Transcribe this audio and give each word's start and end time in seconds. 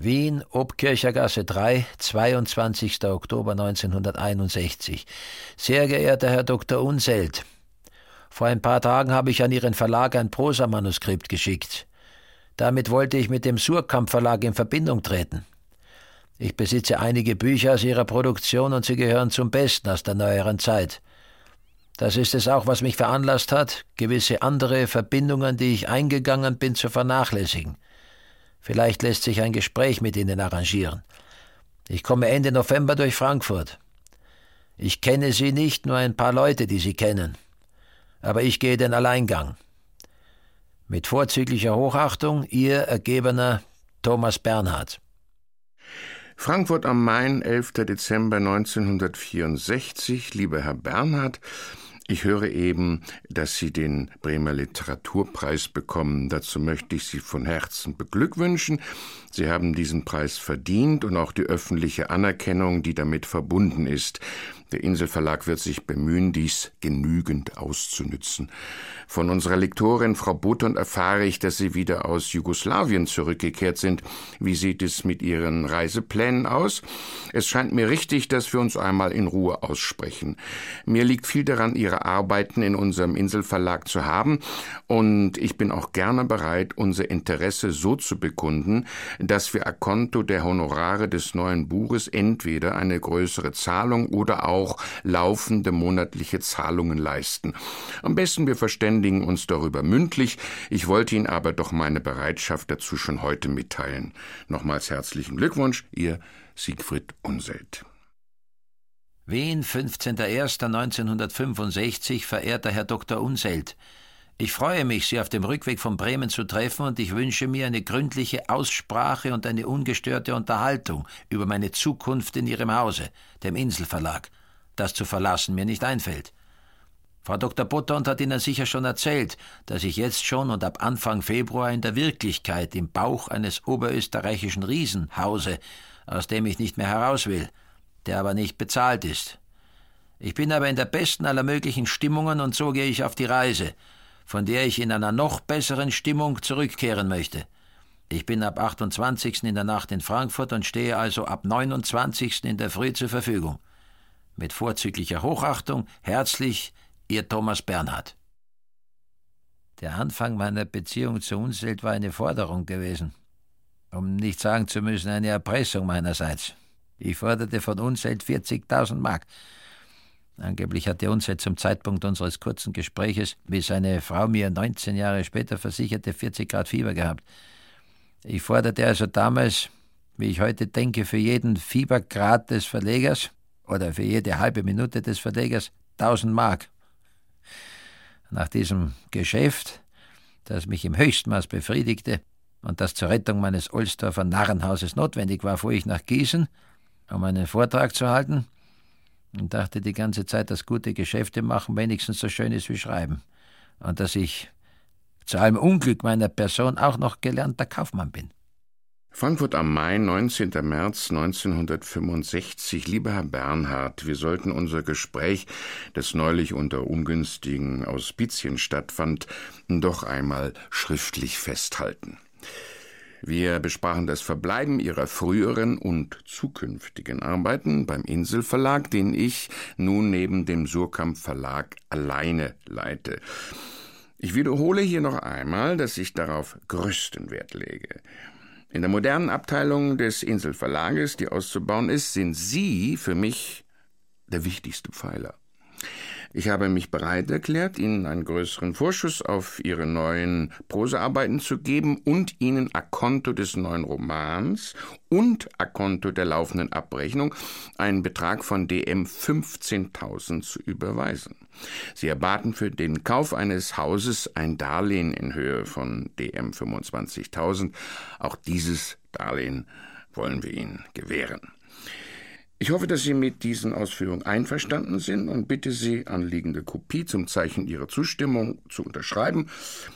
Wien, 0.00 0.44
Obkirchergasse 0.50 1.44
3, 1.44 1.84
22. 1.98 3.04
Oktober 3.04 3.50
1961. 3.50 5.04
Sehr 5.56 5.88
geehrter 5.88 6.30
Herr 6.30 6.44
Dr. 6.44 6.84
Unselt, 6.84 7.44
vor 8.30 8.46
ein 8.46 8.62
paar 8.62 8.80
Tagen 8.80 9.10
habe 9.10 9.32
ich 9.32 9.42
an 9.42 9.50
Ihren 9.50 9.74
Verlag 9.74 10.14
ein 10.14 10.30
Prosamanuskript 10.30 11.28
geschickt. 11.28 11.88
Damit 12.56 12.90
wollte 12.90 13.16
ich 13.16 13.28
mit 13.28 13.44
dem 13.44 13.58
Surkamp 13.58 14.08
Verlag 14.08 14.44
in 14.44 14.54
Verbindung 14.54 15.02
treten. 15.02 15.44
Ich 16.38 16.56
besitze 16.56 17.00
einige 17.00 17.34
Bücher 17.34 17.74
aus 17.74 17.82
Ihrer 17.82 18.04
Produktion 18.04 18.72
und 18.74 18.84
sie 18.84 18.94
gehören 18.94 19.32
zum 19.32 19.50
Besten 19.50 19.88
aus 19.88 20.04
der 20.04 20.14
neueren 20.14 20.60
Zeit. 20.60 21.02
Das 21.96 22.16
ist 22.16 22.36
es 22.36 22.46
auch, 22.46 22.68
was 22.68 22.82
mich 22.82 22.94
veranlasst 22.94 23.50
hat, 23.50 23.84
gewisse 23.96 24.42
andere 24.42 24.86
Verbindungen, 24.86 25.56
die 25.56 25.74
ich 25.74 25.88
eingegangen 25.88 26.56
bin, 26.56 26.76
zu 26.76 26.88
vernachlässigen. 26.88 27.76
Vielleicht 28.68 29.02
lässt 29.02 29.22
sich 29.22 29.40
ein 29.40 29.54
Gespräch 29.54 30.02
mit 30.02 30.14
Ihnen 30.14 30.40
arrangieren. 30.40 31.02
Ich 31.88 32.02
komme 32.02 32.28
Ende 32.28 32.52
November 32.52 32.96
durch 32.96 33.14
Frankfurt. 33.14 33.78
Ich 34.76 35.00
kenne 35.00 35.32
Sie 35.32 35.52
nicht, 35.52 35.86
nur 35.86 35.96
ein 35.96 36.14
paar 36.14 36.34
Leute, 36.34 36.66
die 36.66 36.78
Sie 36.78 36.92
kennen. 36.92 37.38
Aber 38.20 38.42
ich 38.42 38.60
gehe 38.60 38.76
den 38.76 38.92
Alleingang. 38.92 39.56
Mit 40.86 41.06
vorzüglicher 41.06 41.76
Hochachtung, 41.76 42.44
Ihr 42.50 42.80
ergebener 42.80 43.62
Thomas 44.02 44.38
Bernhard. 44.38 45.00
Frankfurt 46.36 46.84
am 46.84 47.02
Main, 47.02 47.40
11. 47.40 47.72
Dezember 47.72 48.36
1964. 48.36 50.34
Lieber 50.34 50.60
Herr 50.60 50.74
Bernhard, 50.74 51.40
ich 52.10 52.24
höre 52.24 52.44
eben, 52.44 53.02
dass 53.28 53.58
Sie 53.58 53.70
den 53.70 54.10
Bremer 54.22 54.54
Literaturpreis 54.54 55.68
bekommen. 55.68 56.30
Dazu 56.30 56.58
möchte 56.58 56.96
ich 56.96 57.04
Sie 57.04 57.20
von 57.20 57.44
Herzen 57.44 57.98
beglückwünschen. 57.98 58.80
Sie 59.30 59.48
haben 59.48 59.74
diesen 59.74 60.06
Preis 60.06 60.38
verdient 60.38 61.04
und 61.04 61.18
auch 61.18 61.32
die 61.32 61.42
öffentliche 61.42 62.08
Anerkennung, 62.08 62.82
die 62.82 62.94
damit 62.94 63.26
verbunden 63.26 63.86
ist. 63.86 64.20
Der 64.72 64.84
Inselverlag 64.84 65.46
wird 65.46 65.60
sich 65.60 65.86
bemühen, 65.86 66.32
dies 66.32 66.72
genügend 66.80 67.56
auszunützen. 67.56 68.50
Von 69.06 69.30
unserer 69.30 69.56
Lektorin 69.56 70.14
Frau 70.14 70.34
Button 70.34 70.76
erfahre 70.76 71.24
ich, 71.24 71.38
dass 71.38 71.56
Sie 71.56 71.72
wieder 71.72 72.04
aus 72.04 72.34
Jugoslawien 72.34 73.06
zurückgekehrt 73.06 73.78
sind. 73.78 74.02
Wie 74.38 74.54
sieht 74.54 74.82
es 74.82 75.04
mit 75.04 75.22
Ihren 75.22 75.64
Reiseplänen 75.64 76.44
aus? 76.44 76.82
Es 77.32 77.46
scheint 77.46 77.72
mir 77.72 77.88
richtig, 77.88 78.28
dass 78.28 78.52
wir 78.52 78.60
uns 78.60 78.76
einmal 78.76 79.12
in 79.12 79.26
Ruhe 79.26 79.62
aussprechen. 79.62 80.36
Mir 80.84 81.04
liegt 81.04 81.26
viel 81.26 81.44
daran, 81.44 81.74
Ihre 81.74 82.04
Arbeiten 82.04 82.60
in 82.60 82.74
unserem 82.74 83.16
Inselverlag 83.16 83.88
zu 83.88 84.04
haben, 84.04 84.40
und 84.86 85.38
ich 85.38 85.56
bin 85.56 85.72
auch 85.72 85.92
gerne 85.92 86.24
bereit, 86.24 86.76
unser 86.76 87.10
Interesse 87.10 87.72
so 87.72 87.96
zu 87.96 88.18
bekunden, 88.18 88.86
dass 89.18 89.54
wir 89.54 89.66
a 89.66 89.72
conto 89.72 90.22
der 90.22 90.44
Honorare 90.44 91.08
des 91.08 91.34
neuen 91.34 91.68
Buches 91.68 92.08
entweder 92.08 92.76
eine 92.76 93.00
größere 93.00 93.52
Zahlung 93.52 94.08
oder 94.08 94.46
auch 94.48 94.57
auch 94.58 94.76
laufende 95.02 95.72
monatliche 95.72 96.40
Zahlungen 96.40 96.98
leisten. 96.98 97.54
Am 98.02 98.14
besten 98.14 98.46
wir 98.46 98.56
verständigen 98.56 99.24
uns 99.24 99.46
darüber 99.46 99.82
mündlich. 99.82 100.36
Ich 100.68 100.88
wollte 100.88 101.16
Ihnen 101.16 101.26
aber 101.26 101.52
doch 101.52 101.72
meine 101.72 102.00
Bereitschaft 102.00 102.70
dazu 102.70 102.96
schon 102.96 103.22
heute 103.22 103.48
mitteilen. 103.48 104.12
Nochmals 104.48 104.90
herzlichen 104.90 105.36
Glückwunsch, 105.36 105.86
Ihr 105.92 106.20
Siegfried 106.54 107.14
Unselt. 107.22 107.84
Wien, 109.26 109.62
15.01.1965, 109.62 112.24
verehrter 112.24 112.70
Herr 112.70 112.84
Dr. 112.84 113.20
Unselt. 113.20 113.76
Ich 114.40 114.52
freue 114.52 114.84
mich, 114.84 115.08
Sie 115.08 115.18
auf 115.18 115.28
dem 115.28 115.42
Rückweg 115.42 115.80
von 115.80 115.96
Bremen 115.96 116.30
zu 116.30 116.44
treffen 116.44 116.86
und 116.86 117.00
ich 117.00 117.14
wünsche 117.14 117.48
mir 117.48 117.66
eine 117.66 117.82
gründliche 117.82 118.48
Aussprache 118.48 119.34
und 119.34 119.44
eine 119.46 119.66
ungestörte 119.66 120.36
Unterhaltung 120.36 121.08
über 121.28 121.44
meine 121.44 121.72
Zukunft 121.72 122.36
in 122.36 122.46
Ihrem 122.46 122.72
Hause, 122.72 123.10
dem 123.42 123.56
Inselverlag 123.56 124.30
das 124.80 124.94
zu 124.94 125.04
verlassen 125.04 125.54
mir 125.54 125.64
nicht 125.64 125.84
einfällt. 125.84 126.32
Frau 127.22 127.36
Dr. 127.36 127.66
Butternd 127.66 128.08
hat 128.08 128.20
Ihnen 128.20 128.40
sicher 128.40 128.64
schon 128.64 128.86
erzählt, 128.86 129.36
dass 129.66 129.84
ich 129.84 129.96
jetzt 129.96 130.24
schon 130.24 130.50
und 130.50 130.64
ab 130.64 130.82
Anfang 130.82 131.20
Februar 131.20 131.70
in 131.70 131.82
der 131.82 131.94
Wirklichkeit 131.94 132.74
im 132.74 132.90
Bauch 132.90 133.28
eines 133.28 133.66
oberösterreichischen 133.66 134.62
Riesen 134.62 135.10
hause, 135.16 135.58
aus 136.06 136.26
dem 136.26 136.46
ich 136.46 136.58
nicht 136.58 136.78
mehr 136.78 136.86
heraus 136.86 137.26
will, 137.26 137.50
der 138.06 138.18
aber 138.18 138.32
nicht 138.32 138.56
bezahlt 138.56 139.04
ist. 139.04 139.38
Ich 140.18 140.34
bin 140.34 140.50
aber 140.52 140.68
in 140.68 140.76
der 140.76 140.86
besten 140.86 141.26
aller 141.26 141.42
möglichen 141.42 141.86
Stimmungen 141.86 142.40
und 142.40 142.54
so 142.54 142.72
gehe 142.72 142.86
ich 142.86 143.04
auf 143.04 143.14
die 143.14 143.26
Reise, 143.26 143.74
von 144.24 144.46
der 144.46 144.66
ich 144.66 144.80
in 144.80 144.90
einer 144.90 145.12
noch 145.12 145.40
besseren 145.40 145.92
Stimmung 145.92 146.42
zurückkehren 146.42 147.08
möchte. 147.08 147.46
Ich 148.08 148.24
bin 148.24 148.42
ab 148.42 148.58
28. 148.58 149.44
in 149.44 149.54
der 149.54 149.64
Nacht 149.64 149.92
in 149.92 150.00
Frankfurt 150.00 150.54
und 150.54 150.64
stehe 150.64 150.96
also 150.96 151.26
ab 151.26 151.44
29. 151.44 152.44
in 152.44 152.56
der 152.56 152.70
Früh 152.70 152.94
zur 152.94 153.10
Verfügung. 153.10 153.58
Mit 154.38 154.52
vorzüglicher 154.52 155.22
Hochachtung, 155.22 155.88
herzlich, 156.00 156.72
Ihr 157.08 157.28
Thomas 157.28 157.60
Bernhard. 157.60 158.14
Der 159.80 159.96
Anfang 159.96 160.36
meiner 160.36 160.64
Beziehung 160.64 161.20
zu 161.20 161.36
Unselt 161.38 161.82
war 161.82 161.90
eine 161.90 162.12
Forderung 162.12 162.64
gewesen. 162.64 163.14
Um 163.90 164.14
nicht 164.14 164.38
sagen 164.38 164.68
zu 164.68 164.80
müssen, 164.80 165.08
eine 165.08 165.26
Erpressung 165.26 165.86
meinerseits. 165.86 166.54
Ich 166.98 167.16
forderte 167.16 167.60
von 167.60 167.80
Unselt 167.80 168.22
40.000 168.22 168.94
Mark. 168.94 169.26
Angeblich 170.36 170.86
hatte 170.86 171.10
Unselt 171.10 171.40
zum 171.40 171.56
Zeitpunkt 171.56 172.04
unseres 172.04 172.38
kurzen 172.38 172.72
Gespräches, 172.72 173.36
wie 173.48 173.60
seine 173.60 174.00
Frau 174.00 174.28
mir 174.28 174.50
19 174.50 174.94
Jahre 174.94 175.24
später 175.24 175.58
versicherte, 175.58 176.12
40 176.12 176.48
Grad 176.48 176.68
Fieber 176.68 176.94
gehabt. 176.94 177.24
Ich 178.22 178.42
forderte 178.42 178.86
also 178.86 179.06
damals, 179.06 179.68
wie 180.16 180.26
ich 180.26 180.40
heute 180.40 180.68
denke, 180.68 181.04
für 181.04 181.16
jeden 181.16 181.56
Fiebergrad 181.56 182.50
des 182.50 182.66
Verlegers 182.66 183.32
oder 183.68 183.92
für 183.92 184.02
jede 184.02 184.38
halbe 184.38 184.62
Minute 184.62 185.02
des 185.02 185.18
Verlegers 185.18 185.70
1000 185.98 186.32
Mark. 186.32 186.68
Nach 188.30 188.48
diesem 188.48 188.94
Geschäft, 189.10 189.80
das 190.44 190.66
mich 190.66 190.84
im 190.84 190.96
höchsten 190.96 191.30
Maß 191.30 191.46
befriedigte 191.46 192.20
und 192.62 192.80
das 192.80 192.94
zur 192.94 193.08
Rettung 193.08 193.40
meines 193.40 193.72
Ohlsdorfer 193.72 194.24
Narrenhauses 194.24 194.96
notwendig 194.96 195.44
war, 195.44 195.58
fuhr 195.58 195.72
ich 195.72 195.86
nach 195.86 196.04
Gießen, 196.04 196.48
um 197.10 197.24
einen 197.24 197.46
Vortrag 197.46 197.94
zu 197.94 198.08
halten 198.08 198.46
und 199.38 199.54
dachte 199.54 199.80
die 199.80 199.92
ganze 199.92 200.26
Zeit, 200.26 200.50
dass 200.50 200.66
gute 200.66 200.94
Geschäfte 200.94 201.42
machen 201.42 201.76
wenigstens 201.76 202.18
so 202.18 202.28
schön 202.28 202.52
ist 202.52 202.68
wie 202.68 202.78
Schreiben 202.78 203.22
und 203.80 204.00
dass 204.00 204.16
ich 204.16 204.50
zu 205.24 205.38
allem 205.38 205.56
Unglück 205.56 206.02
meiner 206.02 206.28
Person 206.28 206.78
auch 206.78 206.96
noch 206.96 207.20
gelernter 207.20 207.66
Kaufmann 207.66 208.10
bin. 208.10 208.30
Frankfurt 209.10 209.56
am 209.56 209.74
Main, 209.74 210.04
19. 210.04 210.50
März 210.62 211.10
1965. 211.10 212.86
Lieber 212.86 213.12
Herr 213.12 213.24
Bernhard, 213.24 214.06
wir 214.06 214.14
sollten 214.14 214.52
unser 214.52 214.82
Gespräch, 214.82 215.46
das 215.94 216.14
neulich 216.14 216.52
unter 216.52 216.86
ungünstigen 216.86 217.84
Auspizien 217.84 218.58
stattfand, 218.58 219.26
doch 219.66 220.04
einmal 220.04 220.52
schriftlich 220.70 221.38
festhalten. 221.38 222.18
Wir 223.20 223.58
besprachen 223.58 224.06
das 224.06 224.20
Verbleiben 224.20 224.78
Ihrer 224.78 225.08
früheren 225.08 225.78
und 225.78 226.18
zukünftigen 226.24 227.20
Arbeiten 227.20 227.86
beim 227.86 228.02
Inselverlag, 228.02 228.90
den 228.90 229.14
ich 229.14 229.48
nun 229.76 230.10
neben 230.10 230.46
dem 230.46 230.68
Surkamp 230.68 231.18
Verlag 231.18 231.74
alleine 231.90 232.54
leite. 232.66 233.20
Ich 234.18 234.34
wiederhole 234.34 234.82
hier 234.82 235.00
noch 235.00 235.18
einmal, 235.18 235.76
dass 235.76 235.98
ich 235.98 236.14
darauf 236.14 236.56
größten 236.68 237.30
Wert 237.30 237.54
lege. 237.54 238.00
In 238.70 238.82
der 238.82 238.90
modernen 238.90 239.30
Abteilung 239.30 239.96
des 239.96 240.22
Inselverlages, 240.22 241.16
die 241.16 241.28
auszubauen 241.28 241.88
ist, 241.88 242.12
sind 242.12 242.34
Sie 242.34 242.96
für 242.98 243.14
mich 243.14 243.64
der 244.26 244.44
wichtigste 244.44 244.92
Pfeiler. 244.92 245.34
Ich 246.34 246.50
habe 246.50 246.68
mich 246.68 246.90
bereit 246.90 247.30
erklärt, 247.30 247.78
Ihnen 247.78 248.04
einen 248.04 248.24
größeren 248.24 248.74
Vorschuss 248.74 249.22
auf 249.22 249.64
Ihre 249.64 249.86
neuen 249.86 250.52
Prosaarbeiten 250.68 251.40
zu 251.40 251.58
geben 251.58 252.02
und 252.04 252.36
Ihnen 252.38 252.68
a 252.74 252.82
conto 252.82 253.32
des 253.32 253.56
neuen 253.56 253.84
Romans 253.84 254.74
und 255.08 255.48
a 255.56 255.64
conto 255.64 256.10
der 256.10 256.26
laufenden 256.26 256.70
Abrechnung 256.70 257.34
einen 257.78 258.02
Betrag 258.02 258.44
von 258.44 258.68
DM 258.68 259.04
15.000 259.04 260.42
zu 260.42 260.60
überweisen. 260.60 261.34
Sie 261.94 262.08
erbaten 262.08 262.52
für 262.52 262.70
den 262.70 263.04
Kauf 263.04 263.32
eines 263.32 263.78
Hauses 263.78 264.36
ein 264.36 264.58
Darlehen 264.58 265.14
in 265.14 265.34
Höhe 265.34 265.64
von 265.64 266.10
DM 266.18 266.50
25.000. 266.50 267.72
Auch 268.18 268.36
dieses 268.36 268.98
Darlehen 269.12 269.66
wollen 270.12 270.42
wir 270.42 270.52
Ihnen 270.52 270.84
gewähren. 270.92 271.40
Ich 272.60 272.70
hoffe, 272.70 272.88
dass 272.88 273.04
Sie 273.04 273.14
mit 273.14 273.44
diesen 273.44 273.72
Ausführungen 273.72 274.24
einverstanden 274.24 274.98
sind 274.98 275.28
und 275.28 275.46
bitte 275.46 275.70
Sie, 275.70 276.08
anliegende 276.08 276.64
Kopie 276.64 277.04
zum 277.04 277.28
Zeichen 277.28 277.68
Ihrer 277.68 277.86
Zustimmung 277.86 278.60
zu 278.68 278.82
unterschreiben. 278.82 279.48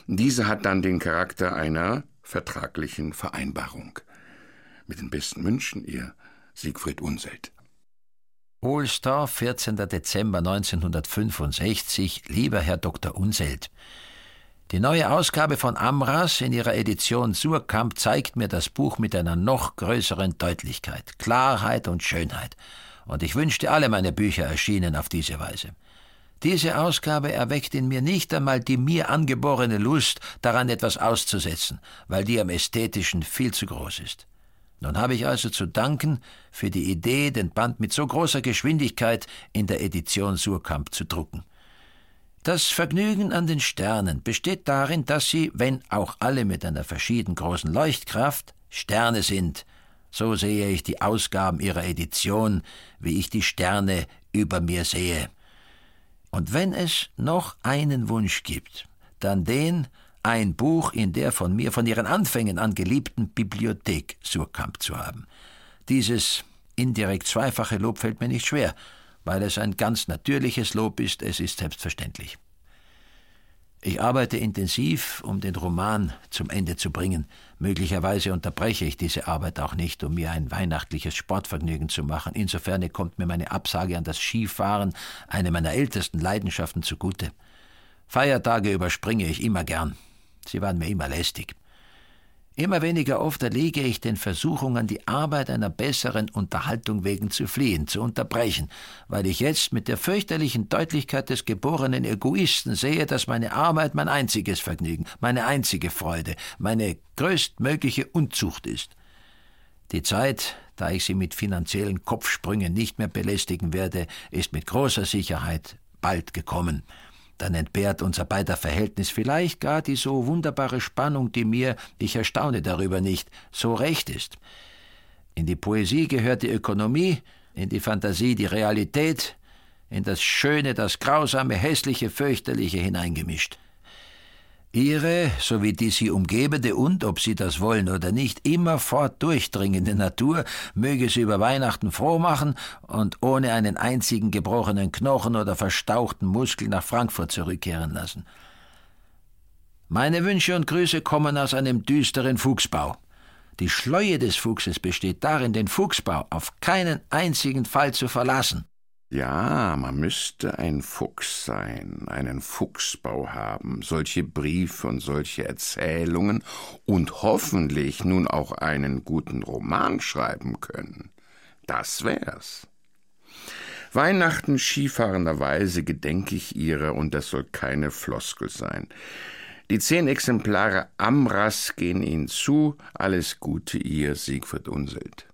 Diese 0.07 0.47
hat 0.47 0.65
dann 0.65 0.81
den 0.81 0.99
Charakter 0.99 1.55
einer 1.55 2.03
vertraglichen 2.21 3.11
Vereinbarung. 3.11 3.99
Mit 4.87 4.99
den 4.99 5.09
besten 5.09 5.43
Wünschen, 5.43 5.83
Ihr 5.83 6.13
Siegfried 6.53 7.01
Unselt. 7.01 7.51
Ohlsdorf, 8.61 9.31
14. 9.31 9.75
Dezember 9.75 10.37
1965. 10.37 12.29
Lieber 12.29 12.61
Herr 12.61 12.77
Dr. 12.77 13.13
Unselt, 13.17 13.71
Die 14.71 14.79
neue 14.79 15.11
Ausgabe 15.11 15.57
von 15.57 15.77
Amras 15.77 16.41
in 16.41 16.51
ihrer 16.51 16.73
Edition 16.73 17.33
Surkamp 17.33 17.99
zeigt 17.99 18.35
mir 18.35 18.47
das 18.47 18.69
Buch 18.69 18.97
mit 18.97 19.15
einer 19.15 19.35
noch 19.35 19.75
größeren 19.75 20.37
Deutlichkeit, 20.37 21.19
Klarheit 21.19 21.87
und 21.87 22.01
Schönheit. 22.01 22.57
Und 23.05 23.21
ich 23.21 23.35
wünschte, 23.35 23.69
alle 23.69 23.89
meine 23.89 24.11
Bücher 24.11 24.45
erschienen 24.45 24.95
auf 24.95 25.09
diese 25.09 25.39
Weise. 25.39 25.75
Diese 26.41 26.77
Ausgabe 26.77 27.31
erweckt 27.31 27.75
in 27.75 27.87
mir 27.87 28.01
nicht 28.01 28.33
einmal 28.33 28.59
die 28.59 28.77
mir 28.77 29.09
angeborene 29.09 29.77
Lust, 29.77 30.19
daran 30.41 30.69
etwas 30.69 30.97
auszusetzen, 30.97 31.79
weil 32.07 32.23
die 32.23 32.39
am 32.39 32.49
ästhetischen 32.49 33.23
viel 33.23 33.53
zu 33.53 33.65
groß 33.65 33.99
ist. 33.99 34.27
Nun 34.81 34.97
habe 34.97 35.13
ich 35.13 35.25
also 35.25 35.49
zu 35.49 35.65
danken 35.65 36.19
für 36.51 36.69
die 36.69 36.91
Idee, 36.91 37.31
den 37.31 37.51
Band 37.51 37.79
mit 37.79 37.93
so 37.93 38.05
großer 38.05 38.41
Geschwindigkeit 38.41 39.27
in 39.53 39.67
der 39.67 39.81
Edition 39.81 40.35
Surkamp 40.35 40.93
zu 40.93 41.05
drucken. 41.05 41.45
Das 42.43 42.67
Vergnügen 42.67 43.31
an 43.31 43.47
den 43.47 43.61
Sternen 43.61 44.21
besteht 44.21 44.67
darin, 44.67 45.05
dass 45.05 45.29
sie, 45.29 45.49
wenn 45.53 45.81
auch 45.87 46.17
alle 46.19 46.43
mit 46.43 46.65
einer 46.65 46.83
verschieden 46.83 47.35
großen 47.35 47.71
Leuchtkraft, 47.71 48.53
Sterne 48.69 49.23
sind. 49.23 49.65
So 50.11 50.35
sehe 50.35 50.69
ich 50.69 50.83
die 50.83 51.01
Ausgaben 51.01 51.61
ihrer 51.61 51.85
Edition, 51.85 52.61
wie 52.99 53.17
ich 53.17 53.29
die 53.29 53.43
Sterne 53.43 54.07
über 54.33 54.59
mir 54.59 54.83
sehe. 54.83 55.29
Und 56.31 56.51
wenn 56.51 56.73
es 56.73 57.09
noch 57.15 57.55
einen 57.63 58.09
Wunsch 58.09 58.43
gibt, 58.43 58.89
dann 59.21 59.45
den, 59.45 59.87
ein 60.21 60.53
Buch 60.53 60.91
in 60.91 61.13
der 61.13 61.31
von 61.31 61.55
mir 61.55 61.71
von 61.71 61.87
ihren 61.87 62.07
Anfängen 62.07 62.59
an 62.59 62.75
geliebten 62.75 63.29
Bibliothek 63.29 64.17
Surkamp 64.21 64.83
zu 64.83 64.97
haben. 64.97 65.27
Dieses 65.87 66.43
indirekt 66.75 67.25
zweifache 67.25 67.77
Lob 67.77 67.99
fällt 67.99 68.19
mir 68.19 68.27
nicht 68.27 68.45
schwer, 68.45 68.75
weil 69.23 69.43
es 69.43 69.57
ein 69.57 69.77
ganz 69.77 70.07
natürliches 70.07 70.73
Lob 70.73 70.99
ist, 70.99 71.21
es 71.21 71.39
ist 71.39 71.59
selbstverständlich. 71.59 72.37
Ich 73.85 74.01
arbeite 74.01 74.37
intensiv, 74.37 75.21
um 75.25 75.41
den 75.41 75.57
Roman 75.57 76.13
zum 76.29 76.49
Ende 76.49 76.77
zu 76.77 76.89
bringen. 76.89 77.25
Möglicherweise 77.59 78.31
unterbreche 78.31 78.85
ich 78.85 78.95
diese 78.95 79.27
Arbeit 79.27 79.59
auch 79.59 79.75
nicht, 79.75 80.05
um 80.05 80.13
mir 80.13 80.31
ein 80.31 80.51
weihnachtliches 80.51 81.13
Sportvergnügen 81.15 81.89
zu 81.89 82.05
machen. 82.05 82.31
Insofern 82.33 82.89
kommt 82.93 83.19
mir 83.19 83.25
meine 83.25 83.51
Absage 83.51 83.97
an 83.97 84.05
das 84.05 84.17
Skifahren, 84.17 84.93
eine 85.27 85.51
meiner 85.51 85.73
ältesten 85.73 86.19
Leidenschaften, 86.19 86.81
zugute. 86.81 87.33
Feiertage 88.07 88.71
überspringe 88.71 89.27
ich 89.27 89.43
immer 89.43 89.65
gern. 89.65 89.97
Sie 90.47 90.61
waren 90.61 90.77
mir 90.77 90.87
immer 90.87 91.09
lästig. 91.09 91.53
Immer 92.55 92.83
weniger 92.83 93.19
oft 93.19 93.41
erliege 93.41 93.81
ich 93.81 93.99
den 93.99 94.15
Versuchungen, 94.15 94.85
die 94.85 95.07
Arbeit 95.07 95.49
einer 95.49 95.71
besseren 95.71 96.29
Unterhaltung 96.29 97.03
wegen 97.03 97.31
zu 97.31 97.47
fliehen, 97.47 97.87
zu 97.87 97.99
unterbrechen, 97.99 98.69
weil 99.07 99.25
ich 99.25 99.39
jetzt 99.39 99.73
mit 99.73 99.87
der 99.87 99.97
fürchterlichen 99.97 100.69
Deutlichkeit 100.69 101.31
des 101.31 101.45
geborenen 101.45 102.05
Egoisten 102.05 102.75
sehe, 102.75 103.07
dass 103.07 103.25
meine 103.25 103.53
Arbeit 103.53 103.95
mein 103.95 104.07
einziges 104.07 104.59
Vergnügen, 104.59 105.05
meine 105.19 105.47
einzige 105.47 105.89
Freude, 105.89 106.35
meine 106.59 106.97
größtmögliche 107.15 108.05
Unzucht 108.05 108.67
ist. 108.67 108.91
Die 109.91 110.03
Zeit, 110.03 110.55
da 110.75 110.91
ich 110.91 111.05
sie 111.05 111.15
mit 111.15 111.33
finanziellen 111.33 112.03
Kopfsprüngen 112.05 112.71
nicht 112.71 112.99
mehr 112.99 113.07
belästigen 113.07 113.73
werde, 113.73 114.05
ist 114.29 114.53
mit 114.53 114.67
großer 114.67 115.05
Sicherheit 115.05 115.77
bald 116.01 116.35
gekommen 116.35 116.83
dann 117.43 117.55
entbehrt 117.55 118.01
unser 118.01 118.23
beider 118.23 118.55
Verhältnis 118.55 119.09
vielleicht 119.09 119.59
gar 119.59 119.81
die 119.81 119.97
so 119.97 120.27
wunderbare 120.27 120.79
Spannung, 120.79 121.33
die 121.33 121.43
mir, 121.43 121.75
ich 121.99 122.15
erstaune 122.15 122.61
darüber 122.61 123.01
nicht, 123.01 123.29
so 123.51 123.73
recht 123.73 124.09
ist. 124.09 124.37
In 125.35 125.45
die 125.45 125.57
Poesie 125.57 126.07
gehört 126.07 126.43
die 126.43 126.49
Ökonomie, 126.49 127.21
in 127.53 127.67
die 127.67 127.81
Fantasie 127.81 128.35
die 128.35 128.45
Realität, 128.45 129.35
in 129.89 130.03
das 130.03 130.21
Schöne, 130.21 130.73
das 130.73 130.99
Grausame, 130.99 131.55
Hässliche, 131.55 132.09
Fürchterliche 132.09 132.77
hineingemischt. 132.77 133.57
Ihre, 134.75 135.29
sowie 135.39 135.73
die 135.73 135.91
sie 135.91 136.09
umgebende 136.09 136.75
und, 136.75 137.03
ob 137.03 137.19
sie 137.19 137.35
das 137.35 137.59
wollen 137.59 137.89
oder 137.89 138.11
nicht, 138.11 138.47
immerfort 138.47 139.21
durchdringende 139.21 139.93
Natur 139.93 140.45
möge 140.73 141.09
sie 141.09 141.21
über 141.21 141.39
Weihnachten 141.39 141.91
froh 141.91 142.17
machen 142.17 142.55
und 142.81 143.17
ohne 143.21 143.53
einen 143.53 143.77
einzigen 143.77 144.31
gebrochenen 144.31 144.91
Knochen 144.91 145.35
oder 145.35 145.55
verstauchten 145.55 146.25
Muskel 146.25 146.69
nach 146.69 146.83
Frankfurt 146.83 147.31
zurückkehren 147.31 147.91
lassen. 147.91 148.25
Meine 149.89 150.25
Wünsche 150.25 150.55
und 150.55 150.65
Grüße 150.65 151.01
kommen 151.01 151.37
aus 151.37 151.53
einem 151.53 151.85
düsteren 151.85 152.39
Fuchsbau. 152.39 152.97
Die 153.59 153.69
Schleue 153.69 154.17
des 154.17 154.37
Fuchses 154.37 154.79
besteht 154.79 155.23
darin, 155.23 155.53
den 155.53 155.67
Fuchsbau 155.67 156.25
auf 156.31 156.59
keinen 156.61 156.99
einzigen 157.11 157.65
Fall 157.65 157.93
zu 157.93 158.07
verlassen. 158.07 158.65
Ja, 159.13 159.75
man 159.77 159.97
müsste 159.97 160.57
ein 160.57 160.81
Fuchs 160.81 161.45
sein, 161.45 162.07
einen 162.07 162.41
Fuchsbau 162.41 163.29
haben, 163.29 163.83
solche 163.83 164.23
Briefe 164.23 164.87
und 164.87 165.01
solche 165.01 165.47
Erzählungen 165.47 166.43
und 166.85 167.21
hoffentlich 167.21 168.03
nun 168.03 168.27
auch 168.27 168.53
einen 168.53 169.03
guten 169.03 169.43
Roman 169.43 169.99
schreiben 169.99 170.61
können. 170.61 171.11
Das 171.67 172.03
wär's. 172.03 172.65
Weihnachten 173.91 174.57
skifahrenderweise 174.57 175.83
gedenke 175.83 176.33
ich 176.33 176.55
ihrer, 176.55 176.95
und 176.95 177.13
das 177.13 177.29
soll 177.29 177.43
keine 177.43 177.91
Floskel 177.91 178.49
sein. 178.49 178.87
Die 179.69 179.77
zehn 179.77 180.07
Exemplare 180.07 180.87
Amras 180.97 181.75
gehen 181.75 182.01
Ihnen 182.01 182.29
zu. 182.29 182.77
Alles 182.95 183.39
Gute, 183.39 183.77
Ihr 183.77 184.15
Siegfried 184.15 184.67
Unselt. 184.67 185.27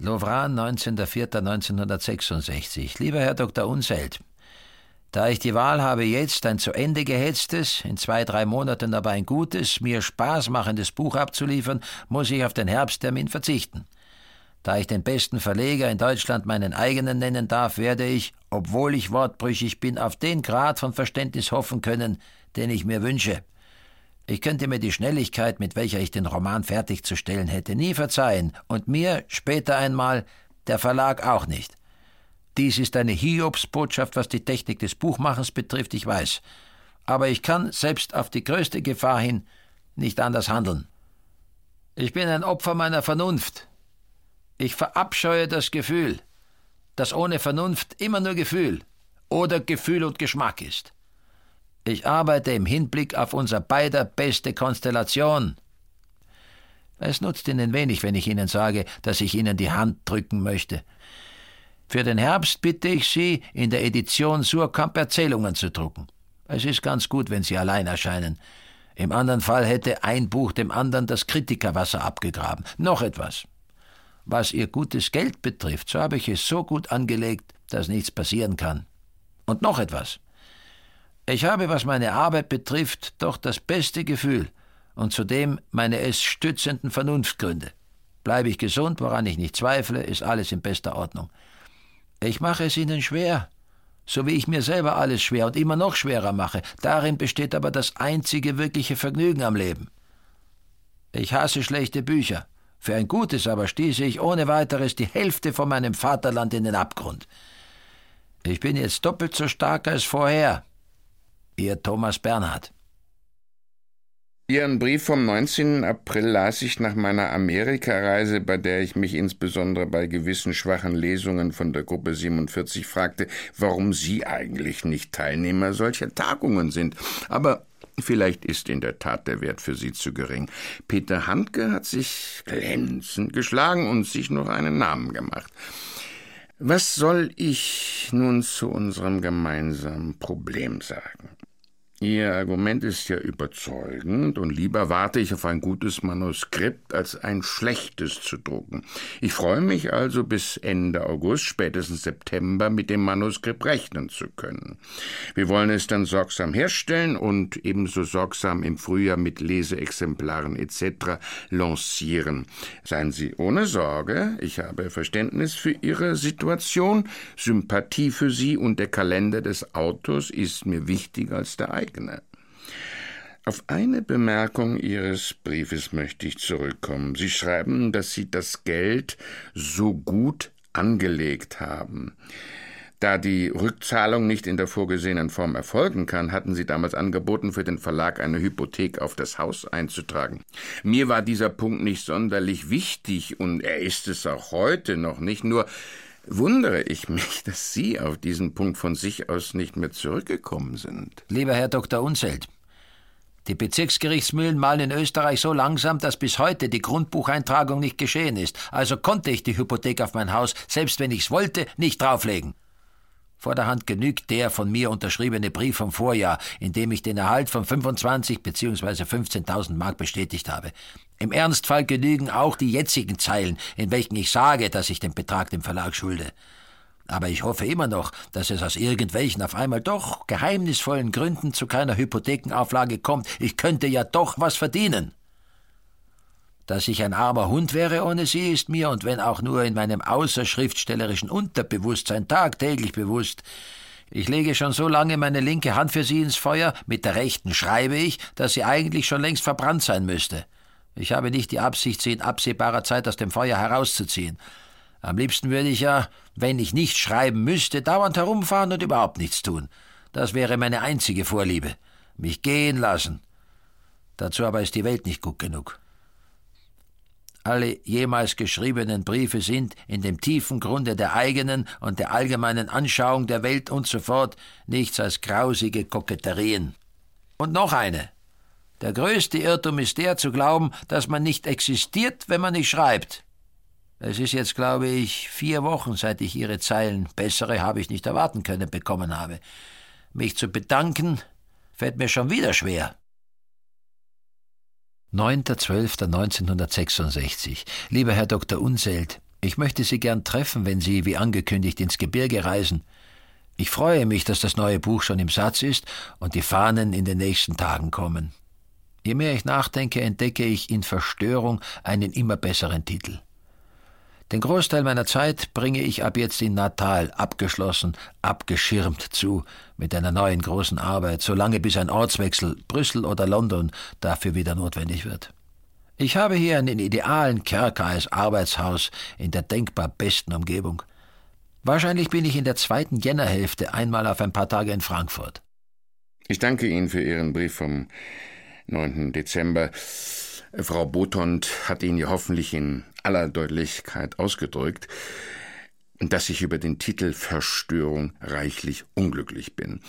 Lovran, 0.00 0.58
19.04.1966. 0.58 2.98
Lieber 2.98 3.20
Herr 3.20 3.34
Dr. 3.34 3.66
Unselt, 3.66 4.20
da 5.10 5.28
ich 5.28 5.38
die 5.38 5.54
Wahl 5.54 5.80
habe, 5.80 6.04
jetzt 6.04 6.44
ein 6.44 6.58
zu 6.58 6.72
Ende 6.72 7.04
gehetztes, 7.04 7.80
in 7.82 7.96
zwei, 7.96 8.26
drei 8.26 8.44
Monaten 8.44 8.92
aber 8.92 9.08
ein 9.10 9.24
gutes, 9.24 9.80
mir 9.80 10.02
Spaß 10.02 10.50
machendes 10.50 10.92
Buch 10.92 11.16
abzuliefern, 11.16 11.80
muss 12.10 12.30
ich 12.30 12.44
auf 12.44 12.52
den 12.52 12.68
Herbsttermin 12.68 13.28
verzichten. 13.28 13.86
Da 14.62 14.76
ich 14.76 14.86
den 14.86 15.02
besten 15.02 15.40
Verleger 15.40 15.90
in 15.90 15.96
Deutschland 15.96 16.44
meinen 16.44 16.74
eigenen 16.74 17.18
nennen 17.18 17.48
darf, 17.48 17.78
werde 17.78 18.04
ich, 18.04 18.34
obwohl 18.50 18.94
ich 18.94 19.12
wortbrüchig 19.12 19.80
bin, 19.80 19.96
auf 19.96 20.16
den 20.16 20.42
Grad 20.42 20.78
von 20.78 20.92
Verständnis 20.92 21.52
hoffen 21.52 21.80
können, 21.80 22.20
den 22.56 22.68
ich 22.68 22.84
mir 22.84 23.02
wünsche. 23.02 23.42
Ich 24.26 24.40
könnte 24.40 24.66
mir 24.66 24.80
die 24.80 24.92
Schnelligkeit, 24.92 25.60
mit 25.60 25.76
welcher 25.76 26.00
ich 26.00 26.10
den 26.10 26.26
Roman 26.26 26.64
fertigzustellen 26.64 27.46
hätte, 27.46 27.76
nie 27.76 27.94
verzeihen, 27.94 28.52
und 28.66 28.88
mir 28.88 29.24
später 29.28 29.76
einmal 29.76 30.26
der 30.66 30.78
Verlag 30.78 31.24
auch 31.24 31.46
nicht. 31.46 31.76
Dies 32.58 32.78
ist 32.78 32.96
eine 32.96 33.12
Hiobsbotschaft, 33.12 34.16
was 34.16 34.28
die 34.28 34.44
Technik 34.44 34.80
des 34.80 34.94
Buchmachens 34.94 35.52
betrifft, 35.52 35.94
ich 35.94 36.06
weiß. 36.06 36.42
Aber 37.04 37.28
ich 37.28 37.42
kann, 37.42 37.70
selbst 37.70 38.14
auf 38.14 38.30
die 38.30 38.42
größte 38.42 38.82
Gefahr 38.82 39.20
hin, 39.20 39.46
nicht 39.94 40.18
anders 40.18 40.48
handeln. 40.48 40.88
Ich 41.94 42.12
bin 42.12 42.28
ein 42.28 42.42
Opfer 42.44 42.74
meiner 42.74 43.02
Vernunft. 43.02 43.68
Ich 44.58 44.74
verabscheue 44.74 45.46
das 45.46 45.70
Gefühl, 45.70 46.18
das 46.96 47.12
ohne 47.12 47.38
Vernunft 47.38 48.00
immer 48.00 48.20
nur 48.20 48.34
Gefühl 48.34 48.80
oder 49.28 49.60
Gefühl 49.60 50.02
und 50.02 50.18
Geschmack 50.18 50.62
ist. 50.62 50.92
Ich 51.86 52.04
arbeite 52.04 52.50
im 52.50 52.66
Hinblick 52.66 53.14
auf 53.14 53.32
unser 53.32 53.60
beider 53.60 54.04
beste 54.04 54.52
Konstellation. 54.52 55.54
Es 56.98 57.20
nutzt 57.20 57.46
Ihnen 57.46 57.72
wenig, 57.72 58.02
wenn 58.02 58.16
ich 58.16 58.26
Ihnen 58.26 58.48
sage, 58.48 58.86
dass 59.02 59.20
ich 59.20 59.36
Ihnen 59.36 59.56
die 59.56 59.70
Hand 59.70 59.98
drücken 60.04 60.42
möchte. 60.42 60.82
Für 61.88 62.02
den 62.02 62.18
Herbst 62.18 62.60
bitte 62.60 62.88
ich 62.88 63.08
Sie, 63.08 63.44
in 63.54 63.70
der 63.70 63.84
Edition 63.84 64.42
Surkamp 64.42 64.96
Erzählungen 64.96 65.54
zu 65.54 65.70
drucken. 65.70 66.08
Es 66.48 66.64
ist 66.64 66.82
ganz 66.82 67.08
gut, 67.08 67.30
wenn 67.30 67.44
Sie 67.44 67.56
allein 67.56 67.86
erscheinen. 67.86 68.40
Im 68.96 69.12
anderen 69.12 69.40
Fall 69.40 69.64
hätte 69.64 70.02
ein 70.02 70.28
Buch 70.28 70.50
dem 70.50 70.72
anderen 70.72 71.06
das 71.06 71.28
Kritikerwasser 71.28 72.02
abgegraben. 72.02 72.64
Noch 72.78 73.00
etwas. 73.00 73.44
Was 74.24 74.52
Ihr 74.52 74.66
gutes 74.66 75.12
Geld 75.12 75.40
betrifft, 75.40 75.88
so 75.88 76.00
habe 76.00 76.16
ich 76.16 76.28
es 76.28 76.48
so 76.48 76.64
gut 76.64 76.90
angelegt, 76.90 77.54
dass 77.70 77.86
nichts 77.86 78.10
passieren 78.10 78.56
kann. 78.56 78.86
Und 79.44 79.62
noch 79.62 79.78
etwas. 79.78 80.18
Ich 81.28 81.44
habe, 81.44 81.68
was 81.68 81.84
meine 81.84 82.12
Arbeit 82.12 82.48
betrifft, 82.48 83.14
doch 83.18 83.36
das 83.36 83.58
beste 83.58 84.04
Gefühl 84.04 84.48
und 84.94 85.12
zudem 85.12 85.60
meine 85.72 85.98
es 85.98 86.22
stützenden 86.22 86.92
Vernunftgründe. 86.92 87.72
Bleibe 88.22 88.48
ich 88.48 88.58
gesund, 88.58 89.00
woran 89.00 89.26
ich 89.26 89.36
nicht 89.36 89.56
zweifle, 89.56 90.02
ist 90.02 90.22
alles 90.22 90.52
in 90.52 90.60
bester 90.60 90.96
Ordnung. 90.96 91.30
Ich 92.20 92.40
mache 92.40 92.64
es 92.64 92.76
Ihnen 92.76 93.02
schwer, 93.02 93.48
so 94.06 94.24
wie 94.26 94.32
ich 94.32 94.46
mir 94.46 94.62
selber 94.62 94.96
alles 94.96 95.22
schwer 95.22 95.46
und 95.46 95.56
immer 95.56 95.76
noch 95.76 95.96
schwerer 95.96 96.32
mache. 96.32 96.62
Darin 96.80 97.18
besteht 97.18 97.54
aber 97.54 97.72
das 97.72 97.96
einzige 97.96 98.56
wirkliche 98.56 98.96
Vergnügen 98.96 99.42
am 99.42 99.56
Leben. 99.56 99.90
Ich 101.12 101.32
hasse 101.32 101.62
schlechte 101.62 102.02
Bücher. 102.02 102.46
Für 102.78 102.94
ein 102.94 103.08
gutes 103.08 103.48
aber 103.48 103.66
stieße 103.66 104.04
ich 104.04 104.20
ohne 104.20 104.46
weiteres 104.46 104.94
die 104.94 105.06
Hälfte 105.06 105.52
von 105.52 105.68
meinem 105.68 105.94
Vaterland 105.94 106.54
in 106.54 106.64
den 106.64 106.76
Abgrund. 106.76 107.26
Ich 108.44 108.60
bin 108.60 108.76
jetzt 108.76 109.04
doppelt 109.04 109.34
so 109.34 109.48
stark 109.48 109.88
als 109.88 110.04
vorher, 110.04 110.64
Ihr 111.58 111.82
Thomas 111.82 112.18
Bernhard. 112.18 112.72
Ihren 114.48 114.78
Brief 114.78 115.04
vom 115.04 115.24
19. 115.24 115.84
April 115.84 116.26
las 116.26 116.60
ich 116.60 116.78
nach 116.78 116.94
meiner 116.94 117.32
Amerikareise, 117.32 118.40
bei 118.40 118.58
der 118.58 118.82
ich 118.82 118.94
mich 118.94 119.14
insbesondere 119.14 119.86
bei 119.86 120.06
gewissen 120.06 120.52
schwachen 120.52 120.94
Lesungen 120.94 121.52
von 121.52 121.72
der 121.72 121.82
Gruppe 121.82 122.14
47 122.14 122.86
fragte, 122.86 123.26
warum 123.56 123.94
Sie 123.94 124.26
eigentlich 124.26 124.84
nicht 124.84 125.12
Teilnehmer 125.12 125.72
solcher 125.72 126.14
Tagungen 126.14 126.70
sind. 126.70 126.94
Aber 127.28 127.66
Vielleicht 127.98 128.44
ist 128.44 128.68
in 128.68 128.82
der 128.82 128.98
Tat 128.98 129.26
der 129.26 129.40
Wert 129.40 129.62
für 129.62 129.74
Sie 129.74 129.90
zu 129.90 130.12
gering. 130.12 130.50
Peter 130.86 131.26
Handke 131.26 131.70
hat 131.70 131.86
sich 131.86 132.42
glänzend 132.44 133.32
geschlagen 133.32 133.88
und 133.88 134.04
sich 134.04 134.28
noch 134.28 134.48
einen 134.48 134.76
Namen 134.76 135.14
gemacht. 135.14 135.50
Was 136.58 136.94
soll 136.94 137.32
ich 137.36 138.10
nun 138.12 138.42
zu 138.42 138.70
unserem 138.70 139.22
gemeinsamen 139.22 140.18
Problem 140.18 140.82
sagen? 140.82 141.35
Ihr 141.98 142.34
Argument 142.34 142.84
ist 142.84 143.08
ja 143.08 143.16
überzeugend, 143.16 144.36
und 144.36 144.50
lieber 144.50 144.90
warte 144.90 145.18
ich 145.18 145.32
auf 145.32 145.46
ein 145.46 145.62
gutes 145.62 146.02
Manuskript, 146.02 146.92
als 146.92 147.16
ein 147.16 147.42
schlechtes 147.42 148.20
zu 148.20 148.36
drucken. 148.36 148.84
Ich 149.22 149.32
freue 149.32 149.62
mich 149.62 149.94
also 149.94 150.22
bis 150.22 150.58
Ende 150.58 151.06
August, 151.06 151.44
spätestens 151.44 152.02
September 152.02 152.68
mit 152.68 152.90
dem 152.90 153.02
Manuskript 153.02 153.64
rechnen 153.64 154.10
zu 154.10 154.26
können. 154.28 154.76
Wir 155.34 155.48
wollen 155.48 155.70
es 155.70 155.86
dann 155.86 156.04
sorgsam 156.04 156.52
herstellen 156.52 157.16
und 157.16 157.64
ebenso 157.64 158.02
sorgsam 158.02 158.62
im 158.62 158.76
Frühjahr 158.76 159.16
mit 159.16 159.40
Leseexemplaren 159.40 160.56
etc. 160.56 161.16
lancieren. 161.48 162.44
Seien 162.84 163.10
Sie 163.10 163.34
ohne 163.36 163.64
Sorge, 163.64 164.36
ich 164.42 164.58
habe 164.58 164.90
Verständnis 164.90 165.54
für 165.54 165.74
Ihre 165.80 166.14
Situation, 166.14 167.08
Sympathie 167.38 168.10
für 168.10 168.30
Sie 168.30 168.58
und 168.58 168.78
der 168.78 168.88
Kalender 168.88 169.40
des 169.40 169.74
Autors 169.74 170.28
ist 170.28 170.66
mir 170.66 170.86
wichtiger 170.88 171.36
als 171.36 171.56
der 171.56 171.72
eigene 171.72 171.85
eigene. 171.86 172.22
Auf 173.44 173.62
eine 173.68 174.02
Bemerkung 174.02 174.76
Ihres 174.76 175.34
Briefes 175.34 175.92
möchte 175.92 176.26
ich 176.26 176.38
zurückkommen. 176.38 177.14
Sie 177.14 177.30
schreiben, 177.30 177.92
dass 177.92 178.12
Sie 178.12 178.28
das 178.28 178.64
Geld 178.64 179.16
so 179.54 179.94
gut 179.94 180.50
angelegt 180.72 181.60
haben. 181.60 182.16
Da 182.98 183.18
die 183.18 183.48
Rückzahlung 183.48 184.26
nicht 184.26 184.46
in 184.46 184.56
der 184.56 184.66
vorgesehenen 184.66 185.30
Form 185.30 185.54
erfolgen 185.54 186.06
kann, 186.06 186.32
hatten 186.32 186.54
Sie 186.54 186.64
damals 186.64 186.94
angeboten, 186.94 187.52
für 187.52 187.62
den 187.62 187.78
Verlag 187.78 188.20
eine 188.20 188.40
Hypothek 188.40 189.00
auf 189.00 189.14
das 189.14 189.38
Haus 189.38 189.66
einzutragen. 189.66 190.42
Mir 190.82 191.06
war 191.06 191.22
dieser 191.22 191.50
Punkt 191.50 191.82
nicht 191.82 192.04
sonderlich 192.04 192.70
wichtig 192.70 193.38
und 193.38 193.60
er 193.60 193.78
ist 193.78 194.08
es 194.08 194.26
auch 194.26 194.50
heute 194.50 194.96
noch 194.96 195.20
nicht, 195.20 195.44
nur 195.44 195.66
wundere 196.26 196.82
ich 196.82 197.08
mich, 197.08 197.42
dass 197.44 197.72
Sie 197.72 198.00
auf 198.00 198.18
diesen 198.18 198.54
Punkt 198.54 198.78
von 198.78 198.94
sich 198.94 199.28
aus 199.28 199.54
nicht 199.54 199.76
mehr 199.76 199.90
zurückgekommen 199.90 200.76
sind. 200.76 201.24
Lieber 201.28 201.54
Herr 201.54 201.68
Dr. 201.68 202.02
Unselt, 202.02 202.48
die 203.48 203.54
Bezirksgerichtsmühlen 203.54 204.58
malen 204.58 204.90
in 204.90 204.98
Österreich 204.98 205.40
so 205.40 205.52
langsam, 205.52 205.98
dass 205.98 206.16
bis 206.16 206.38
heute 206.38 206.68
die 206.68 206.82
Grundbucheintragung 206.82 207.78
nicht 207.78 207.96
geschehen 207.96 208.36
ist. 208.36 208.58
Also 208.72 208.96
konnte 208.96 209.30
ich 209.30 209.44
die 209.44 209.56
Hypothek 209.56 210.00
auf 210.00 210.14
mein 210.14 210.32
Haus, 210.32 210.54
selbst 210.66 210.98
wenn 210.98 211.12
ich's 211.12 211.30
wollte, 211.30 211.66
nicht 211.76 212.02
drauflegen. 212.02 212.54
Vorderhand 213.38 213.86
genügt 213.86 214.30
der 214.30 214.50
von 214.50 214.70
mir 214.70 214.90
unterschriebene 214.90 215.50
Brief 215.50 215.76
vom 215.76 215.92
Vorjahr, 215.92 216.38
in 216.58 216.72
dem 216.72 216.90
ich 216.90 217.02
den 217.02 217.18
Erhalt 217.18 217.50
von 217.50 217.64
25 217.64 218.42
bzw. 218.42 219.04
15.000 219.04 219.74
Mark 219.74 219.98
bestätigt 219.98 220.48
habe. 220.48 220.72
Im 221.18 221.32
Ernstfall 221.32 221.84
genügen 221.84 222.30
auch 222.30 222.56
die 222.56 222.70
jetzigen 222.70 223.18
Zeilen, 223.18 223.58
in 223.76 223.90
welchen 223.90 224.16
ich 224.16 224.30
sage, 224.30 224.70
dass 224.70 224.90
ich 224.90 225.00
den 225.00 225.14
Betrag 225.14 225.50
dem 225.50 225.62
Verlag 225.62 225.94
schulde. 225.94 226.32
Aber 227.08 227.28
ich 227.28 227.42
hoffe 227.42 227.66
immer 227.66 227.86
noch, 227.86 228.10
dass 228.32 228.50
es 228.50 228.62
aus 228.62 228.76
irgendwelchen 228.76 229.42
auf 229.42 229.54
einmal 229.54 229.80
doch 229.80 230.26
geheimnisvollen 230.26 231.12
Gründen 231.12 231.52
zu 231.52 231.66
keiner 231.66 231.96
Hypothekenauflage 231.96 232.98
kommt. 232.98 233.28
Ich 233.38 233.56
könnte 233.56 233.86
ja 233.86 234.02
doch 234.02 234.34
was 234.38 234.56
verdienen. 234.56 235.12
Dass 236.66 236.88
ich 236.88 237.02
ein 237.02 237.14
armer 237.14 237.48
Hund 237.48 237.74
wäre 237.74 238.04
ohne 238.04 238.26
sie, 238.26 238.50
ist 238.52 238.68
mir, 238.68 238.90
und 238.90 239.04
wenn 239.04 239.20
auch 239.20 239.40
nur 239.40 239.62
in 239.62 239.74
meinem 239.74 240.00
außerschriftstellerischen 240.00 241.30
Unterbewusstsein 241.30 242.26
tagtäglich 242.26 242.92
bewusst. 242.92 243.42
Ich 244.10 244.28
lege 244.28 244.54
schon 244.54 244.72
so 244.72 244.88
lange 244.88 245.16
meine 245.16 245.40
linke 245.40 245.74
Hand 245.74 245.92
für 245.92 246.04
sie 246.04 246.22
ins 246.22 246.36
Feuer, 246.36 246.74
mit 246.86 247.04
der 247.04 247.14
rechten 247.14 247.54
schreibe 247.54 247.96
ich, 247.96 248.18
dass 248.34 248.54
sie 248.54 248.64
eigentlich 248.64 249.06
schon 249.06 249.20
längst 249.20 249.42
verbrannt 249.42 249.82
sein 249.82 250.06
müsste. 250.06 250.44
Ich 250.96 251.12
habe 251.12 251.30
nicht 251.30 251.50
die 251.50 251.60
Absicht, 251.60 252.02
sie 252.02 252.12
in 252.12 252.22
absehbarer 252.22 252.82
Zeit 252.82 253.06
aus 253.06 253.16
dem 253.16 253.30
Feuer 253.30 253.58
herauszuziehen. 253.58 254.38
Am 255.02 255.18
liebsten 255.18 255.50
würde 255.50 255.68
ich 255.68 255.80
ja, 255.80 256.08
wenn 256.34 256.58
ich 256.58 256.72
nicht 256.72 256.98
schreiben 256.98 257.44
müsste, 257.44 257.82
dauernd 257.82 258.16
herumfahren 258.16 258.72
und 258.72 258.82
überhaupt 258.82 259.18
nichts 259.18 259.42
tun. 259.42 259.68
Das 260.12 260.34
wäre 260.34 260.56
meine 260.56 260.80
einzige 260.80 261.24
Vorliebe. 261.24 261.76
Mich 262.16 262.42
gehen 262.42 262.78
lassen. 262.78 263.20
Dazu 264.16 264.46
aber 264.46 264.62
ist 264.62 264.74
die 264.74 264.84
Welt 264.84 265.04
nicht 265.04 265.20
gut 265.20 265.38
genug. 265.38 265.78
Alle 267.46 267.78
jemals 267.84 268.34
geschriebenen 268.34 269.04
Briefe 269.04 269.40
sind, 269.40 269.76
in 269.86 270.02
dem 270.02 270.20
tiefen 270.20 270.58
Grunde 270.58 270.96
der 270.96 271.14
eigenen 271.14 271.68
und 271.78 272.00
der 272.00 272.12
allgemeinen 272.12 272.68
Anschauung 272.68 273.28
der 273.28 273.44
Welt 273.44 273.70
und 273.70 273.86
so 273.86 274.00
fort, 274.00 274.36
nichts 274.66 274.98
als 274.98 275.20
grausige 275.20 275.84
Koketterien. 275.84 276.74
Und 277.38 277.52
noch 277.52 277.72
eine. 277.72 278.10
Der 278.80 278.92
größte 278.92 279.38
Irrtum 279.38 279.78
ist 279.78 279.96
der 279.96 280.16
zu 280.16 280.32
glauben, 280.32 280.72
dass 280.88 281.06
man 281.06 281.22
nicht 281.22 281.46
existiert, 281.46 282.24
wenn 282.26 282.40
man 282.40 282.54
nicht 282.54 282.68
schreibt. 282.68 283.22
Es 284.00 284.18
ist 284.18 284.32
jetzt, 284.32 284.56
glaube 284.56 284.88
ich, 284.88 285.28
vier 285.28 285.62
Wochen, 285.62 285.94
seit 285.94 286.20
ich 286.22 286.34
Ihre 286.34 286.58
Zeilen, 286.58 287.08
bessere 287.14 287.60
habe 287.60 287.80
ich 287.80 287.90
nicht 287.90 288.06
erwarten 288.06 288.42
können, 288.42 288.70
bekommen 288.70 289.16
habe. 289.16 289.38
Mich 290.12 290.36
zu 290.36 290.48
bedanken, 290.48 291.20
fällt 291.72 291.96
mir 291.96 292.08
schon 292.08 292.28
wieder 292.28 292.52
schwer. 292.52 292.96
9.12.1966. 295.16 297.64
Lieber 297.88 298.12
Herr 298.12 298.26
Dr. 298.26 298.60
Unselt, 298.60 299.22
ich 299.40 299.58
möchte 299.58 299.84
Sie 299.84 299.98
gern 299.98 300.24
treffen, 300.24 300.66
wenn 300.66 300.80
Sie, 300.80 301.04
wie 301.04 301.16
angekündigt, 301.16 301.80
ins 301.80 301.98
Gebirge 301.98 302.44
reisen. 302.44 302.82
Ich 303.56 303.70
freue 303.70 304.04
mich, 304.04 304.24
dass 304.24 304.40
das 304.40 304.56
neue 304.56 304.78
Buch 304.78 305.02
schon 305.02 305.18
im 305.18 305.28
Satz 305.28 305.62
ist 305.62 305.86
und 306.18 306.34
die 306.34 306.42
Fahnen 306.42 306.92
in 306.92 307.06
den 307.06 307.18
nächsten 307.18 307.56
Tagen 307.56 307.90
kommen. 307.90 308.32
Je 309.04 309.14
mehr 309.14 309.32
ich 309.32 309.44
nachdenke, 309.44 310.02
entdecke 310.02 310.44
ich 310.44 310.68
in 310.68 310.82
Verstörung 310.82 311.60
einen 311.82 312.12
immer 312.12 312.36
besseren 312.36 312.84
Titel. 312.84 313.20
Den 314.32 314.40
Großteil 314.40 314.82
meiner 314.82 315.06
Zeit 315.06 315.54
bringe 315.54 315.80
ich 315.80 316.04
ab 316.04 316.16
jetzt 316.16 316.42
in 316.42 316.54
Natal 316.54 317.12
abgeschlossen, 317.12 317.96
abgeschirmt 318.22 319.00
zu, 319.00 319.44
mit 319.76 319.94
einer 319.94 320.10
neuen 320.10 320.42
großen 320.42 320.78
Arbeit, 320.78 321.22
solange 321.22 321.60
bis 321.60 321.76
ein 321.76 321.90
Ortswechsel, 321.90 322.56
Brüssel 322.66 323.04
oder 323.04 323.26
London, 323.28 323.70
dafür 324.00 324.34
wieder 324.34 324.56
notwendig 324.56 325.04
wird. 325.04 325.32
Ich 325.96 326.16
habe 326.16 326.34
hier 326.34 326.58
einen 326.58 326.80
idealen 326.80 327.44
Kerker 327.44 327.86
als 327.86 328.10
Arbeitshaus 328.10 328.90
in 329.16 329.30
der 329.30 329.42
denkbar 329.42 329.88
besten 329.88 330.34
Umgebung. 330.34 330.82
Wahrscheinlich 331.62 332.10
bin 332.10 332.24
ich 332.24 332.36
in 332.36 332.44
der 332.44 332.56
zweiten 332.56 332.96
Jännerhälfte 332.96 333.74
einmal 333.74 334.06
auf 334.06 334.20
ein 334.20 334.32
paar 334.32 334.48
Tage 334.48 334.72
in 334.72 334.80
Frankfurt. 334.80 335.40
Ich 336.26 336.40
danke 336.40 336.66
Ihnen 336.66 336.88
für 336.88 337.00
Ihren 337.00 337.32
Brief 337.32 337.54
vom 337.54 337.86
9. 338.66 339.12
Dezember. 339.12 339.70
Frau 340.62 340.86
Botond 340.86 341.68
hat 341.68 341.82
ihn 341.82 341.98
ja 341.98 342.08
hoffentlich 342.08 342.54
in 342.54 342.84
aller 343.02 343.28
Deutlichkeit 343.28 344.18
ausgedrückt, 344.18 344.88
dass 346.00 346.28
ich 346.28 346.42
über 346.42 346.58
den 346.58 346.78
Titel 346.78 347.12
Verstörung 347.12 348.12
reichlich 348.20 348.84
unglücklich 348.94 349.56
bin. 349.56 349.80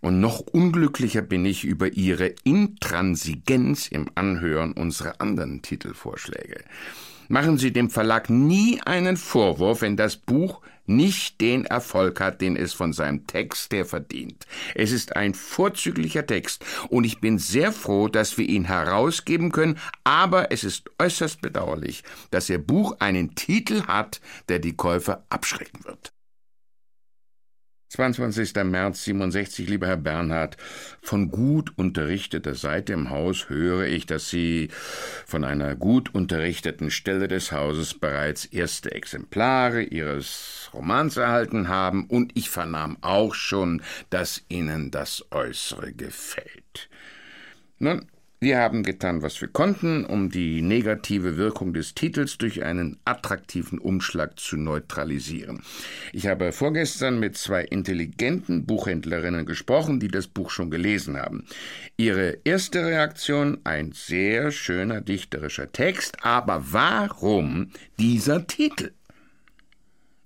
Und 0.00 0.20
noch 0.20 0.40
unglücklicher 0.40 1.22
bin 1.22 1.44
ich 1.44 1.64
über 1.64 1.92
ihre 1.92 2.34
Intransigenz 2.44 3.88
im 3.88 4.08
Anhören 4.14 4.72
unserer 4.72 5.20
anderen 5.20 5.62
Titelvorschläge. 5.62 6.62
Machen 7.28 7.58
Sie 7.58 7.72
dem 7.72 7.90
Verlag 7.90 8.30
nie 8.30 8.80
einen 8.84 9.16
Vorwurf, 9.16 9.82
wenn 9.82 9.96
das 9.96 10.16
Buch 10.16 10.60
nicht 10.86 11.40
den 11.40 11.64
Erfolg 11.64 12.20
hat, 12.20 12.40
den 12.40 12.56
es 12.56 12.72
von 12.72 12.92
seinem 12.92 13.26
Text 13.26 13.72
her 13.72 13.86
verdient. 13.86 14.46
Es 14.74 14.92
ist 14.92 15.16
ein 15.16 15.34
vorzüglicher 15.34 16.26
Text 16.26 16.64
und 16.88 17.04
ich 17.04 17.20
bin 17.20 17.38
sehr 17.38 17.72
froh, 17.72 18.08
dass 18.08 18.38
wir 18.38 18.48
ihn 18.48 18.64
herausgeben 18.64 19.52
können, 19.52 19.78
aber 20.04 20.52
es 20.52 20.64
ist 20.64 20.90
äußerst 20.98 21.40
bedauerlich, 21.40 22.02
dass 22.30 22.48
Ihr 22.48 22.58
Buch 22.58 22.96
einen 23.00 23.34
Titel 23.34 23.82
hat, 23.86 24.20
der 24.48 24.58
die 24.58 24.76
Käufer 24.76 25.24
abschrecken 25.28 25.84
wird. 25.84 26.15
22. 27.96 28.54
März 28.64 29.04
67, 29.04 29.70
lieber 29.70 29.86
Herr 29.86 29.96
Bernhard, 29.96 30.58
von 31.00 31.30
gut 31.30 31.72
unterrichteter 31.76 32.54
Seite 32.54 32.92
im 32.92 33.08
Haus 33.08 33.48
höre 33.48 33.86
ich, 33.86 34.04
dass 34.04 34.28
Sie 34.28 34.68
von 35.24 35.44
einer 35.44 35.74
gut 35.76 36.14
unterrichteten 36.14 36.90
Stelle 36.90 37.26
des 37.26 37.52
Hauses 37.52 37.94
bereits 37.94 38.44
erste 38.44 38.92
Exemplare 38.92 39.82
Ihres 39.82 40.68
Romans 40.74 41.16
erhalten 41.16 41.68
haben, 41.68 42.04
und 42.04 42.36
ich 42.36 42.50
vernahm 42.50 42.98
auch 43.00 43.32
schon, 43.32 43.80
dass 44.10 44.42
Ihnen 44.50 44.90
das 44.90 45.24
Äußere 45.30 45.94
gefällt. 45.94 46.90
Nun, 47.78 48.06
wir 48.38 48.58
haben 48.58 48.82
getan, 48.82 49.22
was 49.22 49.40
wir 49.40 49.48
konnten, 49.48 50.04
um 50.04 50.30
die 50.30 50.60
negative 50.60 51.38
Wirkung 51.38 51.72
des 51.72 51.94
Titels 51.94 52.36
durch 52.36 52.62
einen 52.62 52.98
attraktiven 53.06 53.78
Umschlag 53.78 54.38
zu 54.38 54.58
neutralisieren. 54.58 55.62
Ich 56.12 56.26
habe 56.26 56.52
vorgestern 56.52 57.18
mit 57.18 57.38
zwei 57.38 57.62
intelligenten 57.62 58.66
Buchhändlerinnen 58.66 59.46
gesprochen, 59.46 60.00
die 60.00 60.08
das 60.08 60.26
Buch 60.26 60.50
schon 60.50 60.70
gelesen 60.70 61.16
haben. 61.16 61.46
Ihre 61.96 62.38
erste 62.44 62.84
Reaktion 62.84 63.58
ein 63.64 63.92
sehr 63.92 64.50
schöner 64.50 65.00
dichterischer 65.00 65.72
Text, 65.72 66.22
aber 66.22 66.62
warum 66.72 67.70
dieser 67.98 68.46
Titel? 68.46 68.92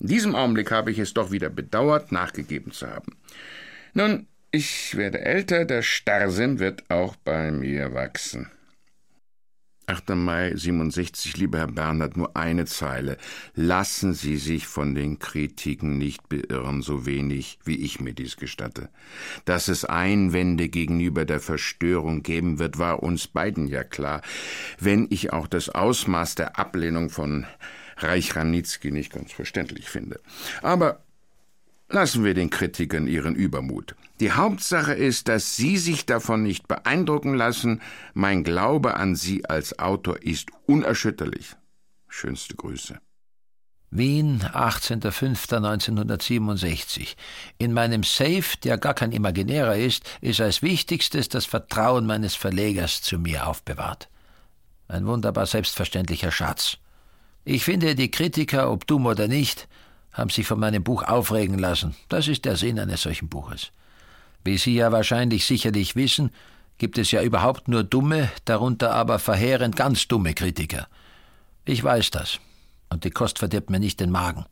In 0.00 0.08
diesem 0.08 0.34
Augenblick 0.34 0.72
habe 0.72 0.90
ich 0.90 0.98
es 0.98 1.14
doch 1.14 1.30
wieder 1.30 1.50
bedauert, 1.50 2.10
nachgegeben 2.10 2.72
zu 2.72 2.88
haben. 2.88 3.16
Nun, 3.94 4.26
Ich 4.52 4.96
werde 4.96 5.20
älter, 5.20 5.64
der 5.64 5.82
Starrsinn 5.82 6.58
wird 6.58 6.90
auch 6.90 7.14
bei 7.14 7.52
mir 7.52 7.94
wachsen. 7.94 8.50
8. 9.86 10.10
Mai 10.10 10.54
67, 10.54 11.36
lieber 11.36 11.58
Herr 11.58 11.68
Bernhard, 11.68 12.16
nur 12.16 12.36
eine 12.36 12.64
Zeile. 12.64 13.16
Lassen 13.54 14.12
Sie 14.12 14.36
sich 14.36 14.66
von 14.66 14.96
den 14.96 15.20
Kritiken 15.20 15.98
nicht 15.98 16.28
beirren, 16.28 16.82
so 16.82 17.06
wenig 17.06 17.60
wie 17.64 17.76
ich 17.76 18.00
mir 18.00 18.12
dies 18.12 18.36
gestatte. 18.36 18.88
Dass 19.44 19.68
es 19.68 19.84
Einwände 19.84 20.68
gegenüber 20.68 21.24
der 21.24 21.40
Verstörung 21.40 22.24
geben 22.24 22.58
wird, 22.58 22.78
war 22.78 23.04
uns 23.04 23.28
beiden 23.28 23.68
ja 23.68 23.84
klar, 23.84 24.20
wenn 24.80 25.06
ich 25.10 25.32
auch 25.32 25.46
das 25.46 25.68
Ausmaß 25.68 26.34
der 26.34 26.58
Ablehnung 26.58 27.08
von 27.10 27.46
Reich 27.98 28.34
Ranitzky 28.34 28.90
nicht 28.90 29.12
ganz 29.12 29.30
verständlich 29.30 29.88
finde. 29.88 30.20
Aber 30.62 31.04
Lassen 31.92 32.22
wir 32.22 32.34
den 32.34 32.50
Kritikern 32.50 33.08
ihren 33.08 33.34
Übermut. 33.34 33.96
Die 34.20 34.30
Hauptsache 34.32 34.92
ist, 34.92 35.28
dass 35.28 35.56
Sie 35.56 35.78
sich 35.78 36.04
davon 36.04 36.42
nicht 36.42 36.68
beeindrucken 36.68 37.32
lassen. 37.34 37.80
Mein 38.12 38.44
Glaube 38.44 38.96
an 38.96 39.16
Sie 39.16 39.46
als 39.46 39.78
Autor 39.78 40.22
ist 40.22 40.50
unerschütterlich. 40.66 41.56
Schönste 42.06 42.54
Grüße. 42.54 43.00
Wien, 43.90 44.42
18.05.1967. 44.42 47.16
In 47.56 47.72
meinem 47.72 48.02
Safe, 48.02 48.58
der 48.62 48.76
gar 48.76 48.92
kein 48.92 49.12
imaginärer 49.12 49.76
ist, 49.76 50.04
ist 50.20 50.42
als 50.42 50.60
wichtigstes 50.60 51.30
das 51.30 51.46
Vertrauen 51.46 52.04
meines 52.04 52.34
Verlegers 52.34 53.00
zu 53.00 53.18
mir 53.18 53.46
aufbewahrt. 53.46 54.10
Ein 54.86 55.06
wunderbar 55.06 55.46
selbstverständlicher 55.46 56.30
Schatz. 56.30 56.76
Ich 57.44 57.64
finde, 57.64 57.94
die 57.94 58.10
Kritiker, 58.10 58.70
ob 58.70 58.86
dumm 58.86 59.06
oder 59.06 59.28
nicht, 59.28 59.66
haben 60.12 60.28
sich 60.28 60.46
von 60.46 60.60
meinem 60.60 60.84
Buch 60.84 61.04
aufregen 61.04 61.58
lassen. 61.58 61.96
Das 62.08 62.28
ist 62.28 62.44
der 62.44 62.56
Sinn 62.56 62.78
eines 62.78 63.00
solchen 63.00 63.30
Buches. 63.30 63.72
Wie 64.44 64.56
Sie 64.56 64.74
ja 64.74 64.90
wahrscheinlich 64.90 65.44
sicherlich 65.44 65.96
wissen, 65.96 66.30
gibt 66.78 66.96
es 66.96 67.10
ja 67.10 67.22
überhaupt 67.22 67.68
nur 67.68 67.84
dumme, 67.84 68.30
darunter 68.46 68.94
aber 68.94 69.18
verheerend 69.18 69.76
ganz 69.76 70.08
dumme 70.08 70.32
Kritiker. 70.34 70.88
Ich 71.66 71.84
weiß 71.84 72.10
das. 72.10 72.40
Und 72.88 73.04
die 73.04 73.10
Kost 73.10 73.38
verdirbt 73.38 73.70
mir 73.70 73.78
nicht 73.78 74.00
den 74.00 74.10
Magen. 74.10 74.46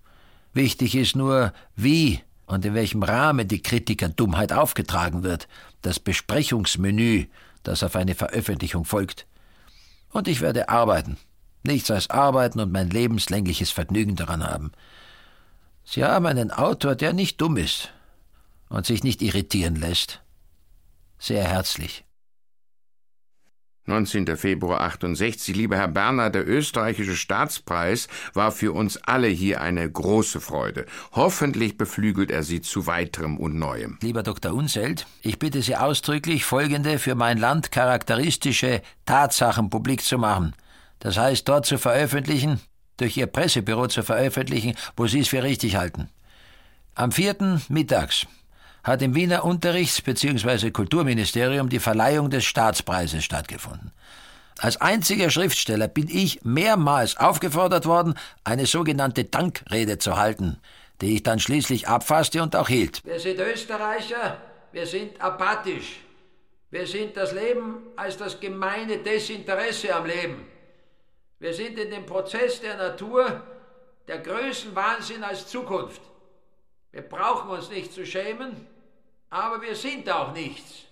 Wichtig 0.53 0.95
ist 0.95 1.17
nur, 1.17 1.53
wie 1.75 2.21
und 2.47 2.65
in 2.65 2.75
welchem 2.75 3.03
Rahmen 3.03 3.49
die 3.49 3.63
Kritikerdummheit 3.63 4.53
aufgetragen 4.53 5.23
wird, 5.23 5.49
das 5.83 5.99
Besprechungsmenü, 5.99 7.27
das 7.63 7.83
auf 7.83 7.97
eine 7.97 8.15
Veröffentlichung 8.15 8.85
folgt. 8.85 9.27
Und 10.11 10.29
ich 10.29 10.41
werde 10.41 10.69
arbeiten. 10.69 11.17
Nichts 11.63 11.91
als 11.91 12.09
arbeiten 12.09 12.61
und 12.61 12.73
mein 12.73 12.91
lebenslängliches 12.91 13.71
Vergnügen 13.71 14.17
daran 14.17 14.45
haben. 14.45 14.73
Sie 15.85 16.05
haben 16.05 16.27
einen 16.27 16.51
Autor, 16.51 16.95
der 16.95 17.13
nicht 17.13 17.41
dumm 17.41 17.57
ist 17.57 17.91
und 18.69 18.87
sich 18.87 19.05
nicht 19.05 19.23
irritieren 19.23 19.77
lässt. 19.77 20.23
Sehr 21.19 21.45
herzlich. 21.45 22.05
19. 23.89 24.37
Februar 24.37 24.83
68. 24.83 25.57
Lieber 25.57 25.77
Herr 25.77 25.89
Berner, 25.89 26.29
der 26.29 26.47
österreichische 26.47 27.17
Staatspreis 27.17 28.09
war 28.35 28.53
für 28.53 28.73
uns 28.73 28.99
alle 28.99 29.29
hier 29.29 29.63
eine 29.63 29.91
große 29.91 30.41
Freude. 30.41 30.85
Hoffentlich 31.13 31.79
beflügelt 31.79 32.31
er 32.31 32.43
Sie 32.43 32.61
zu 32.61 32.87
weiterem 32.87 33.39
und 33.39 33.59
Neuem. 33.59 33.97
Lieber 34.03 34.23
Dr. 34.23 34.53
Unselt, 34.53 35.07
ich 35.23 35.39
bitte 35.39 35.63
Sie 35.63 35.75
ausdrücklich, 35.75 36.45
folgende 36.45 36.99
für 36.99 37.15
mein 37.15 37.39
Land 37.39 37.73
charakteristische 37.73 38.83
Tatsachen 39.07 39.71
publik 39.71 40.03
zu 40.03 40.19
machen. 40.19 40.55
Das 40.99 41.17
heißt, 41.17 41.49
dort 41.49 41.65
zu 41.65 41.79
veröffentlichen, 41.79 42.61
durch 42.99 43.17
Ihr 43.17 43.27
Pressebüro 43.27 43.87
zu 43.87 44.03
veröffentlichen, 44.03 44.75
wo 44.97 45.07
Sie 45.07 45.21
es 45.21 45.29
für 45.29 45.43
richtig 45.43 45.77
halten. 45.77 46.11
Am 46.95 47.11
4. 47.11 47.63
mittags 47.69 48.27
hat 48.89 49.03
im 49.03 49.15
Wiener 49.15 49.45
Unterrichts- 49.45 50.03
bzw. 50.03 50.71
Kulturministerium 50.71 51.69
die 51.69 51.79
Verleihung 51.79 52.31
des 52.31 52.45
Staatspreises 52.45 53.25
stattgefunden. 53.25 53.93
Als 54.59 54.81
einziger 54.81 55.31
Schriftsteller 55.31 55.87
bin 55.87 56.09
ich 56.09 56.41
mehrmals 56.43 57.17
aufgefordert 57.17 57.87
worden, 57.87 58.15
eine 58.43 58.67
sogenannte 58.67 59.25
Dankrede 59.25 59.99
zu 59.99 60.17
halten, 60.17 60.59
die 61.01 61.15
ich 61.15 61.23
dann 61.23 61.39
schließlich 61.39 61.87
abfasste 61.87 62.43
und 62.43 62.57
auch 62.57 62.69
hielt. 62.69 63.05
Wir 63.05 63.21
sind 63.21 63.39
Österreicher, 63.39 64.39
wir 64.73 64.87
sind 64.87 65.21
apathisch. 65.21 66.01
Wir 66.71 66.87
sind 66.87 67.17
das 67.17 67.33
Leben 67.33 67.79
als 67.97 68.17
das 68.17 68.41
gemeine 68.41 68.99
Desinteresse 68.99 69.95
am 69.95 70.05
Leben. 70.05 70.45
Wir 71.39 71.55
sind 71.55 71.79
in 71.79 71.91
dem 71.91 72.05
Prozess 72.05 72.61
der 72.61 72.77
Natur 72.77 73.43
der 74.07 74.19
Größenwahnsinn 74.19 75.23
als 75.23 75.47
Zukunft. 75.47 76.03
Wir 76.91 77.03
brauchen 77.03 77.51
uns 77.51 77.71
nicht 77.71 77.93
zu 77.93 78.05
schämen, 78.05 78.67
aber 79.31 79.61
wir 79.63 79.75
sind 79.75 80.11
auch 80.11 80.33
nichts. 80.33 80.85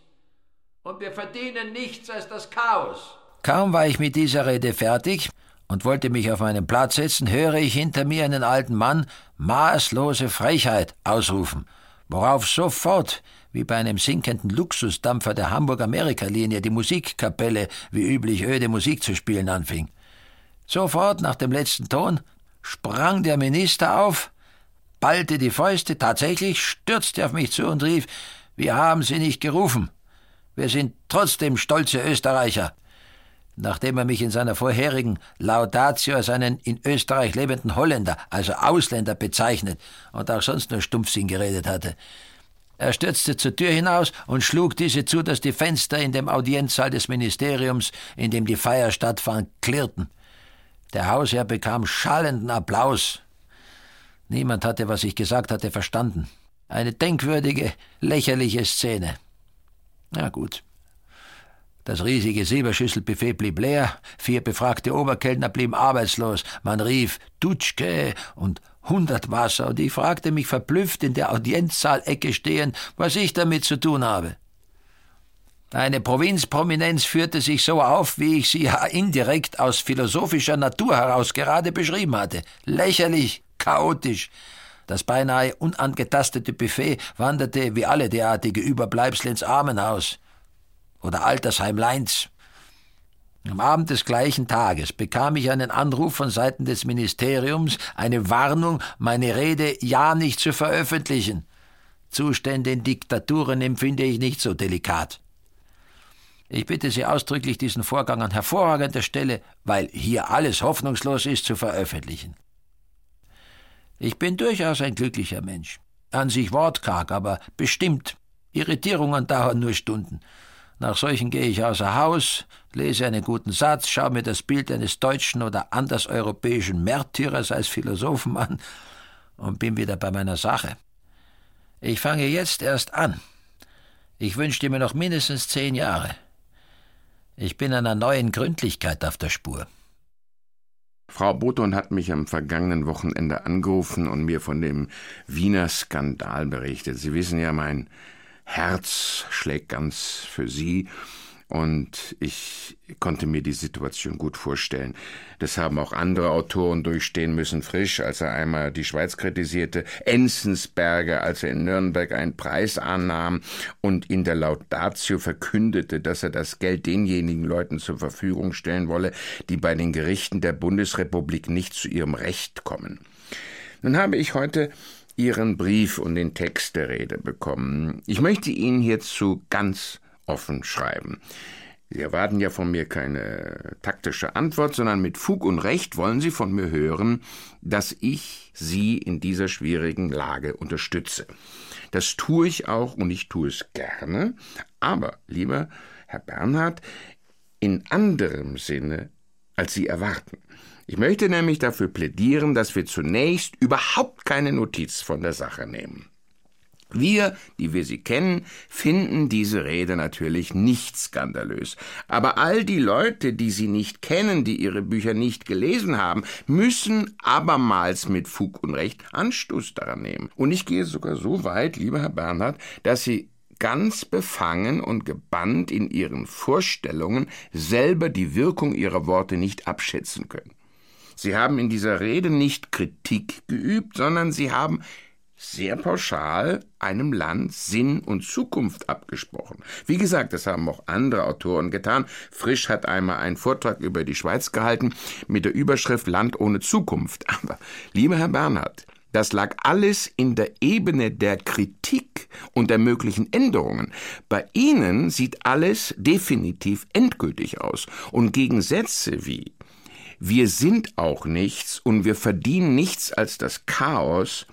Und 0.82 1.00
wir 1.00 1.12
verdienen 1.12 1.72
nichts 1.72 2.10
als 2.10 2.28
das 2.28 2.48
Chaos. 2.50 3.16
Kaum 3.42 3.72
war 3.72 3.86
ich 3.86 3.98
mit 3.98 4.16
dieser 4.16 4.46
Rede 4.46 4.72
fertig 4.72 5.30
und 5.68 5.84
wollte 5.84 6.10
mich 6.10 6.30
auf 6.30 6.40
meinen 6.40 6.66
Platz 6.66 6.96
setzen, 6.96 7.30
höre 7.30 7.54
ich 7.54 7.74
hinter 7.74 8.04
mir 8.04 8.24
einen 8.24 8.42
alten 8.42 8.74
Mann 8.74 9.06
maßlose 9.36 10.28
Frechheit 10.28 10.94
ausrufen, 11.04 11.66
worauf 12.08 12.46
sofort, 12.46 13.22
wie 13.52 13.64
bei 13.64 13.76
einem 13.76 13.98
sinkenden 13.98 14.50
Luxusdampfer 14.50 15.34
der 15.34 15.50
Hamburg-Amerika-Linie, 15.50 16.60
die 16.60 16.70
Musikkapelle 16.70 17.68
wie 17.90 18.02
üblich 18.02 18.42
öde 18.42 18.68
Musik 18.68 19.02
zu 19.02 19.16
spielen 19.16 19.48
anfing. 19.48 19.90
Sofort 20.66 21.20
nach 21.20 21.36
dem 21.36 21.52
letzten 21.52 21.88
Ton 21.88 22.20
sprang 22.62 23.22
der 23.22 23.36
Minister 23.36 24.00
auf, 24.00 24.30
ballte 25.00 25.38
die 25.38 25.50
Fäuste, 25.50 25.98
tatsächlich 25.98 26.62
stürzte 26.62 27.24
auf 27.26 27.32
mich 27.32 27.52
zu 27.52 27.66
und 27.66 27.82
rief, 27.82 28.06
wir 28.56 28.74
haben 28.74 29.02
Sie 29.02 29.18
nicht 29.18 29.40
gerufen. 29.40 29.90
Wir 30.54 30.68
sind 30.68 30.94
trotzdem 31.08 31.56
stolze 31.56 32.00
Österreicher. 32.00 32.74
Nachdem 33.56 33.96
er 33.98 34.04
mich 34.04 34.20
in 34.20 34.30
seiner 34.30 34.54
vorherigen 34.54 35.18
Laudatio 35.38 36.16
als 36.16 36.28
einen 36.28 36.58
in 36.64 36.80
Österreich 36.84 37.34
lebenden 37.34 37.76
Holländer, 37.76 38.18
also 38.28 38.52
Ausländer, 38.52 39.14
bezeichnet 39.14 39.80
und 40.12 40.30
auch 40.30 40.42
sonst 40.42 40.70
nur 40.70 40.82
Stumpfsinn 40.82 41.28
geredet 41.28 41.66
hatte. 41.66 41.96
Er 42.78 42.92
stürzte 42.92 43.36
zur 43.36 43.56
Tür 43.56 43.70
hinaus 43.70 44.12
und 44.26 44.42
schlug 44.42 44.76
diese 44.76 45.06
zu, 45.06 45.22
dass 45.22 45.40
die 45.40 45.52
Fenster 45.52 45.98
in 45.98 46.12
dem 46.12 46.28
Audienzsaal 46.28 46.90
des 46.90 47.08
Ministeriums, 47.08 47.92
in 48.16 48.30
dem 48.30 48.46
die 48.46 48.56
Feier 48.56 48.90
stattfand, 48.90 49.48
klirrten. 49.62 50.10
Der 50.92 51.10
Hausherr 51.10 51.44
bekam 51.44 51.86
schallenden 51.86 52.50
Applaus. 52.50 53.20
Niemand 54.28 54.64
hatte, 54.64 54.88
was 54.88 55.04
ich 55.04 55.14
gesagt 55.14 55.50
hatte, 55.50 55.70
verstanden. 55.70 56.28
Eine 56.68 56.92
denkwürdige, 56.92 57.72
lächerliche 58.00 58.64
Szene. 58.64 59.16
Na 60.10 60.28
gut. 60.28 60.62
Das 61.84 62.04
riesige 62.04 62.44
Silberschüsselbuffet 62.44 63.34
blieb 63.34 63.60
leer, 63.60 63.96
vier 64.18 64.42
befragte 64.42 64.92
Oberkellner 64.92 65.48
blieben 65.48 65.74
arbeitslos. 65.74 66.42
Man 66.64 66.80
rief 66.80 67.20
Dutschke 67.38 68.14
und 68.34 68.60
hundert 68.82 69.30
Wasser, 69.30 69.68
und 69.68 69.78
ich 69.78 69.92
fragte 69.92 70.32
mich 70.32 70.48
verblüfft 70.48 71.04
in 71.04 71.14
der 71.14 71.32
Audienzsaalecke 71.32 72.32
stehend, 72.32 72.76
was 72.96 73.14
ich 73.14 73.34
damit 73.34 73.64
zu 73.64 73.78
tun 73.78 74.04
habe. 74.04 74.36
Eine 75.72 76.00
Provinzprominenz 76.00 77.04
führte 77.04 77.40
sich 77.40 77.64
so 77.64 77.80
auf, 77.80 78.18
wie 78.18 78.38
ich 78.38 78.48
sie 78.48 78.64
ja 78.64 78.84
indirekt 78.86 79.60
aus 79.60 79.78
philosophischer 79.78 80.56
Natur 80.56 80.96
heraus 80.96 81.34
gerade 81.34 81.70
beschrieben 81.70 82.16
hatte. 82.16 82.42
Lächerlich, 82.64 83.44
chaotisch. 83.58 84.30
Das 84.86 85.02
beinahe 85.02 85.54
unangetastete 85.56 86.52
Buffet 86.52 86.98
wanderte 87.16 87.74
wie 87.74 87.86
alle 87.86 88.08
derartige 88.08 88.60
Überbleibsel 88.60 89.30
ins 89.30 89.42
Armenhaus 89.42 90.18
oder 91.00 91.24
Altersheim 91.24 91.76
Leins. 91.76 92.28
Am 93.48 93.60
Abend 93.60 93.90
des 93.90 94.04
gleichen 94.04 94.48
Tages 94.48 94.92
bekam 94.92 95.36
ich 95.36 95.50
einen 95.50 95.70
Anruf 95.70 96.16
von 96.16 96.30
Seiten 96.30 96.64
des 96.64 96.84
Ministeriums, 96.84 97.78
eine 97.94 98.28
Warnung, 98.28 98.82
meine 98.98 99.36
Rede 99.36 99.76
ja 99.84 100.14
nicht 100.14 100.40
zu 100.40 100.52
veröffentlichen. 100.52 101.46
Zustände 102.10 102.70
in 102.72 102.82
Diktaturen 102.82 103.60
empfinde 103.60 104.04
ich 104.04 104.18
nicht 104.18 104.40
so 104.40 104.54
delikat. 104.54 105.20
Ich 106.48 106.66
bitte 106.66 106.90
Sie 106.90 107.04
ausdrücklich, 107.04 107.58
diesen 107.58 107.82
Vorgang 107.82 108.22
an 108.22 108.30
hervorragender 108.30 109.02
Stelle, 109.02 109.42
weil 109.64 109.88
hier 109.92 110.30
alles 110.30 110.62
hoffnungslos 110.62 111.26
ist, 111.26 111.44
zu 111.44 111.56
veröffentlichen. 111.56 112.36
Ich 113.98 114.18
bin 114.18 114.36
durchaus 114.36 114.80
ein 114.80 114.94
glücklicher 114.94 115.42
Mensch. 115.42 115.80
An 116.10 116.30
sich 116.30 116.52
wortkarg, 116.52 117.10
aber 117.12 117.40
bestimmt. 117.56 118.16
Irritierungen 118.52 119.26
dauern 119.26 119.58
nur 119.58 119.74
Stunden. 119.74 120.20
Nach 120.78 120.96
solchen 120.96 121.30
gehe 121.30 121.46
ich 121.46 121.64
außer 121.64 121.94
Haus, 121.94 122.44
lese 122.74 123.06
einen 123.06 123.22
guten 123.22 123.52
Satz, 123.52 123.88
schaue 123.88 124.10
mir 124.10 124.22
das 124.22 124.42
Bild 124.42 124.70
eines 124.70 124.98
deutschen 124.98 125.42
oder 125.42 125.72
anderseuropäischen 125.72 126.84
Märtyrers 126.84 127.50
als 127.50 127.68
Philosophen 127.68 128.36
an 128.36 128.60
und 129.38 129.58
bin 129.58 129.76
wieder 129.76 129.96
bei 129.96 130.10
meiner 130.10 130.36
Sache. 130.36 130.76
Ich 131.80 132.00
fange 132.00 132.26
jetzt 132.26 132.62
erst 132.62 132.92
an. 132.92 133.20
Ich 134.18 134.36
wünschte 134.36 134.68
mir 134.68 134.78
noch 134.78 134.94
mindestens 134.94 135.48
zehn 135.48 135.74
Jahre. 135.74 136.14
Ich 137.36 137.56
bin 137.56 137.72
einer 137.72 137.94
neuen 137.94 138.32
Gründlichkeit 138.32 139.04
auf 139.04 139.18
der 139.18 139.28
Spur. 139.28 139.66
Frau 141.08 141.34
Boton 141.34 141.74
hat 141.74 141.90
mich 141.90 142.12
am 142.12 142.26
vergangenen 142.26 142.86
Wochenende 142.86 143.46
angerufen 143.46 144.08
und 144.08 144.24
mir 144.24 144.40
von 144.40 144.60
dem 144.60 144.88
Wiener 145.26 145.68
Skandal 145.68 146.46
berichtet. 146.46 146.98
Sie 146.98 147.14
wissen 147.14 147.38
ja, 147.38 147.52
mein 147.52 147.88
Herz 148.44 149.24
schlägt 149.30 149.68
ganz 149.68 150.24
für 150.28 150.48
Sie 150.48 150.88
und 151.48 152.16
ich 152.18 152.76
konnte 152.98 153.26
mir 153.26 153.40
die 153.40 153.52
Situation 153.52 154.18
gut 154.18 154.36
vorstellen. 154.36 154.94
Das 155.38 155.58
haben 155.58 155.78
auch 155.78 155.92
andere 155.92 156.30
Autoren 156.30 156.82
durchstehen 156.82 157.34
müssen. 157.34 157.62
Frisch, 157.62 158.00
als 158.00 158.20
er 158.20 158.32
einmal 158.32 158.72
die 158.72 158.84
Schweiz 158.84 159.16
kritisierte, 159.16 159.84
Enzensberger, 160.04 161.22
als 161.22 161.44
er 161.44 161.50
in 161.50 161.64
Nürnberg 161.64 162.10
einen 162.12 162.36
Preis 162.36 162.78
annahm 162.78 163.42
und 163.80 164.10
in 164.10 164.24
der 164.24 164.34
Laudatio 164.34 165.18
verkündete, 165.18 166.00
dass 166.00 166.24
er 166.24 166.30
das 166.30 166.58
Geld 166.58 166.86
denjenigen 166.86 167.44
Leuten 167.44 167.78
zur 167.78 167.98
Verfügung 167.98 168.52
stellen 168.52 168.88
wolle, 168.88 169.12
die 169.48 169.56
bei 169.56 169.74
den 169.76 169.92
Gerichten 169.92 170.40
der 170.40 170.52
Bundesrepublik 170.52 171.48
nicht 171.48 171.74
zu 171.74 171.86
ihrem 171.86 172.14
Recht 172.14 172.64
kommen. 172.64 173.00
Nun 173.82 173.96
habe 173.96 174.16
ich 174.16 174.34
heute 174.34 174.70
Ihren 175.18 175.56
Brief 175.56 175.98
und 175.98 176.14
den 176.14 176.34
Text 176.34 176.76
der 176.76 176.88
Rede 176.88 177.18
bekommen. 177.18 178.02
Ich 178.06 178.20
möchte 178.20 178.50
Ihnen 178.50 178.80
hierzu 178.82 179.42
ganz 179.48 180.00
offen 180.26 180.64
schreiben. 180.64 181.20
Sie 181.88 182.00
erwarten 182.00 182.40
ja 182.40 182.50
von 182.50 182.70
mir 182.70 182.84
keine 182.84 183.76
taktische 183.80 184.34
Antwort, 184.34 184.74
sondern 184.74 185.00
mit 185.00 185.18
Fug 185.18 185.44
und 185.44 185.60
Recht 185.60 185.96
wollen 185.96 186.20
Sie 186.20 186.32
von 186.32 186.50
mir 186.52 186.68
hören, 186.70 187.22
dass 187.62 187.96
ich 188.00 188.50
Sie 188.54 188.98
in 188.98 189.20
dieser 189.20 189.46
schwierigen 189.46 190.08
Lage 190.08 190.56
unterstütze. 190.56 191.26
Das 191.92 192.16
tue 192.16 192.48
ich 192.48 192.66
auch 192.66 192.94
und 192.94 193.10
ich 193.10 193.28
tue 193.28 193.48
es 193.48 193.66
gerne, 193.72 194.34
aber, 194.80 195.18
lieber 195.28 195.68
Herr 196.08 196.20
Bernhard, 196.20 196.80
in 197.60 197.84
anderem 197.88 198.58
Sinne, 198.58 199.10
als 199.54 199.74
Sie 199.74 199.86
erwarten. 199.86 200.38
Ich 200.88 200.98
möchte 200.98 201.28
nämlich 201.28 201.60
dafür 201.60 201.88
plädieren, 201.88 202.54
dass 202.54 202.74
wir 202.74 202.84
zunächst 202.86 203.54
überhaupt 203.60 204.24
keine 204.24 204.52
Notiz 204.52 205.00
von 205.00 205.20
der 205.20 205.32
Sache 205.32 205.66
nehmen. 205.66 206.10
Wir, 206.92 207.36
die 207.58 207.72
wir 207.72 207.84
sie 207.84 207.98
kennen, 207.98 208.46
finden 208.68 209.28
diese 209.28 209.64
Rede 209.64 209.96
natürlich 209.96 210.54
nicht 210.54 210.96
skandalös. 210.96 211.76
Aber 212.06 212.38
all 212.38 212.64
die 212.64 212.78
Leute, 212.78 213.32
die 213.32 213.50
sie 213.50 213.68
nicht 213.68 214.02
kennen, 214.02 214.44
die 214.44 214.56
ihre 214.56 214.82
Bücher 214.82 215.14
nicht 215.14 215.46
gelesen 215.46 215.98
haben, 215.98 216.22
müssen 216.46 217.16
abermals 217.22 218.08
mit 218.08 218.28
Fug 218.28 218.62
und 218.62 218.74
Recht 218.74 219.02
Anstoß 219.12 219.74
daran 219.74 220.02
nehmen. 220.02 220.30
Und 220.36 220.52
ich 220.52 220.64
gehe 220.64 220.84
sogar 220.84 221.16
so 221.16 221.44
weit, 221.44 221.76
lieber 221.76 222.00
Herr 222.00 222.08
Bernhard, 222.08 222.58
dass 222.82 223.04
Sie 223.04 223.30
ganz 223.58 224.04
befangen 224.04 224.80
und 224.80 225.04
gebannt 225.04 225.70
in 225.70 225.90
Ihren 225.90 226.26
Vorstellungen 226.26 227.28
selber 227.52 228.08
die 228.08 228.34
Wirkung 228.34 228.74
Ihrer 228.74 229.06
Worte 229.06 229.36
nicht 229.36 229.66
abschätzen 229.66 230.28
können. 230.28 230.52
Sie 231.14 231.34
haben 231.34 231.58
in 231.58 231.70
dieser 231.70 232.00
Rede 232.00 232.28
nicht 232.28 232.72
Kritik 232.72 233.42
geübt, 233.48 233.96
sondern 233.96 234.32
Sie 234.32 234.52
haben 234.52 234.82
sehr 235.36 235.76
pauschal 235.76 236.60
einem 236.78 237.12
Land 237.12 237.52
Sinn 237.52 238.00
und 238.00 238.24
Zukunft 238.24 238.88
abgesprochen. 238.88 239.58
Wie 239.86 239.98
gesagt, 239.98 240.32
das 240.32 240.46
haben 240.46 240.68
auch 240.68 240.82
andere 240.86 241.24
Autoren 241.24 241.70
getan. 241.70 242.06
Frisch 242.30 242.68
hat 242.68 242.86
einmal 242.86 243.18
einen 243.18 243.36
Vortrag 243.36 243.80
über 243.80 244.04
die 244.04 244.14
Schweiz 244.14 244.52
gehalten 244.52 244.94
mit 245.28 245.44
der 245.44 245.54
Überschrift 245.54 246.06
Land 246.06 246.40
ohne 246.40 246.60
Zukunft. 246.60 247.24
Aber, 247.42 247.58
lieber 247.92 248.16
Herr 248.16 248.28
Bernhard, 248.28 248.86
das 249.12 249.32
lag 249.32 249.56
alles 249.62 250.12
in 250.16 250.34
der 250.34 250.52
Ebene 250.60 251.10
der 251.10 251.38
Kritik 251.38 252.28
und 252.52 252.68
der 252.68 252.78
möglichen 252.78 253.32
Änderungen. 253.32 253.92
Bei 254.28 254.46
Ihnen 254.52 255.08
sieht 255.08 255.46
alles 255.46 255.94
definitiv 255.96 256.86
endgültig 256.92 257.60
aus. 257.60 257.86
Und 258.12 258.32
gegen 258.32 258.60
Sätze 258.60 259.24
wie 259.24 259.54
wir 260.18 260.48
sind 260.48 260.96
auch 260.96 261.26
nichts 261.26 261.78
und 261.78 262.04
wir 262.04 262.14
verdienen 262.14 262.74
nichts 262.74 263.12
als 263.12 263.38
das 263.38 263.66
Chaos, 263.66 264.46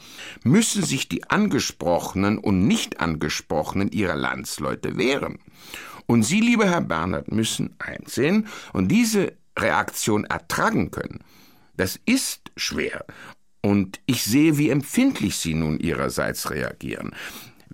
müssen 0.44 0.84
sich 0.84 1.08
die 1.08 1.30
Angesprochenen 1.30 2.38
und 2.38 2.68
Nicht-Angesprochenen 2.68 3.92
ihrer 3.92 4.16
Landsleute 4.16 4.98
wehren. 4.98 5.40
Und 6.06 6.24
Sie, 6.24 6.42
lieber 6.42 6.66
Herr 6.66 6.82
Bernhard, 6.82 7.32
müssen 7.32 7.76
einsehen 7.80 8.48
und 8.74 8.90
diese 8.90 9.34
Reaktion 9.58 10.26
ertragen 10.26 10.92
können. 10.92 11.24
Das 11.78 12.00
ist 12.06 12.52
schwer. 12.58 13.06
Und 13.62 14.02
ich 14.06 14.24
sehe, 14.24 14.58
wie 14.58 14.70
empfindlich 14.70 15.38
Sie 15.38 15.54
nun 15.54 15.80
Ihrerseits 15.80 16.52
reagieren. 16.52 17.16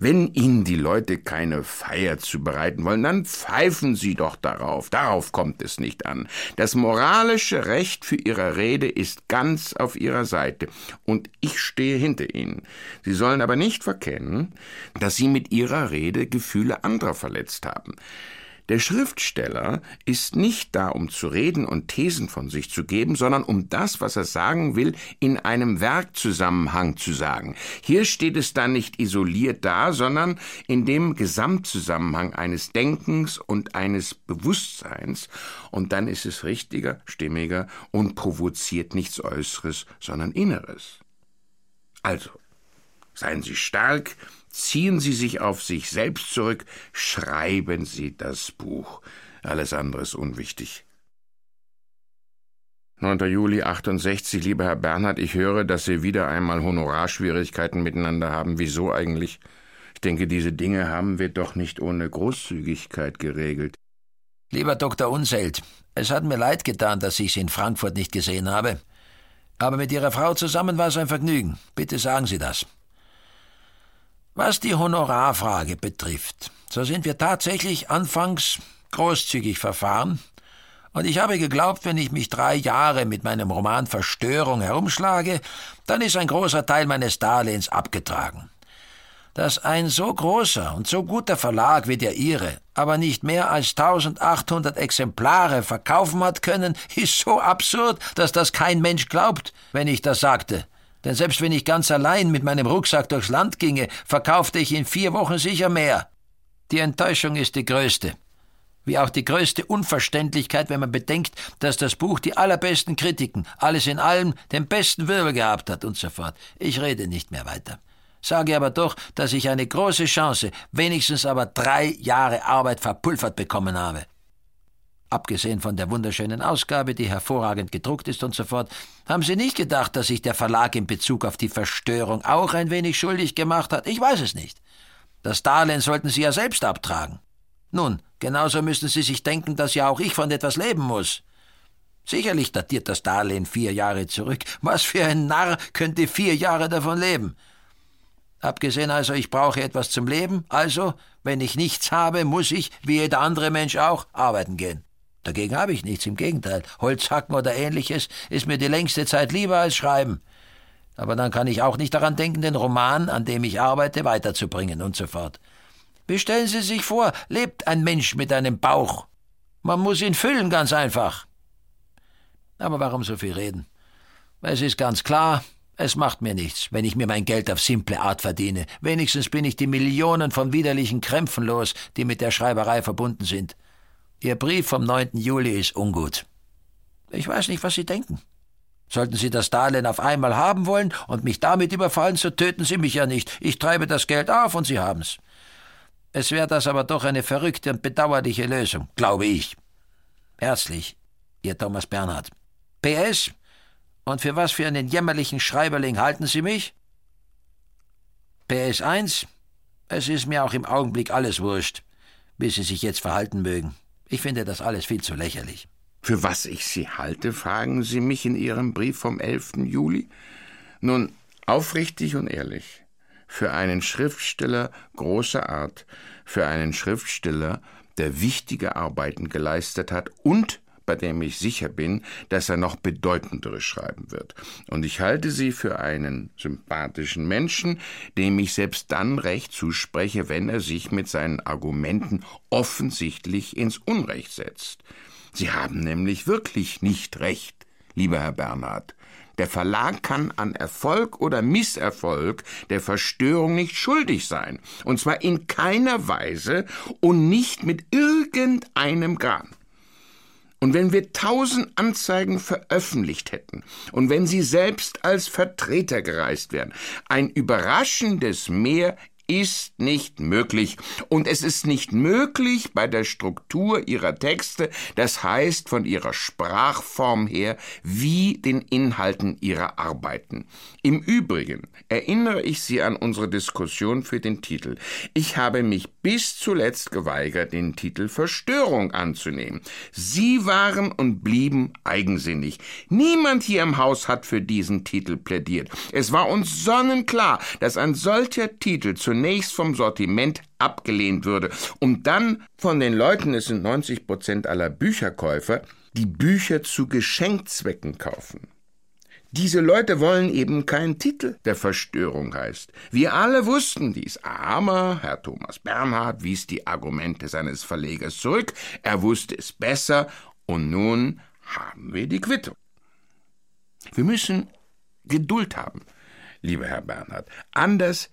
Wenn 0.02 0.28
Ihnen 0.32 0.64
die 0.64 0.76
Leute 0.76 1.18
keine 1.18 1.62
Feier 1.62 2.16
zubereiten 2.16 2.84
wollen, 2.84 3.02
dann 3.02 3.26
pfeifen 3.26 3.96
Sie 3.96 4.14
doch 4.14 4.34
darauf. 4.34 4.88
Darauf 4.88 5.30
kommt 5.30 5.60
es 5.60 5.78
nicht 5.78 6.06
an. 6.06 6.26
Das 6.56 6.74
moralische 6.74 7.66
Recht 7.66 8.06
für 8.06 8.16
Ihre 8.16 8.56
Rede 8.56 8.88
ist 8.88 9.28
ganz 9.28 9.74
auf 9.74 10.00
Ihrer 10.00 10.24
Seite. 10.24 10.68
Und 11.04 11.28
ich 11.42 11.60
stehe 11.60 11.98
hinter 11.98 12.34
Ihnen. 12.34 12.62
Sie 13.04 13.12
sollen 13.12 13.42
aber 13.42 13.56
nicht 13.56 13.84
verkennen, 13.84 14.54
dass 14.98 15.16
Sie 15.16 15.28
mit 15.28 15.52
Ihrer 15.52 15.90
Rede 15.90 16.26
Gefühle 16.26 16.82
anderer 16.82 17.12
verletzt 17.12 17.66
haben. 17.66 17.94
Der 18.70 18.78
Schriftsteller 18.78 19.82
ist 20.04 20.36
nicht 20.36 20.76
da, 20.76 20.90
um 20.90 21.08
zu 21.08 21.26
reden 21.26 21.66
und 21.66 21.88
Thesen 21.88 22.28
von 22.28 22.50
sich 22.50 22.70
zu 22.70 22.84
geben, 22.84 23.16
sondern 23.16 23.42
um 23.42 23.68
das, 23.68 24.00
was 24.00 24.14
er 24.14 24.22
sagen 24.22 24.76
will, 24.76 24.94
in 25.18 25.38
einem 25.38 25.80
Werkzusammenhang 25.80 26.96
zu 26.96 27.12
sagen. 27.12 27.56
Hier 27.82 28.04
steht 28.04 28.36
es 28.36 28.54
dann 28.54 28.72
nicht 28.72 29.00
isoliert 29.00 29.64
da, 29.64 29.92
sondern 29.92 30.38
in 30.68 30.86
dem 30.86 31.16
Gesamtzusammenhang 31.16 32.34
eines 32.34 32.70
Denkens 32.70 33.38
und 33.38 33.74
eines 33.74 34.14
Bewusstseins, 34.14 35.28
und 35.72 35.92
dann 35.92 36.06
ist 36.06 36.24
es 36.24 36.44
richtiger, 36.44 37.00
stimmiger 37.06 37.66
und 37.90 38.14
provoziert 38.14 38.94
nichts 38.94 39.20
Äußeres, 39.20 39.86
sondern 39.98 40.30
Inneres. 40.30 41.00
Also, 42.02 42.30
seien 43.14 43.42
Sie 43.42 43.56
stark, 43.56 44.14
Ziehen 44.50 44.98
Sie 45.00 45.12
sich 45.12 45.40
auf 45.40 45.62
sich 45.62 45.90
selbst 45.90 46.34
zurück, 46.34 46.64
schreiben 46.92 47.84
Sie 47.84 48.16
das 48.16 48.50
Buch. 48.50 49.00
Alles 49.42 49.72
andere 49.72 50.02
ist 50.02 50.14
unwichtig. 50.14 50.84
9. 52.98 53.18
Juli 53.30 53.62
68, 53.62 54.44
lieber 54.44 54.64
Herr 54.64 54.76
Bernhard, 54.76 55.18
ich 55.18 55.32
höre, 55.34 55.64
dass 55.64 55.86
Sie 55.86 56.02
wieder 56.02 56.28
einmal 56.28 56.62
Honorarschwierigkeiten 56.62 57.82
miteinander 57.82 58.30
haben. 58.30 58.58
Wieso 58.58 58.92
eigentlich? 58.92 59.40
Ich 59.94 60.00
denke, 60.02 60.26
diese 60.26 60.52
Dinge 60.52 60.88
haben 60.88 61.18
wir 61.18 61.30
doch 61.30 61.54
nicht 61.54 61.80
ohne 61.80 62.10
Großzügigkeit 62.10 63.18
geregelt. 63.18 63.76
Lieber 64.50 64.74
Dr. 64.74 65.10
Unselt, 65.10 65.62
es 65.94 66.10
hat 66.10 66.24
mir 66.24 66.36
leid 66.36 66.64
getan, 66.64 67.00
dass 67.00 67.20
ich 67.20 67.32
Sie 67.32 67.40
in 67.40 67.48
Frankfurt 67.48 67.94
nicht 67.94 68.12
gesehen 68.12 68.50
habe. 68.50 68.80
Aber 69.58 69.76
mit 69.76 69.92
Ihrer 69.92 70.10
Frau 70.10 70.34
zusammen 70.34 70.76
war 70.76 70.88
es 70.88 70.96
ein 70.96 71.06
Vergnügen. 71.06 71.58
Bitte 71.74 71.98
sagen 71.98 72.26
Sie 72.26 72.38
das. 72.38 72.66
Was 74.42 74.58
die 74.58 74.74
Honorarfrage 74.74 75.76
betrifft, 75.76 76.50
so 76.70 76.82
sind 76.82 77.04
wir 77.04 77.18
tatsächlich 77.18 77.90
anfangs 77.90 78.58
großzügig 78.90 79.58
verfahren, 79.58 80.18
und 80.94 81.04
ich 81.04 81.18
habe 81.18 81.38
geglaubt, 81.38 81.84
wenn 81.84 81.98
ich 81.98 82.10
mich 82.10 82.30
drei 82.30 82.54
Jahre 82.54 83.04
mit 83.04 83.22
meinem 83.22 83.50
Roman 83.50 83.86
Verstörung 83.86 84.62
herumschlage, 84.62 85.42
dann 85.84 86.00
ist 86.00 86.16
ein 86.16 86.26
großer 86.26 86.64
Teil 86.64 86.86
meines 86.86 87.18
Darlehens 87.18 87.68
abgetragen. 87.68 88.48
Dass 89.34 89.58
ein 89.58 89.90
so 89.90 90.12
großer 90.12 90.74
und 90.74 90.86
so 90.86 91.02
guter 91.02 91.36
Verlag 91.36 91.86
wie 91.86 91.98
der 91.98 92.14
Ihre 92.14 92.62
aber 92.72 92.96
nicht 92.96 93.22
mehr 93.22 93.50
als 93.50 93.76
1800 93.76 94.78
Exemplare 94.78 95.62
verkaufen 95.62 96.24
hat 96.24 96.40
können, 96.40 96.78
ist 96.96 97.18
so 97.18 97.42
absurd, 97.42 97.98
dass 98.14 98.32
das 98.32 98.52
kein 98.52 98.80
Mensch 98.80 99.10
glaubt, 99.10 99.52
wenn 99.72 99.86
ich 99.86 100.00
das 100.00 100.20
sagte. 100.20 100.64
Denn 101.04 101.14
selbst 101.14 101.40
wenn 101.40 101.52
ich 101.52 101.64
ganz 101.64 101.90
allein 101.90 102.30
mit 102.30 102.42
meinem 102.42 102.66
Rucksack 102.66 103.08
durchs 103.08 103.28
Land 103.28 103.58
ginge, 103.58 103.88
verkaufte 104.04 104.58
ich 104.58 104.74
in 104.74 104.84
vier 104.84 105.12
Wochen 105.12 105.38
sicher 105.38 105.68
mehr. 105.68 106.08
Die 106.70 106.78
Enttäuschung 106.78 107.36
ist 107.36 107.54
die 107.56 107.64
größte. 107.64 108.14
Wie 108.84 108.98
auch 108.98 109.10
die 109.10 109.24
größte 109.24 109.64
Unverständlichkeit, 109.64 110.70
wenn 110.70 110.80
man 110.80 110.92
bedenkt, 110.92 111.34
dass 111.58 111.76
das 111.76 111.96
Buch 111.96 112.18
die 112.18 112.36
allerbesten 112.36 112.96
Kritiken, 112.96 113.46
alles 113.58 113.86
in 113.86 113.98
allem 113.98 114.34
den 114.52 114.66
besten 114.66 115.06
Wirbel 115.08 115.32
gehabt 115.32 115.70
hat 115.70 115.84
und 115.84 115.96
so 115.96 116.10
fort. 116.10 116.36
Ich 116.58 116.80
rede 116.80 117.06
nicht 117.06 117.30
mehr 117.30 117.44
weiter. 117.44 117.78
Sage 118.22 118.56
aber 118.56 118.70
doch, 118.70 118.96
dass 119.14 119.32
ich 119.32 119.48
eine 119.48 119.66
große 119.66 120.04
Chance, 120.04 120.50
wenigstens 120.72 121.24
aber 121.26 121.46
drei 121.46 121.96
Jahre 122.00 122.44
Arbeit 122.44 122.80
verpulvert 122.80 123.36
bekommen 123.36 123.78
habe. 123.78 124.06
Abgesehen 125.10 125.60
von 125.60 125.74
der 125.74 125.90
wunderschönen 125.90 126.40
Ausgabe, 126.40 126.94
die 126.94 127.08
hervorragend 127.08 127.72
gedruckt 127.72 128.06
ist 128.06 128.22
und 128.22 128.32
so 128.32 128.44
fort, 128.44 128.70
haben 129.06 129.24
Sie 129.24 129.34
nicht 129.34 129.56
gedacht, 129.56 129.96
dass 129.96 130.06
sich 130.06 130.22
der 130.22 130.34
Verlag 130.34 130.76
in 130.76 130.86
Bezug 130.86 131.24
auf 131.24 131.36
die 131.36 131.48
Verstörung 131.48 132.24
auch 132.24 132.54
ein 132.54 132.70
wenig 132.70 132.96
schuldig 132.96 133.34
gemacht 133.34 133.72
hat? 133.72 133.88
Ich 133.88 134.00
weiß 134.00 134.20
es 134.20 134.36
nicht. 134.36 134.58
Das 135.24 135.42
Darlehen 135.42 135.80
sollten 135.80 136.10
Sie 136.10 136.22
ja 136.22 136.30
selbst 136.30 136.64
abtragen. 136.64 137.18
Nun, 137.72 138.00
genauso 138.20 138.62
müssen 138.62 138.88
Sie 138.88 139.02
sich 139.02 139.24
denken, 139.24 139.56
dass 139.56 139.74
ja 139.74 139.88
auch 139.88 139.98
ich 139.98 140.14
von 140.14 140.30
etwas 140.30 140.56
leben 140.56 140.82
muss. 140.82 141.22
Sicherlich 142.06 142.52
datiert 142.52 142.88
das 142.88 143.02
Darlehen 143.02 143.46
vier 143.46 143.72
Jahre 143.72 144.06
zurück. 144.06 144.44
Was 144.62 144.82
für 144.82 145.04
ein 145.04 145.26
Narr 145.26 145.58
könnte 145.72 146.06
vier 146.06 146.36
Jahre 146.36 146.68
davon 146.68 146.98
leben? 146.98 147.36
Abgesehen 148.40 148.90
also, 148.90 149.12
ich 149.12 149.28
brauche 149.28 149.60
etwas 149.60 149.90
zum 149.90 150.06
Leben, 150.06 150.44
also, 150.48 150.94
wenn 151.24 151.40
ich 151.40 151.56
nichts 151.56 151.90
habe, 151.90 152.24
muss 152.24 152.52
ich, 152.52 152.70
wie 152.82 153.00
jeder 153.00 153.20
andere 153.20 153.50
Mensch 153.50 153.76
auch, 153.76 154.06
arbeiten 154.12 154.56
gehen. 154.56 154.84
Dagegen 155.22 155.56
habe 155.56 155.72
ich 155.72 155.84
nichts, 155.84 156.06
im 156.06 156.16
Gegenteil. 156.16 156.62
Holzhacken 156.80 157.34
oder 157.34 157.54
ähnliches 157.54 158.08
ist 158.30 158.46
mir 158.46 158.58
die 158.58 158.68
längste 158.68 159.04
Zeit 159.06 159.32
lieber 159.32 159.58
als 159.58 159.76
Schreiben. 159.76 160.22
Aber 160.96 161.16
dann 161.16 161.30
kann 161.30 161.46
ich 161.46 161.62
auch 161.62 161.76
nicht 161.76 161.94
daran 161.94 162.16
denken, 162.16 162.42
den 162.42 162.56
Roman, 162.56 163.08
an 163.08 163.24
dem 163.24 163.44
ich 163.44 163.60
arbeite, 163.60 164.04
weiterzubringen 164.04 164.82
und 164.82 164.96
so 164.96 165.06
fort. 165.06 165.40
Wie 166.06 166.18
stellen 166.18 166.46
Sie 166.46 166.62
sich 166.62 166.82
vor, 166.82 167.12
lebt 167.28 167.66
ein 167.66 167.84
Mensch 167.84 168.14
mit 168.14 168.32
einem 168.32 168.58
Bauch? 168.58 169.06
Man 169.62 169.80
muss 169.80 170.00
ihn 170.00 170.14
füllen, 170.14 170.50
ganz 170.50 170.72
einfach. 170.72 171.26
Aber 172.58 172.80
warum 172.80 173.04
so 173.04 173.16
viel 173.16 173.32
reden? 173.32 173.66
Es 174.42 174.62
ist 174.62 174.76
ganz 174.76 175.04
klar, 175.04 175.44
es 175.76 175.96
macht 175.96 176.20
mir 176.20 176.34
nichts, 176.34 176.68
wenn 176.72 176.84
ich 176.84 176.96
mir 176.96 177.06
mein 177.06 177.24
Geld 177.24 177.50
auf 177.50 177.60
simple 177.60 178.00
Art 178.00 178.22
verdiene. 178.22 178.66
Wenigstens 178.80 179.30
bin 179.30 179.44
ich 179.44 179.56
die 179.56 179.66
Millionen 179.66 180.30
von 180.30 180.52
widerlichen 180.52 181.00
Krämpfen 181.00 181.44
los, 181.44 181.74
die 181.96 182.04
mit 182.04 182.20
der 182.20 182.30
Schreiberei 182.30 182.82
verbunden 182.82 183.24
sind. 183.24 183.56
Ihr 184.22 184.36
Brief 184.36 184.68
vom 184.68 184.84
9. 184.84 185.10
Juli 185.14 185.58
ist 185.58 185.74
ungut. 185.74 186.26
Ich 187.10 187.26
weiß 187.26 187.48
nicht, 187.48 187.62
was 187.62 187.74
Sie 187.74 187.86
denken. 187.86 188.20
Sollten 188.88 189.16
Sie 189.16 189.30
das 189.30 189.48
Darlehen 189.48 189.86
auf 189.86 189.98
einmal 189.98 190.36
haben 190.36 190.66
wollen 190.66 190.92
und 191.06 191.24
mich 191.24 191.40
damit 191.40 191.72
überfallen, 191.72 192.16
so 192.16 192.28
töten 192.28 192.64
Sie 192.64 192.76
mich 192.76 192.94
ja 192.94 193.06
nicht. 193.06 193.38
Ich 193.40 193.58
treibe 193.58 193.86
das 193.86 194.06
Geld 194.06 194.30
auf 194.30 194.54
und 194.54 194.66
Sie 194.66 194.78
haben's. 194.78 195.18
Es 196.12 196.32
wäre 196.32 196.46
das 196.46 196.66
aber 196.66 196.84
doch 196.84 197.04
eine 197.04 197.22
verrückte 197.22 197.70
und 197.70 197.82
bedauerliche 197.82 198.44
Lösung, 198.44 198.88
glaube 198.94 199.24
ich. 199.24 199.56
Herzlich, 200.38 200.96
Ihr 201.42 201.56
Thomas 201.56 201.86
Bernhard. 201.86 202.28
PS, 202.82 203.30
und 204.04 204.20
für 204.20 204.36
was 204.36 204.52
für 204.52 204.66
einen 204.66 204.88
jämmerlichen 204.88 205.40
Schreiberling 205.40 205.98
halten 205.98 206.26
Sie 206.26 206.42
mich? 206.42 206.74
PS 208.48 208.82
1, 208.82 209.26
es 209.88 210.08
ist 210.08 210.26
mir 210.26 210.44
auch 210.44 210.52
im 210.52 210.66
Augenblick 210.66 211.10
alles 211.10 211.40
wurscht, 211.40 211.82
wie 212.36 212.50
Sie 212.50 212.64
sich 212.64 212.82
jetzt 212.82 213.00
verhalten 213.00 213.40
mögen. 213.40 213.76
Ich 214.12 214.22
finde 214.22 214.44
das 214.44 214.60
alles 214.60 214.86
viel 214.86 215.00
zu 215.00 215.14
lächerlich. 215.14 215.68
Für 216.02 216.24
was 216.24 216.44
ich 216.44 216.66
Sie 216.66 216.88
halte, 216.88 217.32
fragen 217.32 217.84
Sie 217.84 218.00
mich 218.00 218.26
in 218.26 218.34
Ihrem 218.34 218.74
Brief 218.74 218.98
vom 218.98 219.20
11. 219.20 219.58
Juli? 219.58 220.08
Nun, 220.80 221.14
aufrichtig 221.46 222.16
und 222.16 222.26
ehrlich. 222.26 222.82
Für 223.28 223.52
einen 223.52 223.82
Schriftsteller 223.82 224.72
großer 224.96 225.48
Art, 225.48 225.86
für 226.24 226.44
einen 226.48 226.72
Schriftsteller, 226.72 227.62
der 227.98 228.20
wichtige 228.20 228.74
Arbeiten 228.74 229.28
geleistet 229.28 229.92
hat 229.92 230.10
und 230.24 230.60
bei 230.90 230.96
dem 230.96 231.22
ich 231.22 231.38
sicher 231.38 231.68
bin, 231.68 232.02
dass 232.30 232.48
er 232.48 232.56
noch 232.56 232.74
bedeutendere 232.74 233.60
schreiben 233.60 234.10
wird. 234.10 234.34
Und 234.70 234.84
ich 234.84 234.98
halte 234.98 235.30
sie 235.30 235.52
für 235.52 235.78
einen 235.78 236.30
sympathischen 236.36 237.28
Menschen, 237.28 237.78
dem 238.18 238.40
ich 238.40 238.54
selbst 238.54 238.90
dann 238.90 239.20
Recht 239.20 239.52
zuspreche, 239.52 240.28
wenn 240.28 240.48
er 240.48 240.58
sich 240.58 240.90
mit 240.90 241.06
seinen 241.06 241.38
Argumenten 241.38 242.24
offensichtlich 242.50 243.56
ins 243.56 243.78
Unrecht 243.78 244.32
setzt. 244.32 244.82
Sie 245.32 245.52
haben 245.52 245.78
nämlich 245.78 246.26
wirklich 246.26 246.82
nicht 246.82 247.20
recht, 247.20 247.54
lieber 247.94 248.18
Herr 248.18 248.32
Bernhard. 248.32 248.96
Der 249.38 249.46
Verlag 249.46 250.02
kann 250.02 250.32
an 250.34 250.56
Erfolg 250.56 251.20
oder 251.20 251.40
Misserfolg 251.40 252.42
der 252.68 252.80
Verstörung 252.80 253.54
nicht 253.54 253.76
schuldig 253.76 254.26
sein, 254.26 254.58
und 254.82 254.98
zwar 254.98 255.22
in 255.22 255.46
keiner 255.46 256.08
Weise 256.08 256.66
und 256.98 257.28
nicht 257.28 257.62
mit 257.62 257.84
irgendeinem 257.92 259.18
Gramm. 259.18 259.50
Und 260.60 260.74
wenn 260.74 260.92
wir 260.92 261.12
tausend 261.12 261.72
Anzeigen 261.76 262.38
veröffentlicht 262.38 263.32
hätten 263.32 263.64
und 263.92 264.10
wenn 264.10 264.26
Sie 264.26 264.42
selbst 264.42 265.04
als 265.06 265.26
Vertreter 265.26 266.02
gereist 266.02 266.52
wären, 266.52 266.74
ein 267.08 267.30
überraschendes 267.30 268.50
Mehr 268.50 268.96
ist 269.30 269.78
nicht 269.78 270.18
möglich. 270.18 270.76
Und 271.08 271.28
es 271.28 271.42
ist 271.42 271.64
nicht 271.64 271.92
möglich 271.92 272.70
bei 272.74 272.88
der 272.88 273.04
Struktur 273.04 273.86
ihrer 273.86 274.16
Texte, 274.16 274.70
das 274.96 275.22
heißt 275.22 275.68
von 275.68 275.84
ihrer 275.84 276.12
Sprachform 276.12 277.28
her, 277.28 277.56
wie 277.84 278.38
den 278.38 278.60
Inhalten 278.60 279.36
ihrer 279.40 279.78
Arbeiten. 279.78 280.46
Im 280.82 280.98
Übrigen 280.98 281.68
erinnere 281.88 282.42
ich 282.42 282.60
Sie 282.60 282.82
an 282.82 282.96
unsere 282.96 283.28
Diskussion 283.28 284.02
für 284.02 284.18
den 284.18 284.42
Titel. 284.42 284.74
Ich 285.14 285.36
habe 285.36 285.62
mich 285.62 285.88
bis 286.02 286.36
zuletzt 286.36 286.90
geweigert, 286.90 287.52
den 287.52 287.76
Titel 287.76 288.08
Verstörung 288.08 288.90
anzunehmen. 288.90 289.60
Sie 289.92 290.44
waren 290.44 290.90
und 290.90 291.22
blieben 291.22 291.72
eigensinnig. 291.84 292.58
Niemand 292.88 293.44
hier 293.44 293.62
im 293.62 293.76
Haus 293.76 294.08
hat 294.08 294.26
für 294.26 294.40
diesen 294.40 294.82
Titel 294.82 295.16
plädiert. 295.16 295.68
Es 295.92 296.10
war 296.10 296.28
uns 296.28 296.64
sonnenklar, 296.64 297.38
dass 297.60 297.76
ein 297.76 297.94
solcher 297.94 298.58
Titel 298.58 298.94
zunächst 298.94 299.19
zunächst 299.20 299.52
vom 299.52 299.74
Sortiment 299.74 300.40
abgelehnt 300.56 301.26
würde, 301.26 301.50
um 301.78 302.02
dann 302.02 302.42
von 302.56 302.80
den 302.80 302.94
Leuten, 302.94 303.34
es 303.34 303.44
sind 303.44 303.62
90 303.62 304.06
Prozent 304.06 304.46
aller 304.46 304.70
Bücherkäufer, 304.70 305.60
die 305.92 306.06
Bücher 306.06 306.62
zu 306.62 306.88
Geschenkzwecken 306.88 307.98
kaufen. 307.98 308.48
Diese 309.30 309.60
Leute 309.60 310.00
wollen 310.00 310.32
eben 310.32 310.64
keinen 310.64 310.98
Titel, 310.98 311.36
der 311.44 311.54
Verstörung 311.54 312.34
heißt. 312.34 312.72
Wir 312.90 313.12
alle 313.12 313.44
wussten 313.44 313.92
dies, 313.92 314.16
aber 314.24 315.00
Herr 315.02 315.20
Thomas 315.20 315.58
Bernhard 315.58 316.22
wies 316.22 316.46
die 316.46 316.66
Argumente 316.66 317.28
seines 317.28 317.62
Verlegers 317.62 318.16
zurück, 318.16 318.54
er 318.82 319.02
wusste 319.02 319.36
es 319.36 319.52
besser, 319.52 320.08
und 320.46 320.70
nun 320.70 321.20
haben 321.42 321.92
wir 321.92 322.06
die 322.06 322.22
Quittung. 322.22 322.56
Wir 323.94 324.04
müssen 324.04 324.48
Geduld 325.04 325.58
haben, 325.58 325.82
lieber 326.40 326.64
Herr 326.64 326.80
Bernhard, 326.80 327.28
anders 327.52 328.08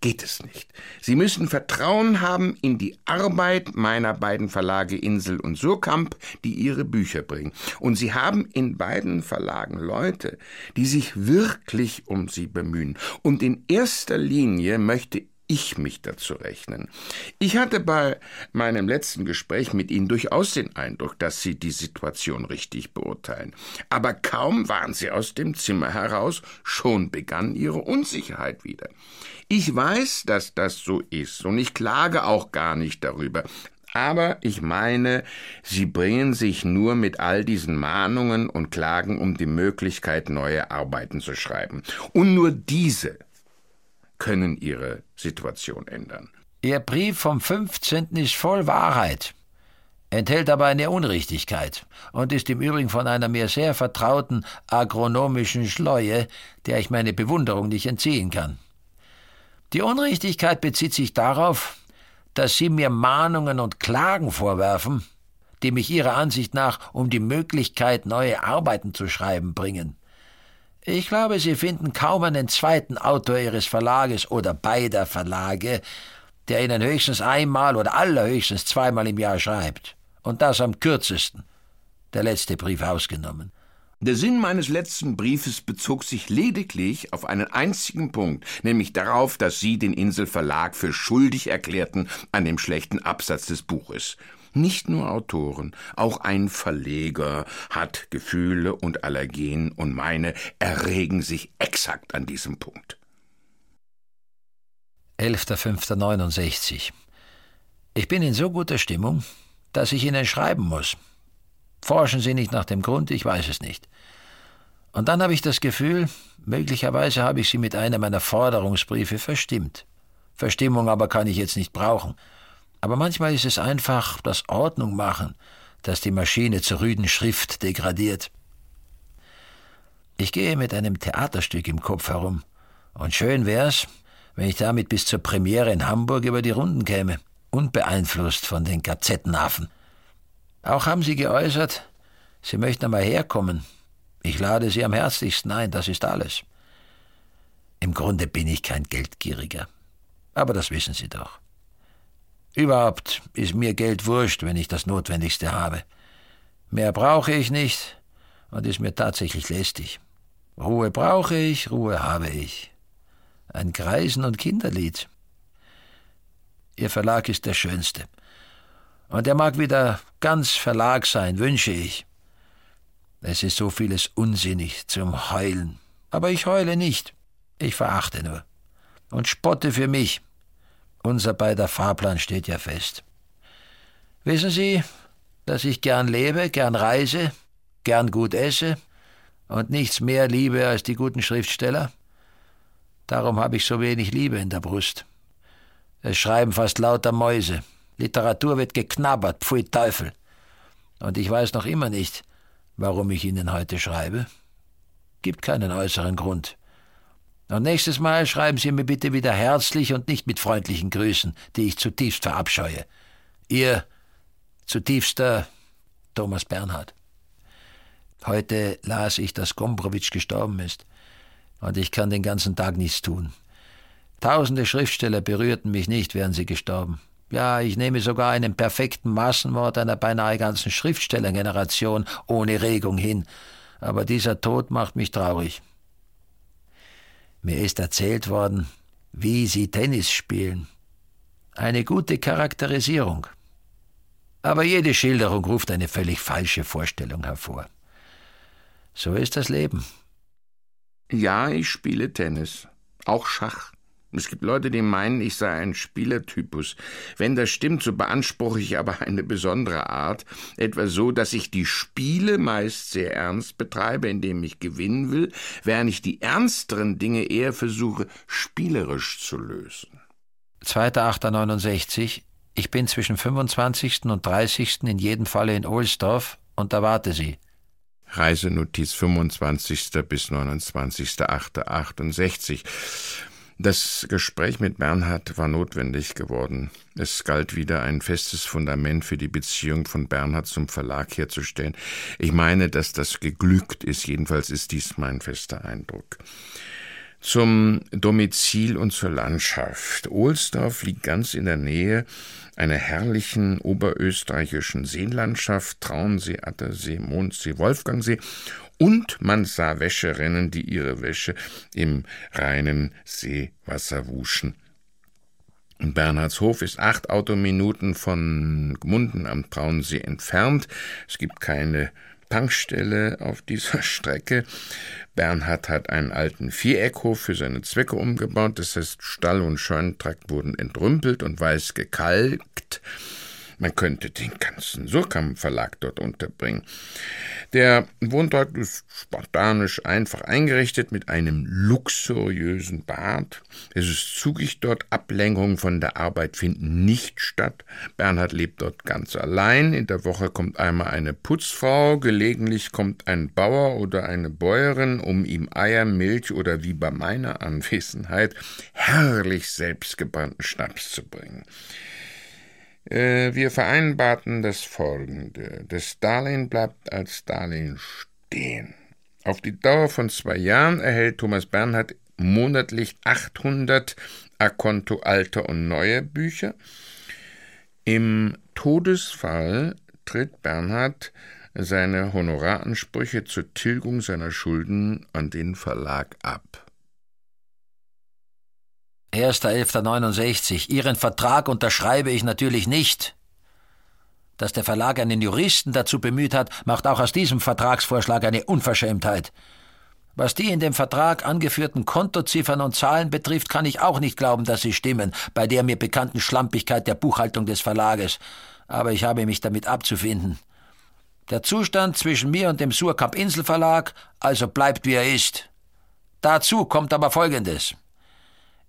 geht 0.00 0.22
es 0.22 0.42
nicht. 0.42 0.72
Sie 1.00 1.14
müssen 1.14 1.48
Vertrauen 1.48 2.20
haben 2.20 2.56
in 2.62 2.78
die 2.78 2.98
Arbeit 3.04 3.74
meiner 3.74 4.14
beiden 4.14 4.48
Verlage 4.48 4.96
Insel 4.96 5.38
und 5.40 5.56
Surkamp, 5.56 6.16
die 6.44 6.54
ihre 6.54 6.84
Bücher 6.84 7.22
bringen. 7.22 7.52
Und 7.80 7.96
sie 7.96 8.14
haben 8.14 8.48
in 8.52 8.76
beiden 8.76 9.22
Verlagen 9.22 9.78
Leute, 9.78 10.38
die 10.76 10.86
sich 10.86 11.26
wirklich 11.26 12.04
um 12.06 12.28
sie 12.28 12.46
bemühen. 12.46 12.96
Und 13.22 13.42
in 13.42 13.64
erster 13.68 14.16
Linie 14.16 14.78
möchte 14.78 15.24
ich 15.50 15.78
mich 15.78 16.00
dazu 16.00 16.34
rechnen. 16.34 16.88
Ich 17.40 17.56
hatte 17.56 17.80
bei 17.80 18.18
meinem 18.52 18.86
letzten 18.86 19.24
Gespräch 19.24 19.72
mit 19.72 19.90
Ihnen 19.90 20.06
durchaus 20.06 20.54
den 20.54 20.76
Eindruck, 20.76 21.18
dass 21.18 21.42
Sie 21.42 21.58
die 21.58 21.72
Situation 21.72 22.44
richtig 22.44 22.94
beurteilen. 22.94 23.52
Aber 23.88 24.14
kaum 24.14 24.68
waren 24.68 24.94
Sie 24.94 25.10
aus 25.10 25.34
dem 25.34 25.54
Zimmer 25.54 25.92
heraus, 25.92 26.42
schon 26.62 27.10
begann 27.10 27.56
Ihre 27.56 27.80
Unsicherheit 27.80 28.62
wieder. 28.62 28.88
Ich 29.48 29.74
weiß, 29.74 30.22
dass 30.24 30.54
das 30.54 30.78
so 30.78 31.00
ist, 31.10 31.44
und 31.44 31.58
ich 31.58 31.74
klage 31.74 32.22
auch 32.22 32.52
gar 32.52 32.76
nicht 32.76 33.02
darüber. 33.02 33.42
Aber 33.92 34.38
ich 34.42 34.62
meine, 34.62 35.24
Sie 35.64 35.84
bringen 35.84 36.32
sich 36.32 36.64
nur 36.64 36.94
mit 36.94 37.18
all 37.18 37.44
diesen 37.44 37.74
Mahnungen 37.74 38.48
und 38.48 38.70
Klagen 38.70 39.18
um 39.18 39.36
die 39.36 39.46
Möglichkeit, 39.46 40.28
neue 40.30 40.70
Arbeiten 40.70 41.20
zu 41.20 41.34
schreiben. 41.34 41.82
Und 42.12 42.34
nur 42.34 42.52
diese 42.52 43.18
können 44.20 44.56
ihre 44.56 45.02
Situation 45.16 45.88
ändern. 45.88 46.30
Ihr 46.62 46.78
Brief 46.78 47.18
vom 47.18 47.40
15. 47.40 48.10
ist 48.12 48.36
voll 48.36 48.68
Wahrheit, 48.68 49.34
enthält 50.10 50.48
aber 50.48 50.66
eine 50.66 50.90
Unrichtigkeit 50.90 51.86
und 52.12 52.32
ist 52.32 52.48
im 52.50 52.60
Übrigen 52.60 52.90
von 52.90 53.08
einer 53.08 53.28
mir 53.28 53.48
sehr 53.48 53.74
vertrauten 53.74 54.44
agronomischen 54.68 55.66
Schleue, 55.66 56.28
der 56.66 56.78
ich 56.78 56.90
meine 56.90 57.12
Bewunderung 57.12 57.68
nicht 57.68 57.86
entziehen 57.86 58.30
kann. 58.30 58.58
Die 59.72 59.82
Unrichtigkeit 59.82 60.60
bezieht 60.60 60.94
sich 60.94 61.14
darauf, 61.14 61.76
dass 62.34 62.56
Sie 62.56 62.68
mir 62.68 62.90
Mahnungen 62.90 63.58
und 63.58 63.80
Klagen 63.80 64.30
vorwerfen, 64.30 65.04
die 65.62 65.72
mich 65.72 65.90
Ihrer 65.90 66.16
Ansicht 66.16 66.54
nach 66.54 66.92
um 66.92 67.08
die 67.08 67.20
Möglichkeit, 67.20 68.04
neue 68.06 68.42
Arbeiten 68.42 68.94
zu 68.94 69.08
schreiben 69.08 69.54
bringen. 69.54 69.96
Ich 70.84 71.08
glaube, 71.08 71.38
Sie 71.38 71.54
finden 71.56 71.92
kaum 71.92 72.22
einen 72.22 72.48
zweiten 72.48 72.96
Autor 72.96 73.38
Ihres 73.38 73.66
Verlages 73.66 74.30
oder 74.30 74.54
beider 74.54 75.04
Verlage, 75.04 75.82
der 76.48 76.64
Ihnen 76.64 76.82
höchstens 76.82 77.20
einmal 77.20 77.76
oder 77.76 77.94
allerhöchstens 77.94 78.64
zweimal 78.64 79.06
im 79.06 79.18
Jahr 79.18 79.38
schreibt. 79.38 79.96
Und 80.22 80.40
das 80.40 80.60
am 80.60 80.80
kürzesten. 80.80 81.44
Der 82.14 82.22
letzte 82.22 82.56
Brief 82.56 82.82
ausgenommen. 82.82 83.52
Der 84.00 84.16
Sinn 84.16 84.40
meines 84.40 84.68
letzten 84.68 85.14
Briefes 85.14 85.60
bezog 85.60 86.04
sich 86.04 86.30
lediglich 86.30 87.12
auf 87.12 87.26
einen 87.26 87.46
einzigen 87.48 88.12
Punkt, 88.12 88.46
nämlich 88.62 88.94
darauf, 88.94 89.36
dass 89.36 89.60
Sie 89.60 89.78
den 89.78 89.92
Inselverlag 89.92 90.74
für 90.74 90.94
schuldig 90.94 91.48
erklärten 91.48 92.08
an 92.32 92.46
dem 92.46 92.56
schlechten 92.56 93.00
Absatz 93.00 93.44
des 93.44 93.60
Buches. 93.60 94.16
Nicht 94.52 94.88
nur 94.88 95.10
Autoren, 95.10 95.76
auch 95.96 96.18
ein 96.20 96.48
Verleger 96.48 97.44
hat 97.70 98.10
Gefühle 98.10 98.74
und 98.74 99.04
Allergien 99.04 99.70
und 99.72 99.94
meine 99.94 100.34
erregen 100.58 101.22
sich 101.22 101.52
exakt 101.58 102.14
an 102.14 102.26
diesem 102.26 102.58
Punkt. 102.58 102.98
11.05.69 105.20 106.92
Ich 107.94 108.08
bin 108.08 108.22
in 108.22 108.34
so 108.34 108.50
guter 108.50 108.78
Stimmung, 108.78 109.22
dass 109.72 109.92
ich 109.92 110.04
Ihnen 110.04 110.26
schreiben 110.26 110.64
muss. 110.64 110.96
Forschen 111.84 112.20
Sie 112.20 112.34
nicht 112.34 112.52
nach 112.52 112.64
dem 112.64 112.82
Grund, 112.82 113.10
ich 113.10 113.24
weiß 113.24 113.48
es 113.48 113.60
nicht. 113.60 113.88
Und 114.92 115.08
dann 115.08 115.22
habe 115.22 115.34
ich 115.34 115.42
das 115.42 115.60
Gefühl, 115.60 116.08
möglicherweise 116.44 117.22
habe 117.22 117.40
ich 117.40 117.50
Sie 117.50 117.58
mit 117.58 117.76
einem 117.76 118.00
meiner 118.00 118.20
Forderungsbriefe 118.20 119.18
verstimmt. 119.18 119.86
Verstimmung 120.34 120.88
aber 120.88 121.06
kann 121.06 121.26
ich 121.26 121.36
jetzt 121.36 121.56
nicht 121.56 121.72
brauchen. 121.72 122.16
Aber 122.80 122.96
manchmal 122.96 123.34
ist 123.34 123.44
es 123.44 123.58
einfach 123.58 124.20
das 124.22 124.48
Ordnung 124.48 124.96
machen, 124.96 125.34
das 125.82 126.00
die 126.00 126.10
Maschine 126.10 126.62
zur 126.62 126.80
rüden 126.80 127.08
Schrift 127.08 127.62
degradiert. 127.62 128.30
Ich 130.16 130.32
gehe 130.32 130.56
mit 130.56 130.74
einem 130.74 130.98
Theaterstück 130.98 131.68
im 131.68 131.80
Kopf 131.80 132.08
herum, 132.08 132.42
und 132.92 133.14
schön 133.14 133.46
wär's, 133.46 133.86
wenn 134.34 134.48
ich 134.48 134.56
damit 134.56 134.88
bis 134.88 135.06
zur 135.06 135.18
Premiere 135.20 135.72
in 135.72 135.86
Hamburg 135.86 136.24
über 136.24 136.42
die 136.42 136.50
Runden 136.50 136.84
käme. 136.84 137.18
unbeeinflusst 137.50 138.46
von 138.46 138.64
den 138.64 138.82
Gazettenaffen. 138.82 139.68
Auch 140.62 140.86
haben 140.86 141.02
Sie 141.02 141.16
geäußert, 141.16 141.82
Sie 142.42 142.58
möchten 142.58 142.84
einmal 142.84 143.02
herkommen. 143.02 143.64
Ich 144.22 144.38
lade 144.38 144.70
Sie 144.70 144.84
am 144.84 144.92
herzlichsten 144.92 145.50
ein, 145.50 145.70
das 145.70 145.88
ist 145.88 146.04
alles. 146.04 146.42
Im 147.80 147.94
Grunde 147.94 148.26
bin 148.26 148.46
ich 148.46 148.62
kein 148.62 148.84
Geldgieriger. 148.84 149.68
Aber 150.34 150.52
das 150.52 150.70
wissen 150.70 150.94
Sie 150.94 151.08
doch. 151.08 151.40
Überhaupt 152.54 153.22
ist 153.34 153.54
mir 153.54 153.74
Geld 153.74 154.06
wurscht, 154.06 154.42
wenn 154.42 154.56
ich 154.56 154.68
das 154.68 154.86
Notwendigste 154.86 155.52
habe. 155.52 155.84
Mehr 156.70 156.92
brauche 156.92 157.32
ich 157.32 157.50
nicht 157.50 157.96
und 158.50 158.66
ist 158.66 158.80
mir 158.80 158.94
tatsächlich 158.94 159.48
lästig. 159.48 160.00
Ruhe 160.58 160.90
brauche 160.90 161.36
ich, 161.36 161.70
Ruhe 161.70 162.02
habe 162.02 162.28
ich. 162.28 162.70
Ein 163.48 163.72
Greisen- 163.72 164.24
und 164.24 164.38
Kinderlied. 164.38 165.08
Ihr 166.76 166.90
Verlag 166.90 167.28
ist 167.28 167.46
der 167.46 167.54
schönste. 167.54 168.04
Und 169.08 169.26
er 169.26 169.34
mag 169.34 169.58
wieder 169.58 170.00
ganz 170.20 170.50
Verlag 170.50 171.06
sein, 171.06 171.38
wünsche 171.38 171.72
ich. 171.72 172.06
Es 173.20 173.42
ist 173.42 173.56
so 173.56 173.70
vieles 173.70 174.06
unsinnig 174.14 174.86
zum 174.86 175.30
Heulen. 175.30 175.78
Aber 176.10 176.30
ich 176.30 176.46
heule 176.46 176.76
nicht. 176.76 177.14
Ich 177.58 177.74
verachte 177.74 178.22
nur. 178.22 178.44
Und 179.10 179.28
spotte 179.28 179.72
für 179.72 179.88
mich. 179.88 180.22
Unser 181.02 181.32
beider 181.32 181.68
Fahrplan 181.68 182.18
steht 182.18 182.46
ja 182.46 182.58
fest. 182.58 183.02
Wissen 184.24 184.50
Sie, 184.50 184.82
dass 185.46 185.64
ich 185.64 185.80
gern 185.80 186.08
lebe, 186.08 186.50
gern 186.50 186.74
reise, 186.74 187.32
gern 187.84 188.10
gut 188.10 188.34
esse 188.34 188.76
und 189.48 189.70
nichts 189.70 190.00
mehr 190.00 190.28
liebe 190.28 190.66
als 190.66 190.82
die 190.82 190.94
guten 190.94 191.22
Schriftsteller? 191.22 191.90
Darum 193.06 193.40
habe 193.40 193.56
ich 193.56 193.64
so 193.64 193.80
wenig 193.80 194.12
Liebe 194.12 194.38
in 194.38 194.50
der 194.50 194.60
Brust. 194.60 195.04
Es 196.02 196.16
schreiben 196.16 196.52
fast 196.52 196.78
lauter 196.78 197.12
Mäuse. 197.12 197.64
Literatur 197.96 198.56
wird 198.56 198.72
geknabbert, 198.72 199.42
pfui 199.42 199.64
Teufel. 199.64 200.12
Und 201.00 201.18
ich 201.18 201.28
weiß 201.28 201.54
noch 201.54 201.66
immer 201.66 201.90
nicht, 201.90 202.22
warum 202.76 203.10
ich 203.10 203.24
Ihnen 203.24 203.52
heute 203.52 203.78
schreibe. 203.78 204.26
Gibt 205.22 205.42
keinen 205.42 205.72
äußeren 205.72 206.14
Grund. 206.14 206.56
Und 207.50 207.64
nächstes 207.64 207.98
Mal 207.98 208.26
schreiben 208.26 208.58
Sie 208.58 208.70
mir 208.70 208.84
bitte 208.84 209.12
wieder 209.12 209.32
herzlich 209.32 209.92
und 209.92 210.06
nicht 210.06 210.28
mit 210.28 210.38
freundlichen 210.38 210.88
Grüßen, 210.88 211.34
die 211.56 211.66
ich 211.66 211.78
zutiefst 211.78 212.22
verabscheue. 212.22 212.86
Ihr 213.48 213.84
zutiefster 214.66 215.48
Thomas 216.14 216.44
Bernhard. 216.44 216.94
Heute 218.24 218.78
las 218.84 219.18
ich, 219.18 219.34
dass 219.34 219.56
Gombrowitsch 219.56 220.12
gestorben 220.12 220.60
ist, 220.60 220.86
und 221.60 221.76
ich 221.76 221.90
kann 221.90 222.08
den 222.08 222.22
ganzen 222.22 222.54
Tag 222.54 222.76
nichts 222.76 223.02
tun. 223.02 223.32
Tausende 224.20 224.64
Schriftsteller 224.64 225.20
berührten 225.20 225.72
mich 225.72 225.88
nicht, 225.88 226.14
wären 226.14 226.32
sie 226.32 226.46
gestorben. 226.46 227.00
Ja, 227.32 227.60
ich 227.60 227.76
nehme 227.76 228.00
sogar 228.00 228.30
einen 228.30 228.54
perfekten 228.54 229.10
Massenmord 229.10 229.76
einer 229.76 229.96
beinahe 229.96 230.38
ganzen 230.38 230.70
Schriftstellergeneration 230.70 232.04
ohne 232.26 232.62
Regung 232.62 232.96
hin, 232.96 233.26
aber 233.80 234.04
dieser 234.04 234.40
Tod 234.40 234.70
macht 234.70 234.94
mich 234.94 235.10
traurig. 235.10 235.62
Mir 237.42 237.58
ist 237.58 237.78
erzählt 237.78 238.28
worden, 238.28 238.66
wie 239.12 239.46
Sie 239.46 239.70
Tennis 239.70 240.10
spielen. 240.10 240.68
Eine 241.54 241.84
gute 241.84 242.18
Charakterisierung. 242.18 243.26
Aber 244.42 244.62
jede 244.62 244.94
Schilderung 244.94 245.44
ruft 245.44 245.70
eine 245.70 245.88
völlig 245.88 246.20
falsche 246.20 246.64
Vorstellung 246.64 247.24
hervor. 247.24 247.68
So 248.94 249.14
ist 249.14 249.36
das 249.36 249.48
Leben. 249.48 249.84
Ja, 251.10 251.48
ich 251.50 251.68
spiele 251.68 252.12
Tennis. 252.12 252.68
Auch 253.04 253.26
Schach. 253.26 253.72
Es 254.12 254.28
gibt 254.28 254.42
Leute, 254.42 254.70
die 254.70 254.82
meinen, 254.82 255.20
ich 255.20 255.36
sei 255.36 255.50
ein 255.50 255.74
Spielertypus. 255.74 256.76
Wenn 257.16 257.36
das 257.36 257.50
stimmt, 257.50 257.82
so 257.82 257.92
beanspruche 257.92 258.60
ich 258.60 258.78
aber 258.78 259.02
eine 259.02 259.22
besondere 259.22 259.88
Art, 259.88 260.24
etwa 260.56 260.88
so, 260.88 261.12
dass 261.12 261.32
ich 261.32 261.50
die 261.50 261.64
Spiele 261.64 262.38
meist 262.38 262.90
sehr 262.90 263.14
ernst 263.14 263.56
betreibe, 263.56 264.08
indem 264.08 264.42
ich 264.42 264.58
gewinnen 264.58 265.12
will, 265.12 265.32
während 265.62 265.90
ich 265.90 266.02
die 266.02 266.20
ernsteren 266.20 266.98
Dinge 266.98 267.30
eher 267.30 267.52
versuche, 267.52 268.06
spielerisch 268.26 269.20
zu 269.20 269.38
lösen. 269.38 270.00
2.8.69 270.64 272.22
Ich 272.54 272.70
bin 272.70 272.88
zwischen 272.88 273.16
25. 273.16 274.02
und 274.04 274.26
30. 274.26 274.80
in 274.82 274.98
jedem 274.98 275.26
Falle 275.26 275.54
in 275.54 275.64
Ohlsdorf 275.64 276.38
und 276.56 276.72
erwarte 276.72 277.12
Sie. 277.12 277.38
Reisenotiz 278.12 278.92
25. 278.92 279.90
bis 280.08 280.32
29.8.68 280.32 282.64
das 283.62 284.06
Gespräch 284.08 284.58
mit 284.58 284.78
Bernhard 284.78 285.36
war 285.36 285.48
notwendig 285.48 286.14
geworden. 286.14 286.70
Es 286.98 287.24
galt 287.24 287.56
wieder 287.56 287.82
ein 287.82 288.00
festes 288.00 288.44
Fundament 288.44 289.04
für 289.04 289.16
die 289.16 289.28
Beziehung 289.28 289.86
von 289.86 290.08
Bernhard 290.08 290.46
zum 290.46 290.68
Verlag 290.68 291.16
herzustellen. 291.16 291.76
Ich 292.18 292.32
meine, 292.32 292.70
dass 292.70 292.92
das 292.92 293.20
geglückt 293.20 293.84
ist, 293.84 294.06
jedenfalls 294.06 294.50
ist 294.50 294.72
dies 294.72 294.96
mein 294.96 295.20
fester 295.20 295.64
Eindruck. 295.64 296.18
Zum 297.20 297.82
Domizil 297.90 298.78
und 298.78 298.92
zur 298.92 299.10
Landschaft. 299.10 300.10
Ohlsdorf 300.10 300.82
liegt 300.84 301.02
ganz 301.02 301.34
in 301.34 301.44
der 301.44 301.58
Nähe 301.58 302.06
einer 302.56 302.76
herrlichen 302.76 303.58
oberösterreichischen 303.58 304.86
Seenlandschaft, 304.86 305.82
Traunsee, 305.82 306.38
Attersee, 306.42 306.98
Mondsee, 306.98 307.58
Wolfgangsee 307.58 308.18
und 308.80 309.18
man 309.20 309.44
sah 309.44 309.78
Wäscherinnen, 309.78 310.50
die 310.50 310.62
ihre 310.62 311.02
Wäsche 311.02 311.34
im 311.74 312.04
reinen 312.32 312.94
Seewasser 313.04 314.08
wuschen. 314.08 314.54
Bernhardshof 315.78 316.62
ist 316.62 316.78
acht 316.78 317.10
Autominuten 317.10 317.94
von 317.94 318.76
Gmunden 318.80 319.26
am 319.26 319.48
Traunsee 319.50 320.00
entfernt. 320.00 320.66
Es 321.08 321.18
gibt 321.18 321.40
keine 321.40 321.90
Tankstelle 322.30 323.18
auf 323.20 323.42
dieser 323.42 323.82
Strecke. 323.82 324.44
Bernhard 325.14 325.68
hat 325.68 325.90
einen 325.90 326.12
alten 326.12 326.50
Viereckhof 326.50 327.20
für 327.20 327.34
seine 327.34 327.60
Zwecke 327.60 327.96
umgebaut. 327.96 328.58
Das 328.58 328.76
heißt, 328.76 329.02
Stall 329.02 329.42
und 329.42 329.58
Scheunentrakt 329.58 330.30
wurden 330.30 330.58
entrümpelt 330.58 331.22
und 331.22 331.38
weiß 331.38 331.74
gekalkt. 331.74 332.80
Man 333.60 333.74
könnte 333.74 334.08
den 334.08 334.32
ganzen 334.38 334.88
Surkamp 334.88 335.38
Verlag 335.38 335.78
dort 335.80 336.00
unterbringen. 336.00 336.62
Der 337.52 337.86
Wohnort 338.00 338.56
ist 338.56 338.86
spartanisch 338.88 339.84
einfach 339.84 340.22
eingerichtet 340.22 340.92
mit 340.92 341.10
einem 341.10 341.44
luxuriösen 341.46 342.86
Bad. 342.86 343.42
Es 343.74 343.84
ist 343.84 344.18
zugig 344.18 344.60
dort, 344.60 344.86
Ablenkungen 344.88 345.58
von 345.58 345.78
der 345.78 345.98
Arbeit 345.98 346.38
finden 346.38 346.86
nicht 346.86 347.20
statt. 347.20 347.66
Bernhard 347.98 348.32
lebt 348.32 348.62
dort 348.62 348.84
ganz 348.84 349.14
allein. 349.14 349.74
In 349.74 349.86
der 349.86 350.06
Woche 350.06 350.30
kommt 350.30 350.58
einmal 350.58 350.88
eine 350.88 351.12
Putzfrau, 351.12 351.98
gelegentlich 351.98 352.72
kommt 352.72 353.08
ein 353.08 353.30
Bauer 353.30 353.76
oder 353.76 354.08
eine 354.08 354.30
Bäuerin, 354.30 355.00
um 355.00 355.26
ihm 355.26 355.50
Eier, 355.52 355.84
Milch 355.84 356.32
oder 356.32 356.64
wie 356.64 356.72
bei 356.72 356.90
meiner 356.90 357.42
Anwesenheit 357.42 358.34
herrlich 358.72 359.50
selbstgebrannten 359.50 360.42
Schnaps 360.42 360.92
zu 360.92 361.02
bringen. 361.02 361.44
Äh, 362.84 363.34
wir 363.34 363.50
vereinbarten 363.50 364.42
das 364.42 364.62
folgende. 364.62 365.64
Das 365.68 365.98
Darlehen 366.00 366.48
bleibt 366.48 366.92
als 366.92 367.24
Darlehen 367.24 367.78
stehen. 367.78 368.74
Auf 369.24 369.40
die 369.40 369.58
Dauer 369.58 369.88
von 369.88 370.08
zwei 370.08 370.36
Jahren 370.36 370.80
erhält 370.80 371.18
Thomas 371.18 371.46
Bernhard 371.46 371.94
monatlich 372.16 372.96
800 373.04 373.96
Akonto 374.38 375.00
alter 375.00 375.48
und 375.48 375.68
neuer 375.68 376.00
Bücher. 376.02 376.54
Im 377.84 378.36
Todesfall 378.54 379.76
tritt 380.04 380.42
Bernhard 380.42 381.12
seine 381.54 382.12
Honoraransprüche 382.12 383.24
zur 383.24 383.52
Tilgung 383.54 384.00
seiner 384.00 384.30
Schulden 384.30 385.06
an 385.12 385.30
den 385.30 385.54
Verlag 385.54 386.16
ab. 386.22 386.69
1.11.69. 389.12 390.70
Ihren 390.70 390.96
Vertrag 390.96 391.48
unterschreibe 391.48 392.10
ich 392.10 392.22
natürlich 392.22 392.66
nicht. 392.66 393.16
Dass 394.36 394.52
der 394.52 394.64
Verlag 394.64 394.98
einen 394.98 395.20
Juristen 395.20 395.72
dazu 395.72 396.00
bemüht 396.00 396.32
hat, 396.32 396.50
macht 396.64 396.86
auch 396.86 397.00
aus 397.00 397.12
diesem 397.12 397.40
Vertragsvorschlag 397.40 398.24
eine 398.24 398.44
Unverschämtheit. 398.44 399.32
Was 400.16 400.34
die 400.34 400.50
in 400.50 400.60
dem 400.60 400.72
Vertrag 400.72 401.26
angeführten 401.26 401.84
Kontoziffern 401.84 402.60
und 402.60 402.74
Zahlen 402.74 403.10
betrifft, 403.10 403.48
kann 403.48 403.64
ich 403.64 403.80
auch 403.80 404.00
nicht 404.00 404.16
glauben, 404.16 404.44
dass 404.44 404.62
sie 404.62 404.72
stimmen, 404.72 405.12
bei 405.34 405.46
der 405.46 405.62
mir 405.62 405.78
bekannten 405.78 406.20
Schlampigkeit 406.20 406.86
der 406.86 406.94
Buchhaltung 406.94 407.46
des 407.46 407.60
Verlages. 407.60 408.18
Aber 408.66 408.92
ich 408.92 409.04
habe 409.04 409.26
mich 409.26 409.40
damit 409.40 409.66
abzufinden. 409.66 410.38
Der 411.30 411.42
Zustand 411.42 411.96
zwischen 411.96 412.30
mir 412.30 412.48
und 412.48 412.60
dem 412.60 412.72
Surkamp 412.72 413.14
Inselverlag 413.14 413.94
also 414.18 414.48
bleibt 414.48 414.84
wie 414.86 414.94
er 414.94 415.14
ist. 415.14 415.48
Dazu 416.20 416.64
kommt 416.64 416.92
aber 416.92 417.10
Folgendes. 417.10 417.74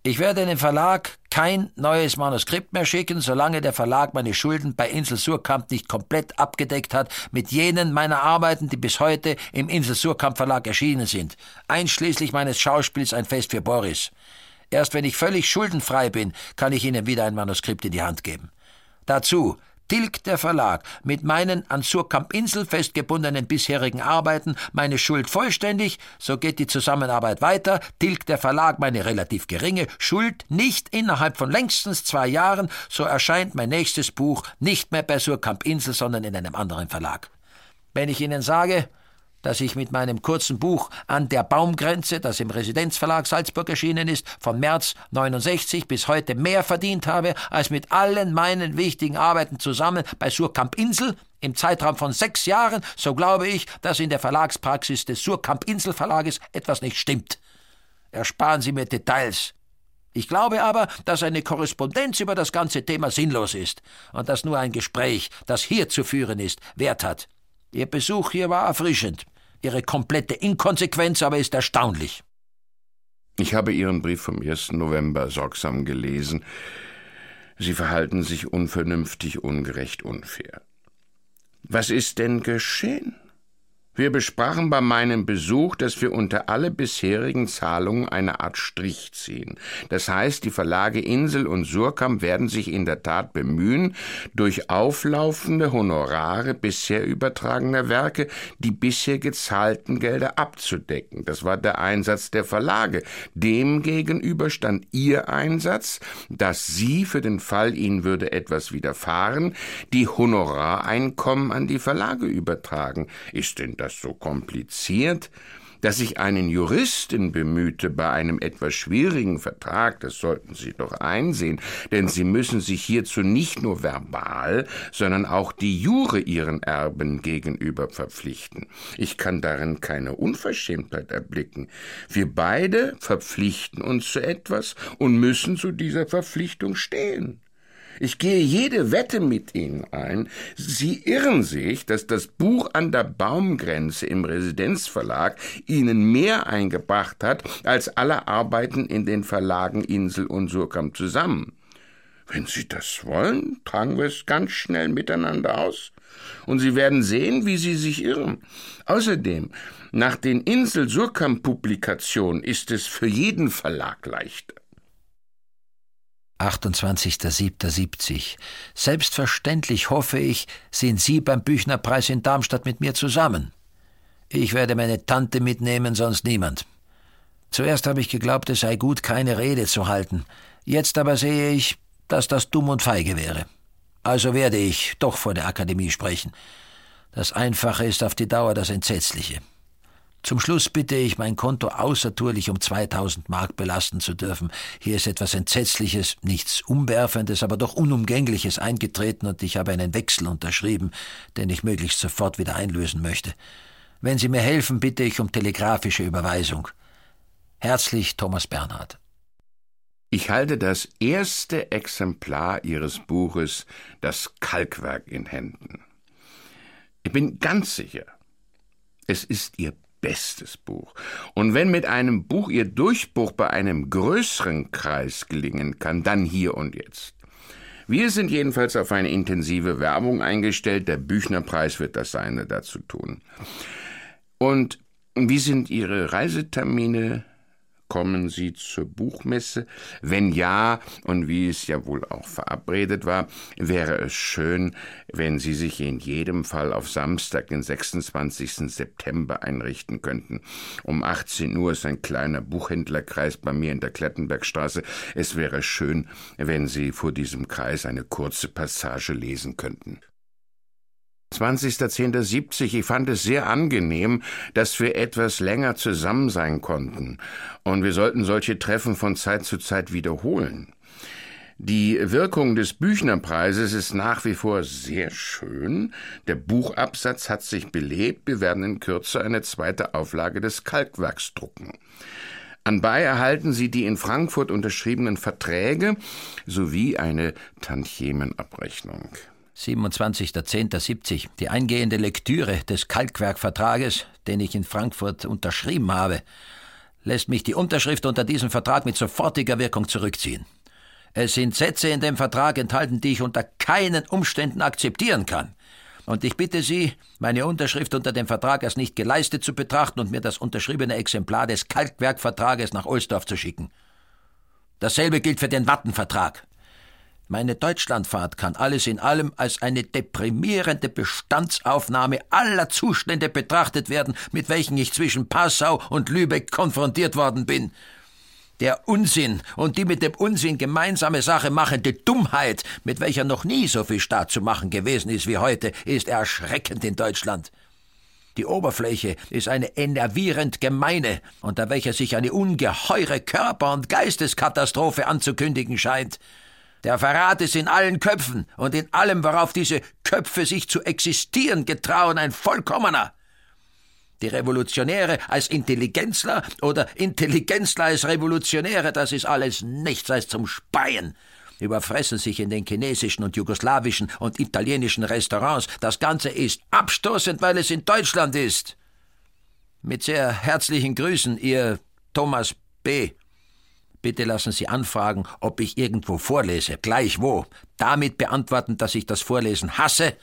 Ich 0.04 0.18
werde 0.18 0.48
dem 0.48 0.58
Verlag 0.58 1.20
kein 1.30 1.70
neues 1.76 2.18
Manuskript 2.18 2.74
mehr 2.74 2.86
schicken, 2.86 3.22
solange 3.22 3.62
der 3.62 3.72
Verlag 3.72 4.16
meine 4.16 4.34
Schulden 4.34 4.76
bei 4.76 4.90
Insel 4.90 5.16
Surkamp 5.16 5.70
nicht 5.70 5.88
komplett 5.88 6.40
abgedeckt 6.40 6.96
hat 6.96 7.14
mit 7.32 7.52
jenen 7.52 7.94
meiner 7.94 8.24
Arbeiten, 8.24 8.68
die 8.68 8.78
bis 8.78 9.00
heute 9.00 9.36
im 9.54 9.70
Insel 9.70 9.94
Surkamp 9.94 10.38
Verlag 10.38 10.66
erschienen 10.66 11.06
sind, 11.06 11.38
einschließlich 11.68 12.34
meines 12.34 12.60
Schauspiels 12.60 13.14
Ein 13.14 13.26
Fest 13.26 13.52
für 13.52 13.62
Boris. 13.62 14.10
Erst 14.72 14.96
wenn 14.96 15.06
ich 15.06 15.16
völlig 15.16 15.48
schuldenfrei 15.48 16.10
bin, 16.10 16.34
kann 16.56 16.74
ich 16.74 16.84
Ihnen 16.84 17.06
wieder 17.06 17.26
ein 17.26 17.36
Manuskript 17.36 17.86
in 17.86 17.92
die 17.92 18.02
Hand 18.02 18.24
geben. 18.24 18.50
Dazu 19.06 19.58
tilgt 19.92 20.26
der 20.26 20.38
Verlag. 20.38 20.86
Mit 21.04 21.26
meinen 21.26 21.70
an 21.70 21.84
Surkamp-Insel 21.84 22.66
festgebundenen 22.66 23.46
bisherigen 23.46 24.02
Arbeiten 24.02 24.56
meine 24.72 24.98
Schuld 24.98 25.30
vollständig, 25.30 26.00
so 26.18 26.38
geht 26.38 26.60
die 26.60 26.68
Zusammenarbeit 26.68 27.42
weiter, 27.42 27.82
tilgt 28.00 28.30
der 28.30 28.38
Verlag 28.38 28.80
meine 28.80 29.04
relativ 29.04 29.48
geringe 29.48 29.88
Schuld. 30.00 30.46
Nicht 30.48 30.96
innerhalb 30.96 31.36
von 31.36 31.52
längstens 31.52 32.06
zwei 32.06 32.26
Jahren, 32.26 32.70
so 32.88 33.04
erscheint 33.04 33.54
mein 33.54 33.68
nächstes 33.68 34.14
Buch 34.14 34.44
nicht 34.62 34.94
mehr 34.94 35.04
bei 35.04 35.20
Surkamp-Insel, 35.20 35.94
sondern 35.94 36.24
in 36.24 36.38
einem 36.38 36.56
anderen 36.56 36.88
Verlag. 36.88 37.30
Wenn 37.94 38.08
ich 38.08 38.22
Ihnen 38.22 38.42
sage, 38.42 38.88
dass 39.42 39.62
ich 39.62 39.76
mit 39.76 39.92
meinem 39.92 40.22
kurzen 40.22 40.60
Buch 40.60 40.90
An 41.08 41.30
der 41.30 41.44
Baumgrenze, 41.44 42.20
das 42.20 42.40
im 42.40 42.50
Residenzverlag 42.50 43.28
Salzburg 43.28 43.70
erschienen 43.70 44.08
ist, 44.08 44.28
von 44.40 44.60
März 44.60 44.96
69 45.12 45.88
bis 45.88 46.08
heute 46.08 46.36
mehr 46.36 46.64
verdient 46.64 47.08
habe 47.08 47.34
als 47.50 47.70
mit 47.70 47.92
allen 47.92 48.34
meinen 48.34 48.78
wichtigen 48.78 49.18
Arbeiten 49.18 49.60
zusammen 49.60 50.04
bei 50.20 50.30
Surkamp 50.30 50.76
Insel 50.76 51.16
im 51.42 51.56
Zeitraum 51.56 51.98
von 51.98 52.14
sechs 52.14 52.46
Jahren, 52.46 52.82
so 52.96 53.16
glaube 53.16 53.48
ich, 53.48 53.66
dass 53.82 54.00
in 54.00 54.10
der 54.10 54.20
Verlagspraxis 54.20 55.06
des 55.06 55.24
Surkamp 55.24 55.64
Insel 55.66 55.94
Verlages 55.94 56.40
etwas 56.52 56.82
nicht 56.82 56.98
stimmt. 56.98 57.40
Ersparen 58.12 58.62
Sie 58.62 58.72
mir 58.72 58.86
Details. 58.86 59.54
Ich 60.14 60.28
glaube 60.28 60.62
aber, 60.64 60.88
dass 61.06 61.24
eine 61.24 61.42
Korrespondenz 61.42 62.20
über 62.20 62.36
das 62.36 62.52
ganze 62.52 62.86
Thema 62.86 63.12
sinnlos 63.12 63.54
ist 63.54 63.82
und 64.12 64.28
dass 64.28 64.44
nur 64.44 64.60
ein 64.60 64.74
Gespräch, 64.74 65.30
das 65.46 65.64
hier 65.64 65.88
zu 65.88 66.04
führen 66.04 66.40
ist, 66.40 66.60
Wert 66.76 67.04
hat. 67.04 67.30
Ihr 67.72 67.86
Besuch 67.86 68.32
hier 68.32 68.50
war 68.50 68.68
erfrischend. 68.68 69.26
Ihre 69.62 69.82
komplette 69.82 70.34
Inkonsequenz 70.34 71.22
aber 71.22 71.38
ist 71.38 71.54
erstaunlich. 71.54 72.24
Ich 73.40 73.54
habe 73.54 73.72
Ihren 73.72 74.02
Brief 74.02 74.22
vom 74.22 74.42
1. 74.42 74.74
November 74.74 75.30
sorgsam 75.30 75.86
gelesen. 75.86 76.44
Sie 77.58 77.74
verhalten 77.74 78.24
sich 78.24 78.52
unvernünftig, 78.52 79.44
ungerecht, 79.44 80.04
unfair. 80.04 80.62
Was 81.64 81.90
ist 81.90 82.18
denn 82.18 82.42
geschehen? 82.42 83.16
Wir 84.02 84.12
besprachen 84.12 84.72
bei 84.72 84.82
meinem 84.82 85.28
Besuch, 85.28 85.76
dass 85.76 86.02
wir 86.02 86.12
unter 86.12 86.50
alle 86.50 86.72
bisherigen 86.72 87.48
Zahlungen 87.48 88.10
eine 88.10 88.40
Art 88.40 88.58
Strich 88.58 89.12
ziehen. 89.14 89.60
Das 89.90 90.10
heißt, 90.10 90.44
die 90.44 90.50
Verlage 90.50 91.00
Insel 91.00 91.46
und 91.46 91.66
Surkamp 91.66 92.24
werden 92.24 92.50
sich 92.50 92.74
in 92.74 92.86
der 92.86 93.04
Tat 93.04 93.32
bemühen, 93.32 93.96
durch 94.34 94.72
auflaufende 94.72 95.72
Honorare 95.72 96.56
bisher 96.56 97.06
übertragener 97.06 97.90
Werke 97.90 98.28
die 98.58 98.72
bisher 98.72 99.20
gezahlten 99.20 100.00
Gelder 100.00 100.40
abzudecken. 100.40 101.24
Das 101.24 101.44
war 101.44 101.58
der 101.58 101.78
Einsatz 101.78 102.32
der 102.32 102.44
Verlage. 102.44 103.04
Demgegenüber 103.36 104.50
stand 104.50 104.88
ihr 104.90 105.30
Einsatz, 105.30 106.00
dass 106.28 106.66
sie 106.66 107.06
für 107.06 107.22
den 107.22 107.40
Fall, 107.40 107.78
ihnen 107.78 108.04
würde 108.04 108.32
etwas 108.32 108.72
widerfahren, 108.72 109.54
die 109.94 110.08
Honorareinkommen 110.08 111.52
an 111.52 111.68
die 111.68 111.78
Verlage 111.78 112.26
übertragen. 112.26 113.06
Ist 113.32 113.60
denn 113.60 113.78
das 113.78 113.91
so 114.00 114.14
kompliziert, 114.14 115.30
dass 115.82 116.00
ich 116.00 116.20
einen 116.20 116.50
Juristen 116.50 117.32
bemühte 117.32 117.90
bei 117.90 118.10
einem 118.10 118.40
etwas 118.40 118.74
schwierigen 118.74 119.40
Vertrag, 119.40 120.00
das 120.00 120.16
sollten 120.16 120.54
Sie 120.54 120.74
doch 120.74 120.94
einsehen, 120.94 121.60
denn 121.92 122.08
Sie 122.08 122.24
müssen 122.24 122.62
sich 122.62 122.84
hierzu 122.84 123.22
nicht 123.22 123.62
nur 123.62 123.84
verbal, 123.84 124.68
sondern 124.92 125.26
auch 125.26 125.52
die 125.52 125.82
Jure 125.82 126.20
Ihren 126.20 126.64
Erben 126.64 127.22
gegenüber 127.22 127.90
verpflichten. 127.90 128.68
Ich 128.98 129.18
kann 129.18 129.42
darin 129.42 129.82
keine 129.82 130.16
Unverschämtheit 130.16 131.12
erblicken. 131.12 131.68
Wir 132.08 132.34
beide 132.34 132.96
verpflichten 133.00 133.82
uns 133.82 134.12
zu 134.12 134.20
etwas 134.22 134.76
und 135.00 135.18
müssen 135.18 135.58
zu 135.58 135.72
dieser 135.72 136.06
Verpflichtung 136.06 136.76
stehen. 136.76 137.42
Ich 138.00 138.18
gehe 138.18 138.42
jede 138.42 138.92
Wette 138.92 139.20
mit 139.20 139.56
Ihnen 139.56 139.86
ein. 139.92 140.30
Sie 140.56 141.02
irren 141.04 141.44
sich, 141.44 141.86
dass 141.86 142.08
das 142.08 142.28
Buch 142.28 142.70
an 142.74 142.92
der 142.92 143.04
Baumgrenze 143.04 144.06
im 144.06 144.26
Residenzverlag 144.26 145.38
Ihnen 145.68 146.12
mehr 146.12 146.48
eingebracht 146.48 147.24
hat 147.24 147.44
als 147.64 147.96
alle 147.98 148.28
Arbeiten 148.28 148.86
in 148.86 149.06
den 149.06 149.24
Verlagen 149.24 149.84
Insel 149.84 150.26
und 150.26 150.50
Surkamp 150.50 150.98
zusammen. 150.98 151.54
Wenn 152.28 152.46
Sie 152.46 152.68
das 152.68 153.02
wollen, 153.04 153.60
tragen 153.66 153.98
wir 153.98 154.06
es 154.06 154.26
ganz 154.26 154.52
schnell 154.52 154.88
miteinander 154.88 155.58
aus. 155.58 155.92
Und 156.46 156.60
Sie 156.60 156.76
werden 156.76 157.04
sehen, 157.04 157.46
wie 157.46 157.58
Sie 157.58 157.76
sich 157.76 158.04
irren. 158.04 158.42
Außerdem, 158.86 159.50
nach 159.92 160.16
den 160.16 160.42
Insel-Surkamp-Publikationen 160.42 162.42
ist 162.42 162.72
es 162.72 162.88
für 162.88 163.08
jeden 163.08 163.50
Verlag 163.50 164.06
leichter. 164.06 164.61
28.07.70. 166.48 168.38
Selbstverständlich 168.74 169.90
hoffe 169.90 170.20
ich, 170.20 170.48
sind 170.72 171.00
Sie 171.02 171.22
beim 171.22 171.44
Büchnerpreis 171.44 172.10
in 172.10 172.24
Darmstadt 172.24 172.66
mit 172.66 172.82
mir 172.82 172.94
zusammen. 172.94 173.52
Ich 174.30 174.54
werde 174.54 174.76
meine 174.76 175.06
Tante 175.06 175.42
mitnehmen, 175.42 175.96
sonst 175.96 176.24
niemand. 176.26 176.66
Zuerst 177.52 177.86
habe 177.86 178.00
ich 178.00 178.10
geglaubt, 178.10 178.50
es 178.50 178.62
sei 178.62 178.78
gut, 178.78 179.04
keine 179.04 179.38
Rede 179.38 179.66
zu 179.66 179.88
halten. 179.88 180.26
Jetzt 180.64 180.98
aber 180.98 181.18
sehe 181.18 181.52
ich, 181.52 181.78
dass 182.08 182.28
das 182.28 182.50
dumm 182.50 182.70
und 182.70 182.82
feige 182.82 183.18
wäre. 183.18 183.46
Also 184.04 184.34
werde 184.34 184.58
ich 184.58 184.96
doch 185.00 185.18
vor 185.18 185.34
der 185.34 185.48
Akademie 185.48 185.92
sprechen. 185.92 186.32
Das 187.12 187.34
Einfache 187.34 187.86
ist 187.86 188.04
auf 188.04 188.16
die 188.16 188.28
Dauer 188.28 188.54
das 188.54 188.70
Entsetzliche. 188.70 189.40
Zum 190.24 190.40
Schluss 190.40 190.70
bitte 190.70 190.96
ich, 190.96 191.18
mein 191.18 191.36
Konto 191.36 191.70
außertourlich 191.70 192.50
um 192.50 192.60
2000 192.60 193.28
Mark 193.28 193.56
belasten 193.56 194.00
zu 194.00 194.14
dürfen. 194.14 194.52
Hier 194.80 194.96
ist 194.96 195.08
etwas 195.08 195.34
Entsetzliches, 195.34 196.16
nichts 196.22 196.62
Umwerfendes, 196.62 197.42
aber 197.42 197.58
doch 197.58 197.74
Unumgängliches 197.74 198.60
eingetreten 198.60 199.26
und 199.26 199.42
ich 199.42 199.58
habe 199.58 199.72
einen 199.72 199.94
Wechsel 199.94 200.28
unterschrieben, 200.28 200.92
den 201.38 201.50
ich 201.50 201.64
möglichst 201.64 202.00
sofort 202.00 202.38
wieder 202.38 202.56
einlösen 202.56 203.02
möchte. 203.02 203.34
Wenn 204.00 204.20
Sie 204.20 204.30
mir 204.30 204.42
helfen, 204.42 204.80
bitte 204.80 205.04
ich 205.04 205.20
um 205.20 205.32
telegrafische 205.32 206.04
Überweisung. 206.04 206.68
Herzlich 207.60 208.16
Thomas 208.16 208.48
Bernhard. 208.48 209.00
Ich 210.12 210.30
halte 210.30 210.58
das 210.58 210.90
erste 211.00 211.72
Exemplar 211.72 212.64
Ihres 212.64 213.00
Buches, 213.00 213.66
das 214.02 214.34
Kalkwerk, 214.40 215.08
in 215.08 215.26
Händen. 215.26 215.84
Ich 217.04 217.12
bin 217.12 217.40
ganz 217.40 217.76
sicher, 217.76 218.06
es 219.08 219.24
ist 219.24 219.58
Ihr 219.58 219.74
bestes 220.02 220.58
Buch. 220.58 220.94
Und 221.36 221.54
wenn 221.54 221.72
mit 221.72 221.86
einem 221.86 222.28
Buch 222.28 222.50
Ihr 222.50 222.66
Durchbruch 222.66 223.32
bei 223.32 223.50
einem 223.50 223.90
größeren 223.90 224.72
Kreis 224.72 225.28
gelingen 225.28 225.80
kann, 225.80 226.04
dann 226.04 226.26
hier 226.26 226.56
und 226.56 226.76
jetzt. 226.76 227.16
Wir 227.88 228.10
sind 228.10 228.32
jedenfalls 228.32 228.76
auf 228.76 228.92
eine 228.92 229.10
intensive 229.10 229.80
Werbung 229.80 230.22
eingestellt. 230.22 230.88
Der 230.88 230.98
Büchnerpreis 230.98 231.80
wird 231.80 231.96
das 231.96 232.12
seine 232.12 232.46
dazu 232.46 232.80
tun. 232.80 233.22
Und 234.38 234.80
wie 235.16 235.40
sind 235.40 235.70
Ihre 235.70 236.14
Reisetermine 236.14 237.26
Kommen 237.92 238.30
Sie 238.30 238.54
zur 238.54 238.86
Buchmesse? 238.86 239.68
Wenn 240.02 240.32
ja, 240.32 240.80
und 241.04 241.28
wie 241.28 241.50
es 241.50 241.68
ja 241.68 241.86
wohl 241.86 242.06
auch 242.06 242.26
verabredet 242.26 243.06
war, 243.06 243.28
wäre 243.58 243.98
es 243.98 244.14
schön, 244.14 244.78
wenn 245.12 245.40
Sie 245.40 245.54
sich 245.54 245.82
in 245.82 246.00
jedem 246.00 246.46
Fall 246.46 246.72
auf 246.72 246.90
Samstag, 246.90 247.48
den 247.48 247.64
26. 247.64 248.72
September 248.74 249.44
einrichten 249.44 250.02
könnten. 250.02 250.40
Um 250.84 251.04
18 251.04 251.58
Uhr 251.58 251.74
ist 251.74 251.86
ein 251.86 252.02
kleiner 252.02 252.40
Buchhändlerkreis 252.40 253.36
bei 253.36 253.52
mir 253.52 253.74
in 253.74 253.82
der 253.82 253.92
Klettenbergstraße. 253.92 254.84
Es 255.14 255.36
wäre 255.36 255.62
schön, 255.62 256.08
wenn 256.38 256.70
Sie 256.70 256.94
vor 256.94 257.12
diesem 257.12 257.50
Kreis 257.50 257.86
eine 257.86 258.06
kurze 258.06 258.48
Passage 258.48 259.12
lesen 259.12 259.58
könnten. 259.58 260.00
20.10.70. 261.34 262.78
Ich 262.78 262.86
fand 262.86 263.10
es 263.10 263.24
sehr 263.24 263.48
angenehm, 263.48 264.22
dass 264.54 264.80
wir 264.80 264.96
etwas 264.96 265.40
länger 265.40 265.76
zusammen 265.76 266.30
sein 266.30 266.62
konnten. 266.62 267.18
Und 267.64 267.84
wir 267.84 267.94
sollten 267.94 268.26
solche 268.26 268.60
Treffen 268.60 268.96
von 268.96 269.16
Zeit 269.16 269.46
zu 269.46 269.58
Zeit 269.58 269.94
wiederholen. 269.94 270.74
Die 271.64 272.00
Wirkung 272.02 272.56
des 272.56 272.74
Büchnerpreises 272.74 273.74
ist 273.74 273.94
nach 273.94 274.26
wie 274.26 274.34
vor 274.34 274.64
sehr 274.64 275.12
schön. 275.12 275.94
Der 276.26 276.34
Buchabsatz 276.34 277.30
hat 277.30 277.44
sich 277.44 277.72
belebt. 277.72 278.28
Wir 278.28 278.42
werden 278.42 278.64
in 278.64 278.80
Kürze 278.80 279.22
eine 279.22 279.44
zweite 279.44 279.94
Auflage 279.94 280.42
des 280.42 280.64
Kalkwerks 280.64 281.36
drucken. 281.36 281.74
Anbei 282.64 283.04
erhalten 283.04 283.54
Sie 283.54 283.70
die 283.70 283.86
in 283.86 283.98
Frankfurt 283.98 284.50
unterschriebenen 284.50 285.18
Verträge 285.18 285.98
sowie 286.48 286.98
eine 286.98 287.36
Tantiemenabrechnung. 287.62 289.10
27.10.70, 289.62 291.28
die 291.40 291.50
eingehende 291.50 291.98
Lektüre 291.98 292.58
des 292.68 292.88
Kalkwerkvertrages, 292.88 294.06
den 294.26 294.40
ich 294.40 294.56
in 294.56 294.64
Frankfurt 294.64 295.26
unterschrieben 295.26 295.92
habe, 295.92 296.24
lässt 297.04 297.30
mich 297.30 297.44
die 297.44 297.54
Unterschrift 297.54 298.08
unter 298.08 298.24
diesem 298.24 298.50
Vertrag 298.50 298.86
mit 298.86 298.98
sofortiger 298.98 299.60
Wirkung 299.60 299.88
zurückziehen. 299.88 300.46
Es 301.14 301.36
sind 301.36 301.56
Sätze 301.56 301.90
in 301.90 302.00
dem 302.00 302.18
Vertrag 302.18 302.58
enthalten, 302.58 303.02
die 303.02 303.12
ich 303.12 303.22
unter 303.22 303.44
keinen 303.44 304.08
Umständen 304.08 304.62
akzeptieren 304.62 305.28
kann. 305.28 305.54
Und 306.06 306.24
ich 306.24 306.38
bitte 306.38 306.64
Sie, 306.64 306.94
meine 307.20 307.46
Unterschrift 307.46 307.94
unter 307.94 308.12
dem 308.12 308.26
Vertrag 308.26 308.64
als 308.64 308.78
nicht 308.78 308.96
geleistet 308.96 309.44
zu 309.44 309.54
betrachten 309.54 310.00
und 310.00 310.10
mir 310.10 310.22
das 310.22 310.40
unterschriebene 310.40 310.96
Exemplar 310.96 311.46
des 311.46 311.68
Kalkwerkvertrages 311.68 312.74
nach 312.74 312.86
Ohlsdorf 312.88 313.28
zu 313.28 313.38
schicken. 313.38 313.70
Dasselbe 314.80 315.22
gilt 315.22 315.40
für 315.40 315.50
den 315.50 315.68
Wattenvertrag. 315.68 316.48
Meine 317.32 317.56
Deutschlandfahrt 317.56 318.36
kann 318.36 318.58
alles 318.58 318.88
in 318.88 319.00
allem 319.00 319.32
als 319.38 319.62
eine 319.62 319.84
deprimierende 319.84 320.90
Bestandsaufnahme 320.90 322.20
aller 322.30 322.68
Zustände 322.68 323.30
betrachtet 323.30 323.90
werden, 323.90 324.18
mit 324.34 324.50
welchen 324.50 324.76
ich 324.76 324.92
zwischen 324.92 325.30
Passau 325.30 325.82
und 325.90 326.10
Lübeck 326.10 326.52
konfrontiert 326.52 327.16
worden 327.16 327.46
bin. 327.46 327.72
Der 328.60 328.86
Unsinn 328.90 329.42
und 329.56 329.78
die 329.78 329.86
mit 329.86 330.02
dem 330.02 330.14
Unsinn 330.16 330.58
gemeinsame 330.58 331.22
Sache 331.22 331.52
machende 331.52 331.94
Dummheit, 331.94 332.66
mit 332.84 333.00
welcher 333.00 333.24
noch 333.24 333.46
nie 333.46 333.70
so 333.70 333.86
viel 333.86 334.02
Staat 334.02 334.30
zu 334.30 334.42
machen 334.42 334.70
gewesen 334.70 335.10
ist 335.10 335.26
wie 335.26 335.38
heute, 335.38 335.72
ist 335.86 336.10
erschreckend 336.10 336.84
in 336.84 336.98
Deutschland. 336.98 337.50
Die 338.36 338.46
Oberfläche 338.46 339.16
ist 339.30 339.48
eine 339.48 339.78
enervierend 339.78 340.60
gemeine, 340.60 341.22
unter 341.40 341.70
welcher 341.70 341.94
sich 341.94 342.18
eine 342.18 342.34
ungeheure 342.34 343.22
Körper- 343.22 343.72
und 343.72 343.88
Geisteskatastrophe 343.88 345.08
anzukündigen 345.08 345.78
scheint. 345.78 346.20
Der 346.84 346.98
Verrat 346.98 347.42
ist 347.42 347.56
in 347.56 347.68
allen 347.68 348.00
Köpfen 348.00 348.48
und 348.58 348.74
in 348.74 348.92
allem, 348.92 349.24
worauf 349.24 349.54
diese 349.54 349.82
Köpfe 350.04 350.46
sich 350.46 350.68
zu 350.68 350.82
existieren 350.84 351.66
getrauen, 351.66 352.18
ein 352.18 352.32
vollkommener. 352.32 353.14
Die 354.22 354.28
Revolutionäre 354.28 355.18
als 355.28 355.48
Intelligenzler 355.48 356.44
oder 356.62 356.88
Intelligenzler 356.96 357.86
als 357.86 358.06
Revolutionäre, 358.06 358.94
das 358.94 359.12
ist 359.12 359.26
alles 359.26 359.62
nichts 359.62 360.10
als 360.12 360.28
zum 360.28 360.48
Speien. 360.48 361.16
Überfressen 361.60 362.18
sich 362.18 362.40
in 362.40 362.50
den 362.50 362.66
chinesischen 362.66 363.24
und 363.24 363.38
jugoslawischen 363.38 364.12
und 364.20 364.40
italienischen 364.40 365.04
Restaurants. 365.04 365.68
Das 365.80 366.00
Ganze 366.00 366.30
ist 366.30 366.62
abstoßend, 366.72 367.42
weil 367.42 367.58
es 367.58 367.70
in 367.70 367.86
Deutschland 367.86 368.36
ist. 368.36 368.78
Mit 369.84 370.02
sehr 370.04 370.32
herzlichen 370.32 370.96
Grüßen, 370.96 371.38
Ihr 371.38 371.80
Thomas 372.14 372.56
B. 372.84 373.12
Bitte 374.02 374.24
lassen 374.24 374.52
Sie 374.52 374.68
anfragen, 374.68 375.24
ob 375.40 375.60
ich 375.60 375.78
irgendwo 375.78 376.18
vorlese, 376.18 376.78
gleich 376.78 377.22
wo. 377.22 377.46
Damit 377.78 378.18
beantworten, 378.18 378.78
dass 378.78 378.96
ich 378.96 379.06
das 379.06 379.22
Vorlesen 379.22 379.78
hasse 379.78 380.14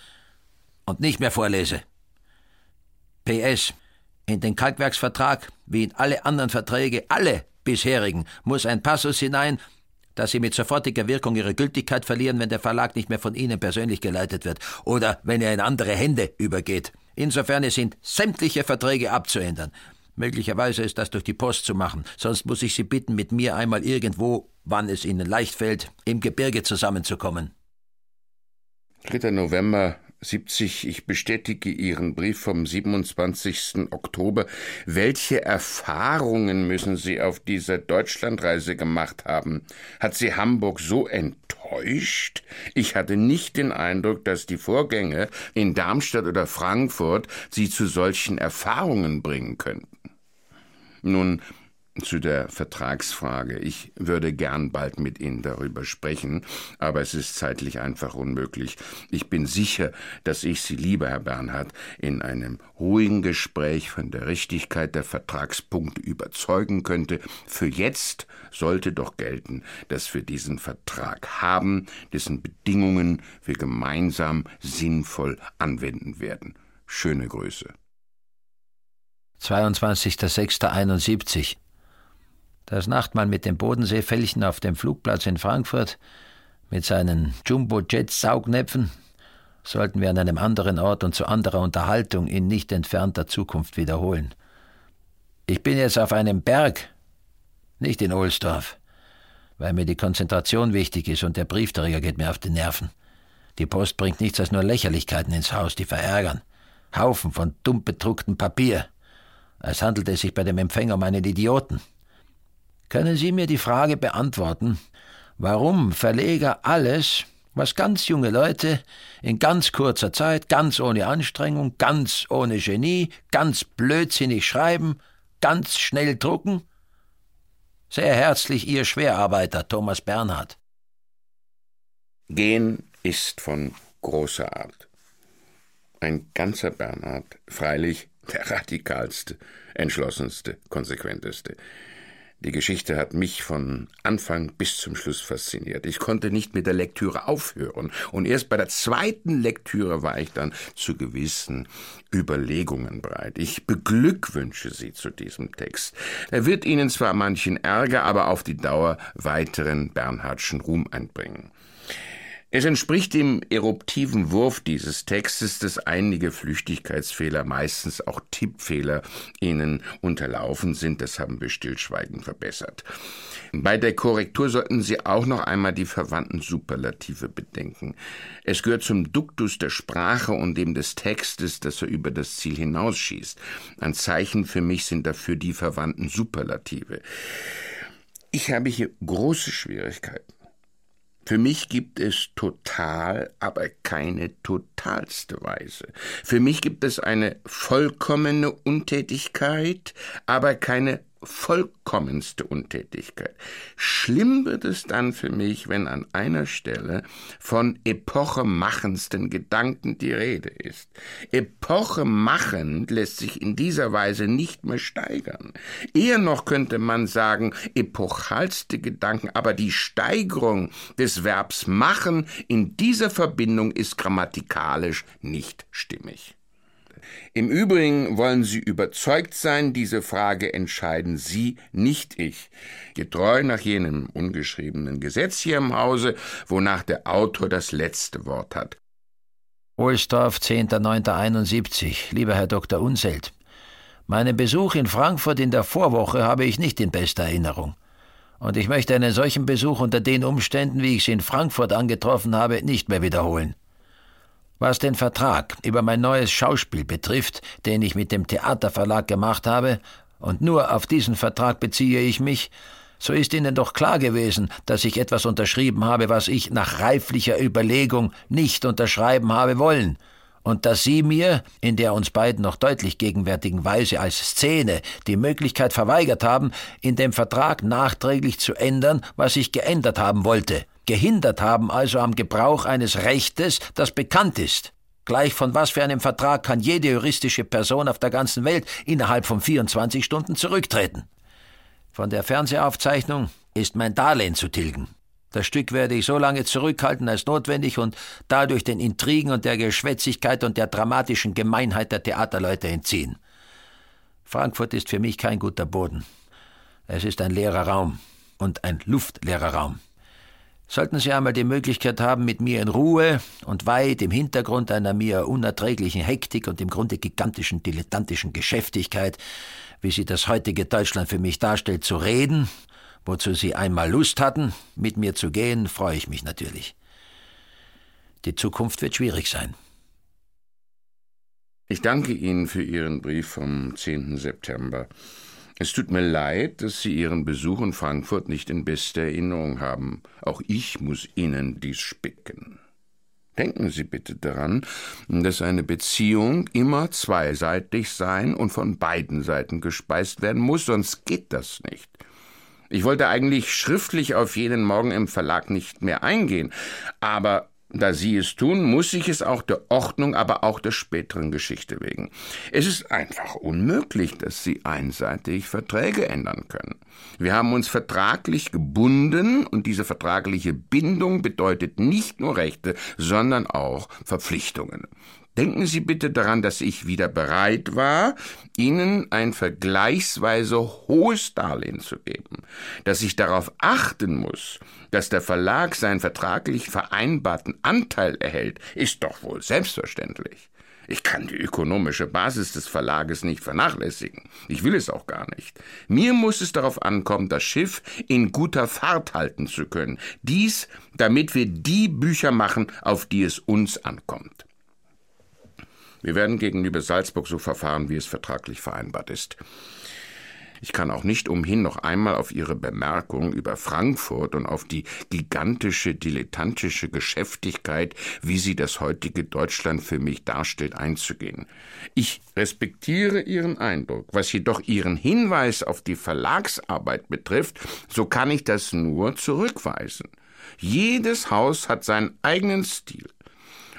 und 0.84 1.00
nicht 1.00 1.20
mehr 1.20 1.30
vorlese. 1.30 1.82
PS. 3.24 3.74
In 4.26 4.40
den 4.40 4.56
Kalkwerksvertrag, 4.56 5.50
wie 5.66 5.84
in 5.84 5.94
alle 5.94 6.24
anderen 6.24 6.50
Verträge, 6.50 7.04
alle 7.08 7.44
bisherigen, 7.64 8.24
muss 8.44 8.66
ein 8.66 8.82
Passus 8.82 9.18
hinein, 9.20 9.58
dass 10.14 10.32
Sie 10.32 10.40
mit 10.40 10.54
sofortiger 10.54 11.06
Wirkung 11.06 11.36
Ihre 11.36 11.54
Gültigkeit 11.54 12.04
verlieren, 12.04 12.38
wenn 12.40 12.48
der 12.48 12.58
Verlag 12.58 12.96
nicht 12.96 13.08
mehr 13.08 13.18
von 13.20 13.34
Ihnen 13.34 13.60
persönlich 13.60 14.00
geleitet 14.00 14.44
wird 14.44 14.58
oder 14.84 15.20
wenn 15.22 15.40
er 15.40 15.54
in 15.54 15.60
andere 15.60 15.94
Hände 15.94 16.32
übergeht. 16.38 16.92
Insofern 17.14 17.68
sind 17.70 17.96
sämtliche 18.02 18.64
Verträge 18.64 19.12
abzuändern. 19.12 19.72
Möglicherweise 20.18 20.82
ist 20.82 20.98
das 20.98 21.10
durch 21.10 21.22
die 21.22 21.32
Post 21.32 21.64
zu 21.64 21.76
machen, 21.76 22.04
sonst 22.16 22.44
muss 22.44 22.62
ich 22.62 22.74
Sie 22.74 22.82
bitten, 22.82 23.14
mit 23.14 23.30
mir 23.30 23.54
einmal 23.54 23.84
irgendwo, 23.84 24.50
wann 24.64 24.88
es 24.88 25.04
Ihnen 25.04 25.26
leicht 25.26 25.54
fällt, 25.54 25.92
im 26.04 26.18
Gebirge 26.18 26.64
zusammenzukommen. 26.64 27.54
3. 29.04 29.30
November 29.30 29.96
70. 30.20 30.88
Ich 30.88 31.06
bestätige 31.06 31.70
Ihren 31.70 32.16
Brief 32.16 32.40
vom 32.40 32.66
27. 32.66 33.92
Oktober. 33.92 34.46
Welche 34.86 35.44
Erfahrungen 35.44 36.66
müssen 36.66 36.96
Sie 36.96 37.20
auf 37.20 37.38
dieser 37.38 37.78
Deutschlandreise 37.78 38.74
gemacht 38.74 39.24
haben? 39.24 39.62
Hat 40.00 40.16
Sie 40.16 40.34
Hamburg 40.34 40.80
so 40.80 41.06
enttäuscht? 41.06 42.42
Ich 42.74 42.96
hatte 42.96 43.16
nicht 43.16 43.56
den 43.56 43.70
Eindruck, 43.70 44.24
dass 44.24 44.46
die 44.46 44.58
Vorgänge 44.58 45.28
in 45.54 45.74
Darmstadt 45.74 46.26
oder 46.26 46.48
Frankfurt 46.48 47.28
Sie 47.50 47.70
zu 47.70 47.86
solchen 47.86 48.38
Erfahrungen 48.38 49.22
bringen 49.22 49.56
könnten. 49.58 49.97
Nun, 51.08 51.40
zu 52.02 52.18
der 52.18 52.48
Vertragsfrage. 52.48 53.58
Ich 53.58 53.92
würde 53.96 54.32
gern 54.32 54.70
bald 54.72 55.00
mit 55.00 55.20
Ihnen 55.20 55.42
darüber 55.42 55.84
sprechen, 55.84 56.44
aber 56.78 57.00
es 57.00 57.14
ist 57.14 57.36
zeitlich 57.36 57.80
einfach 57.80 58.14
unmöglich. 58.14 58.76
Ich 59.10 59.28
bin 59.28 59.46
sicher, 59.46 59.92
dass 60.24 60.44
ich 60.44 60.60
Sie, 60.62 60.76
lieber 60.76 61.08
Herr 61.08 61.20
Bernhard, 61.20 61.72
in 61.98 62.22
einem 62.22 62.58
ruhigen 62.78 63.22
Gespräch 63.22 63.90
von 63.90 64.10
der 64.10 64.26
Richtigkeit 64.26 64.94
der 64.94 65.04
Vertragspunkte 65.04 66.00
überzeugen 66.00 66.82
könnte. 66.82 67.20
Für 67.46 67.66
jetzt 67.66 68.26
sollte 68.50 68.92
doch 68.92 69.16
gelten, 69.16 69.62
dass 69.88 70.12
wir 70.14 70.22
diesen 70.22 70.58
Vertrag 70.58 71.42
haben, 71.42 71.86
dessen 72.12 72.42
Bedingungen 72.42 73.22
wir 73.44 73.54
gemeinsam 73.54 74.44
sinnvoll 74.60 75.38
anwenden 75.58 76.20
werden. 76.20 76.54
Schöne 76.86 77.28
Grüße. 77.28 77.74
22.06.71 79.42 81.56
Das 82.66 82.86
Nachtmahl 82.86 83.26
mit 83.26 83.44
dem 83.44 83.56
Bodenseefällchen 83.56 84.44
auf 84.44 84.60
dem 84.60 84.76
Flugplatz 84.76 85.26
in 85.26 85.38
Frankfurt 85.38 85.98
mit 86.70 86.84
seinen 86.84 87.34
Jumbo-Jet-Saugnäpfen 87.46 88.90
sollten 89.64 90.00
wir 90.00 90.10
an 90.10 90.18
einem 90.18 90.38
anderen 90.38 90.78
Ort 90.78 91.04
und 91.04 91.14
zu 91.14 91.26
anderer 91.26 91.60
Unterhaltung 91.60 92.26
in 92.26 92.46
nicht 92.46 92.72
entfernter 92.72 93.26
Zukunft 93.26 93.76
wiederholen. 93.76 94.34
Ich 95.46 95.62
bin 95.62 95.78
jetzt 95.78 95.98
auf 95.98 96.12
einem 96.12 96.42
Berg, 96.42 96.88
nicht 97.78 98.02
in 98.02 98.12
Ohlsdorf, 98.12 98.76
weil 99.56 99.72
mir 99.72 99.86
die 99.86 99.96
Konzentration 99.96 100.72
wichtig 100.72 101.08
ist 101.08 101.22
und 101.22 101.36
der 101.36 101.44
Briefträger 101.44 102.00
geht 102.00 102.18
mir 102.18 102.30
auf 102.30 102.38
die 102.38 102.50
Nerven. 102.50 102.90
Die 103.58 103.66
Post 103.66 103.96
bringt 103.96 104.20
nichts 104.20 104.40
als 104.40 104.52
nur 104.52 104.62
Lächerlichkeiten 104.62 105.32
ins 105.32 105.52
Haus, 105.52 105.74
die 105.74 105.84
verärgern. 105.84 106.42
Haufen 106.96 107.32
von 107.32 107.54
dumm 107.62 107.84
bedrucktem 107.84 108.36
Papier 108.36 108.86
als 109.58 109.82
handelte 109.82 110.12
es 110.12 110.20
sich 110.20 110.34
bei 110.34 110.44
dem 110.44 110.58
Empfänger 110.58 110.94
um 110.94 111.02
einen 111.02 111.24
Idioten. 111.24 111.80
Können 112.88 113.16
Sie 113.16 113.32
mir 113.32 113.46
die 113.46 113.58
Frage 113.58 113.96
beantworten, 113.96 114.78
warum 115.36 115.92
Verleger 115.92 116.64
alles, 116.64 117.24
was 117.54 117.74
ganz 117.74 118.08
junge 118.08 118.30
Leute 118.30 118.82
in 119.20 119.38
ganz 119.38 119.72
kurzer 119.72 120.12
Zeit, 120.12 120.48
ganz 120.48 120.80
ohne 120.80 121.06
Anstrengung, 121.06 121.76
ganz 121.76 122.26
ohne 122.30 122.58
Genie, 122.58 123.10
ganz 123.30 123.64
blödsinnig 123.64 124.46
schreiben, 124.46 124.98
ganz 125.40 125.76
schnell 125.76 126.16
drucken? 126.16 126.62
Sehr 127.90 128.14
herzlich 128.14 128.66
Ihr 128.68 128.84
Schwerarbeiter 128.84 129.66
Thomas 129.66 130.00
Bernhard. 130.00 130.56
Gehen 132.28 132.84
ist 133.02 133.40
von 133.40 133.74
großer 134.02 134.54
Art. 134.54 134.88
Ein 136.00 136.30
ganzer 136.34 136.70
Bernhard, 136.70 137.38
freilich 137.48 138.08
der 138.32 138.50
radikalste, 138.50 139.36
entschlossenste, 139.74 140.58
konsequenteste. 140.68 141.56
Die 142.40 142.52
Geschichte 142.52 142.96
hat 142.96 143.14
mich 143.14 143.42
von 143.42 143.88
Anfang 144.04 144.52
bis 144.52 144.76
zum 144.76 144.94
Schluss 144.94 145.20
fasziniert. 145.20 145.86
Ich 145.86 145.98
konnte 145.98 146.30
nicht 146.30 146.54
mit 146.54 146.68
der 146.68 146.72
Lektüre 146.72 147.26
aufhören. 147.26 147.90
Und 148.12 148.26
erst 148.26 148.48
bei 148.48 148.56
der 148.56 148.68
zweiten 148.68 149.42
Lektüre 149.42 150.04
war 150.04 150.20
ich 150.20 150.32
dann 150.32 150.54
zu 150.76 150.96
gewissen 150.96 151.66
Überlegungen 152.14 153.02
bereit. 153.02 153.38
Ich 153.38 153.66
beglückwünsche 153.66 154.72
Sie 154.72 154.92
zu 154.92 155.10
diesem 155.10 155.50
Text. 155.50 155.96
Er 156.30 156.46
wird 156.46 156.64
Ihnen 156.64 156.90
zwar 156.90 157.12
manchen 157.12 157.56
Ärger, 157.56 158.04
aber 158.04 158.28
auf 158.28 158.44
die 158.44 158.56
Dauer 158.56 158.98
weiteren 159.14 159.90
Bernhardschen 159.90 160.60
Ruhm 160.60 160.86
einbringen. 160.92 161.50
Es 162.50 162.64
entspricht 162.64 163.12
dem 163.12 163.42
eruptiven 163.50 164.30
Wurf 164.30 164.60
dieses 164.60 165.04
Textes, 165.04 165.58
dass 165.58 165.76
einige 165.76 166.32
Flüchtigkeitsfehler, 166.32 167.44
meistens 167.44 168.00
auch 168.00 168.20
Tippfehler, 168.30 169.02
ihnen 169.38 169.82
unterlaufen 170.00 170.72
sind. 170.72 171.02
Das 171.02 171.18
haben 171.18 171.42
wir 171.42 171.50
stillschweigend 171.50 172.24
verbessert. 172.24 172.84
Bei 173.52 173.76
der 173.76 173.94
Korrektur 173.94 174.48
sollten 174.48 174.80
Sie 174.80 175.04
auch 175.04 175.26
noch 175.26 175.40
einmal 175.40 175.74
die 175.74 175.84
verwandten 175.84 176.40
Superlative 176.40 177.28
bedenken. 177.28 177.94
Es 178.44 178.62
gehört 178.62 178.82
zum 178.82 179.12
Duktus 179.12 179.58
der 179.58 179.68
Sprache 179.68 180.32
und 180.32 180.54
dem 180.54 180.72
des 180.72 180.94
Textes, 180.94 181.60
dass 181.60 181.82
er 181.82 181.88
über 181.88 182.10
das 182.10 182.36
Ziel 182.36 182.56
hinausschießt. 182.56 183.38
Ein 183.78 183.92
Zeichen 183.92 184.46
für 184.46 184.62
mich 184.62 184.86
sind 184.86 185.06
dafür 185.06 185.36
die 185.36 185.52
verwandten 185.52 186.08
Superlative. 186.08 187.02
Ich 188.30 188.50
habe 188.50 188.70
hier 188.70 188.88
große 189.04 189.50
Schwierigkeiten. 189.50 190.37
Für 191.28 191.36
mich 191.36 191.68
gibt 191.68 192.00
es 192.00 192.30
total, 192.36 193.34
aber 193.38 193.68
keine 193.82 194.30
totalste 194.42 195.36
Weise. 195.42 195.88
Für 196.24 196.40
mich 196.40 196.62
gibt 196.62 196.84
es 196.84 196.98
eine 196.98 197.36
vollkommene 197.44 198.50
Untätigkeit, 198.50 199.92
aber 200.24 200.54
keine 200.54 201.00
vollkommenste 201.22 202.44
Untätigkeit. 202.44 203.34
Schlimm 203.76 204.44
wird 204.44 204.64
es 204.64 204.84
dann 204.84 205.12
für 205.12 205.30
mich, 205.30 205.68
wenn 205.68 205.88
an 205.88 206.06
einer 206.12 206.46
Stelle 206.46 207.02
von 207.38 207.78
epochemachendsten 207.84 209.30
Gedanken 209.30 209.98
die 209.98 210.12
Rede 210.12 210.48
ist. 210.48 210.88
Epochemachend 211.32 212.90
lässt 212.90 213.18
sich 213.18 213.42
in 213.42 213.56
dieser 213.56 213.92
Weise 213.92 214.26
nicht 214.26 214.64
mehr 214.64 214.78
steigern. 214.78 215.52
Eher 215.94 216.18
noch 216.18 216.44
könnte 216.44 216.78
man 216.78 217.06
sagen, 217.06 217.54
epochalste 217.74 218.78
Gedanken, 218.78 219.30
aber 219.34 219.54
die 219.54 219.72
Steigerung 219.72 220.70
des 220.98 221.24
Verbs 221.24 221.66
machen 221.66 222.26
in 222.46 222.76
dieser 222.76 223.10
Verbindung 223.10 223.72
ist 223.72 223.98
grammatikalisch 223.98 225.04
nicht 225.20 225.66
stimmig. 225.70 226.37
Im 227.34 227.48
Übrigen 227.48 228.16
wollen 228.16 228.44
Sie 228.44 228.58
überzeugt 228.58 229.34
sein, 229.34 229.72
diese 229.72 230.02
Frage 230.02 230.52
entscheiden 230.52 231.16
Sie, 231.16 231.56
nicht 231.72 232.18
ich. 232.18 232.50
Getreu 232.94 233.42
nach 233.42 233.60
jenem 233.60 234.08
ungeschriebenen 234.12 235.00
Gesetz 235.00 235.40
hier 235.40 235.58
im 235.58 235.76
Hause, 235.76 236.14
wonach 236.46 236.82
der 236.82 237.06
Autor 237.06 237.48
das 237.48 237.72
letzte 237.72 238.26
Wort 238.26 238.56
hat. 238.56 238.78
Ohlsdorf, 239.76 240.38
10.09.71. 240.38 242.12
Lieber 242.12 242.34
Herr 242.34 242.48
Dr. 242.48 242.80
Unselt, 242.80 243.32
meinen 244.08 244.36
Besuch 244.36 244.74
in 244.74 244.86
Frankfurt 244.86 245.38
in 245.38 245.52
der 245.52 245.62
Vorwoche 245.62 246.24
habe 246.24 246.44
ich 246.44 246.58
nicht 246.58 246.80
in 246.80 246.90
bester 246.90 247.24
Erinnerung. 247.24 247.76
Und 248.40 248.56
ich 248.56 248.68
möchte 248.68 248.94
einen 248.94 249.12
solchen 249.12 249.46
Besuch 249.46 249.80
unter 249.80 250.00
den 250.00 250.24
Umständen, 250.24 250.82
wie 250.82 250.96
ich 250.96 251.04
sie 251.04 251.12
in 251.12 251.20
Frankfurt 251.20 251.72
angetroffen 251.72 252.34
habe, 252.34 252.62
nicht 252.64 252.88
mehr 252.88 253.02
wiederholen. 253.02 253.54
Was 254.58 254.80
den 254.80 254.96
Vertrag 254.96 255.56
über 255.62 255.82
mein 255.82 256.00
neues 256.00 256.30
Schauspiel 256.30 256.84
betrifft, 256.84 257.42
den 257.64 257.80
ich 257.82 257.94
mit 257.94 258.10
dem 258.10 258.26
Theaterverlag 258.26 259.06
gemacht 259.06 259.46
habe, 259.46 259.80
und 260.18 260.40
nur 260.40 260.74
auf 260.74 260.86
diesen 260.86 261.14
Vertrag 261.14 261.60
beziehe 261.60 262.00
ich 262.00 262.18
mich, 262.18 262.50
so 262.98 263.12
ist 263.12 263.32
Ihnen 263.32 263.54
doch 263.54 263.72
klar 263.72 264.00
gewesen, 264.00 264.50
dass 264.66 264.84
ich 264.84 264.98
etwas 264.98 265.26
unterschrieben 265.26 265.84
habe, 265.84 266.08
was 266.08 266.26
ich 266.26 266.50
nach 266.50 266.80
reiflicher 266.80 267.40
Überlegung 267.40 268.12
nicht 268.28 268.64
unterschreiben 268.64 269.32
habe 269.32 269.58
wollen, 269.58 269.96
und 270.42 270.66
dass 270.66 270.82
Sie 270.82 271.02
mir, 271.02 271.44
in 271.60 271.76
der 271.76 271.94
uns 271.94 272.10
beiden 272.10 272.42
noch 272.42 272.56
deutlich 272.56 272.98
gegenwärtigen 272.98 273.64
Weise 273.64 274.00
als 274.00 274.16
Szene, 274.18 274.80
die 275.06 275.16
Möglichkeit 275.16 275.72
verweigert 275.72 276.24
haben, 276.24 276.52
in 276.80 276.96
dem 276.96 277.12
Vertrag 277.12 277.62
nachträglich 277.62 278.40
zu 278.40 278.54
ändern, 278.54 279.02
was 279.14 279.36
ich 279.36 279.52
geändert 279.52 279.98
haben 279.98 280.24
wollte 280.24 280.64
gehindert 280.88 281.42
haben 281.42 281.70
also 281.70 282.00
am 282.00 282.16
Gebrauch 282.16 282.64
eines 282.64 283.04
Rechtes, 283.04 283.60
das 283.74 283.92
bekannt 283.92 284.38
ist. 284.38 284.72
Gleich 285.04 285.34
von 285.34 285.54
was 285.54 285.70
für 285.70 285.84
einem 285.84 286.00
Vertrag 286.00 286.42
kann 286.42 286.60
jede 286.60 286.88
juristische 286.88 287.44
Person 287.44 287.88
auf 287.88 287.98
der 287.98 288.08
ganzen 288.08 288.44
Welt 288.44 288.66
innerhalb 288.86 289.26
von 289.26 289.42
24 289.42 290.02
Stunden 290.02 290.34
zurücktreten. 290.34 291.04
Von 291.92 292.08
der 292.08 292.22
Fernsehaufzeichnung 292.22 293.28
ist 293.52 293.76
mein 293.76 293.94
Darlehen 293.94 294.34
zu 294.34 294.48
tilgen. 294.48 294.88
Das 295.30 295.46
Stück 295.46 295.72
werde 295.72 295.94
ich 295.94 296.06
so 296.06 296.16
lange 296.16 296.44
zurückhalten 296.44 297.06
als 297.06 297.26
notwendig 297.26 297.76
und 297.76 297.94
dadurch 298.28 298.64
den 298.64 298.80
Intrigen 298.80 299.30
und 299.30 299.44
der 299.44 299.58
Geschwätzigkeit 299.58 300.42
und 300.42 300.56
der 300.56 300.68
dramatischen 300.68 301.34
Gemeinheit 301.34 301.92
der 301.92 302.02
Theaterleute 302.02 302.68
entziehen. 302.68 303.18
Frankfurt 304.24 304.72
ist 304.72 304.88
für 304.88 305.00
mich 305.00 305.18
kein 305.18 305.38
guter 305.38 305.66
Boden. 305.66 306.06
Es 306.86 307.04
ist 307.04 307.20
ein 307.20 307.30
leerer 307.30 307.68
Raum 307.68 307.98
und 308.38 308.64
ein 308.64 308.80
luftleerer 308.86 309.52
Raum. 309.52 309.80
Sollten 310.70 310.98
Sie 310.98 311.12
einmal 311.14 311.32
die 311.32 311.44
Möglichkeit 311.44 311.98
haben, 311.98 312.26
mit 312.26 312.42
mir 312.42 312.60
in 312.60 312.68
Ruhe 312.68 313.22
und 313.46 313.64
weit 313.64 314.02
im 314.02 314.10
Hintergrund 314.10 314.70
einer 314.70 314.92
mir 314.92 315.26
unerträglichen 315.26 316.02
Hektik 316.02 316.46
und 316.46 316.60
im 316.60 316.68
Grunde 316.68 316.98
gigantischen 316.98 317.62
dilettantischen 317.62 318.34
Geschäftigkeit, 318.34 319.16
wie 319.80 319.90
sie 319.90 320.04
das 320.04 320.28
heutige 320.28 320.66
Deutschland 320.66 321.08
für 321.08 321.18
mich 321.18 321.38
darstellt, 321.38 321.84
zu 321.84 321.96
reden, 321.96 322.50
wozu 323.06 323.32
Sie 323.32 323.54
einmal 323.54 323.90
Lust 323.90 324.20
hatten, 324.20 324.52
mit 324.76 324.98
mir 324.98 325.14
zu 325.14 325.30
gehen, 325.30 325.68
freue 325.68 325.96
ich 325.96 326.08
mich 326.08 326.22
natürlich. 326.22 326.76
Die 328.26 328.34
Zukunft 328.34 328.82
wird 328.82 328.94
schwierig 328.94 329.30
sein. 329.30 329.54
Ich 331.68 331.80
danke 331.80 332.12
Ihnen 332.12 332.46
für 332.46 332.62
Ihren 332.62 333.00
Brief 333.00 333.28
vom 333.28 333.74
10. 333.74 334.18
September. 334.18 334.86
Es 335.60 335.72
tut 335.72 335.90
mir 335.90 336.00
leid, 336.00 336.62
dass 336.62 336.82
Sie 336.82 336.94
Ihren 336.94 337.24
Besuch 337.24 337.60
in 337.60 337.72
Frankfurt 337.72 338.28
nicht 338.28 338.48
in 338.48 338.64
bester 338.64 339.02
Erinnerung 339.02 339.58
haben. 339.58 340.02
Auch 340.22 340.40
ich 340.46 340.80
muss 340.80 341.08
Ihnen 341.16 341.58
dies 341.58 341.80
spicken. 341.80 342.60
Denken 343.36 343.68
Sie 343.70 343.82
bitte 343.82 344.14
daran, 344.14 344.64
dass 345.08 345.42
eine 345.42 345.64
Beziehung 345.64 346.48
immer 346.52 346.92
zweiseitig 346.92 347.90
sein 347.90 348.34
und 348.34 348.50
von 348.50 348.78
beiden 348.78 349.24
Seiten 349.24 349.60
gespeist 349.60 350.22
werden 350.22 350.40
muss, 350.40 350.66
sonst 350.66 351.04
geht 351.06 351.32
das 351.32 351.60
nicht. 351.68 351.90
Ich 352.70 352.84
wollte 352.84 353.08
eigentlich 353.08 353.52
schriftlich 353.52 354.14
auf 354.14 354.36
jeden 354.36 354.62
Morgen 354.62 354.92
im 354.92 355.08
Verlag 355.08 355.50
nicht 355.50 355.82
mehr 355.82 356.04
eingehen, 356.04 356.52
aber 357.00 357.48
da 357.70 357.92
Sie 357.92 358.16
es 358.16 358.34
tun, 358.34 358.62
muss 358.62 358.92
ich 358.94 359.08
es 359.08 359.22
auch 359.22 359.42
der 359.42 359.70
Ordnung, 359.70 360.14
aber 360.14 360.42
auch 360.42 360.58
der 360.58 360.70
späteren 360.70 361.30
Geschichte 361.30 361.80
wegen. 361.80 362.10
Es 362.50 362.66
ist 362.66 362.90
einfach 362.90 363.34
unmöglich, 363.34 364.16
dass 364.16 364.42
Sie 364.42 364.64
einseitig 364.64 365.48
Verträge 365.48 366.08
ändern 366.08 366.46
können. 366.48 366.76
Wir 367.18 367.34
haben 367.34 367.52
uns 367.52 367.68
vertraglich 367.68 368.52
gebunden 368.52 369.46
und 369.46 369.66
diese 369.66 369.84
vertragliche 369.84 370.54
Bindung 370.54 371.20
bedeutet 371.20 371.78
nicht 371.78 372.20
nur 372.20 372.36
Rechte, 372.36 372.74
sondern 372.96 373.46
auch 373.46 373.88
Verpflichtungen. 374.04 374.88
Denken 375.38 375.66
Sie 375.66 375.78
bitte 375.78 376.10
daran, 376.10 376.42
dass 376.42 376.60
ich 376.60 376.88
wieder 376.88 377.06
bereit 377.06 377.76
war, 377.76 378.16
Ihnen 378.56 379.06
ein 379.12 379.32
vergleichsweise 379.32 380.58
hohes 380.58 381.32
Darlehen 381.32 381.78
zu 381.78 381.96
geben, 382.00 382.38
dass 382.82 383.02
ich 383.02 383.14
darauf 383.14 383.52
achten 383.58 384.16
muss, 384.16 384.58
dass 384.90 385.10
der 385.10 385.20
Verlag 385.20 385.76
seinen 385.76 386.00
vertraglich 386.00 386.70
vereinbarten 386.70 387.56
Anteil 387.62 388.16
erhält, 388.16 388.58
ist 388.74 389.04
doch 389.04 389.22
wohl 389.22 389.40
selbstverständlich. 389.40 390.50
Ich 390.88 391.04
kann 391.04 391.28
die 391.28 391.36
ökonomische 391.36 392.08
Basis 392.08 392.50
des 392.50 392.66
Verlages 392.66 393.22
nicht 393.22 393.44
vernachlässigen. 393.44 394.22
Ich 394.48 394.64
will 394.64 394.74
es 394.74 394.90
auch 394.90 395.06
gar 395.06 395.28
nicht. 395.36 395.56
Mir 395.86 396.14
muss 396.14 396.40
es 396.40 396.50
darauf 396.50 396.82
ankommen, 396.82 397.28
das 397.28 397.44
Schiff 397.44 397.80
in 398.08 398.32
guter 398.32 398.66
Fahrt 398.66 399.14
halten 399.14 399.46
zu 399.46 399.66
können. 399.66 400.00
Dies, 400.22 400.66
damit 400.96 401.36
wir 401.36 401.46
die 401.46 401.86
Bücher 401.86 402.32
machen, 402.32 402.72
auf 402.82 403.06
die 403.06 403.22
es 403.22 403.38
uns 403.38 403.78
ankommt. 403.84 404.47
Wir 406.02 406.14
werden 406.14 406.38
gegenüber 406.38 406.80
Salzburg 406.80 407.26
so 407.26 407.38
verfahren, 407.38 407.88
wie 407.88 407.96
es 407.96 408.06
vertraglich 408.06 408.60
vereinbart 408.60 409.10
ist. 409.10 409.36
Ich 410.60 410.72
kann 410.72 410.90
auch 410.90 411.04
nicht 411.04 411.28
umhin, 411.28 411.62
noch 411.62 411.76
einmal 411.76 412.16
auf 412.16 412.32
Ihre 412.32 412.56
Bemerkung 412.56 413.32
über 413.32 413.56
Frankfurt 413.56 414.34
und 414.34 414.46
auf 414.46 414.64
die 414.64 414.84
gigantische 415.10 415.94
dilettantische 415.94 416.88
Geschäftigkeit, 416.88 417.94
wie 418.22 418.38
sie 418.38 418.56
das 418.56 418.80
heutige 418.80 419.24
Deutschland 419.24 419.82
für 419.82 419.98
mich 419.98 420.24
darstellt, 420.24 420.74
einzugehen. 420.74 421.46
Ich 421.94 422.20
respektiere 422.36 423.22
Ihren 423.22 423.58
Eindruck. 423.58 424.08
Was 424.12 424.32
jedoch 424.32 424.60
Ihren 424.62 424.96
Hinweis 424.96 425.62
auf 425.62 425.82
die 425.82 425.96
Verlagsarbeit 425.96 427.08
betrifft, 427.08 427.60
so 427.88 428.06
kann 428.06 428.30
ich 428.30 428.44
das 428.44 428.72
nur 428.72 429.16
zurückweisen. 429.16 430.08
Jedes 430.58 431.30
Haus 431.30 431.68
hat 431.68 431.84
seinen 431.84 432.18
eigenen 432.22 432.64
Stil. 432.64 433.06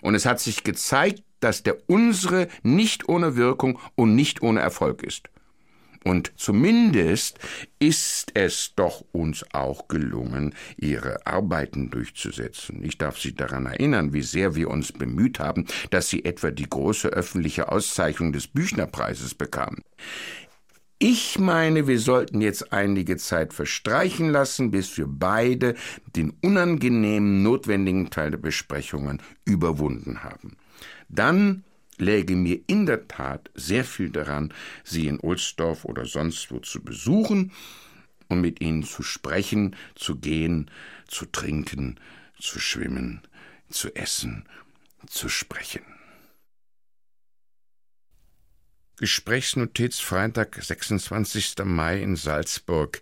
Und 0.01 0.15
es 0.15 0.25
hat 0.25 0.39
sich 0.39 0.63
gezeigt, 0.63 1.23
dass 1.39 1.63
der 1.63 1.77
unsere 1.87 2.47
nicht 2.63 3.09
ohne 3.09 3.35
Wirkung 3.35 3.79
und 3.95 4.15
nicht 4.15 4.41
ohne 4.41 4.59
Erfolg 4.59 5.03
ist. 5.03 5.29
Und 6.05 6.31
zumindest 6.37 7.39
ist 7.77 8.31
es 8.33 8.73
doch 8.75 9.03
uns 9.11 9.45
auch 9.51 9.89
gelungen, 9.89 10.55
ihre 10.77 11.27
Arbeiten 11.27 11.89
durchzusetzen. 11.89 12.83
Ich 12.83 12.97
darf 12.97 13.19
Sie 13.19 13.35
daran 13.35 13.65
erinnern, 13.65 14.13
wie 14.13 14.21
sehr 14.21 14.55
wir 14.55 14.69
uns 14.69 14.93
bemüht 14.93 15.39
haben, 15.39 15.65
dass 15.89 16.09
Sie 16.09 16.23
etwa 16.23 16.51
die 16.51 16.69
große 16.69 17.09
öffentliche 17.09 17.69
Auszeichnung 17.69 18.31
des 18.31 18.47
Büchnerpreises 18.47 19.35
bekamen. 19.35 19.83
Ich 20.99 21.39
meine, 21.39 21.87
wir 21.87 21.99
sollten 21.99 22.41
jetzt 22.41 22.73
einige 22.73 23.17
Zeit 23.17 23.53
verstreichen 23.53 24.29
lassen, 24.31 24.71
bis 24.71 24.97
wir 24.97 25.05
beide 25.07 25.75
den 26.15 26.31
unangenehmen 26.41 27.41
notwendigen 27.41 28.09
Teil 28.09 28.31
der 28.31 28.37
Besprechungen 28.37 29.21
überwunden 29.45 30.23
haben 30.23 30.57
dann 31.09 31.63
läge 31.97 32.35
mir 32.35 32.61
in 32.67 32.85
der 32.85 33.07
Tat 33.07 33.49
sehr 33.55 33.83
viel 33.83 34.09
daran, 34.09 34.53
Sie 34.83 35.07
in 35.07 35.19
Ohlsdorf 35.19 35.85
oder 35.85 36.05
sonst 36.05 36.49
wo 36.51 36.59
zu 36.59 36.81
besuchen 36.81 37.51
und 38.29 38.41
mit 38.41 38.61
Ihnen 38.61 38.83
zu 38.83 39.03
sprechen, 39.03 39.75
zu 39.95 40.15
gehen, 40.15 40.71
zu 41.07 41.25
trinken, 41.25 41.99
zu 42.39 42.59
schwimmen, 42.59 43.21
zu 43.69 43.93
essen, 43.95 44.45
zu 45.07 45.27
sprechen. 45.27 45.83
Gesprächsnotiz 48.97 49.99
Freitag, 49.99 50.61
26. 50.61 51.55
Mai 51.63 52.01
in 52.01 52.15
Salzburg. 52.17 53.01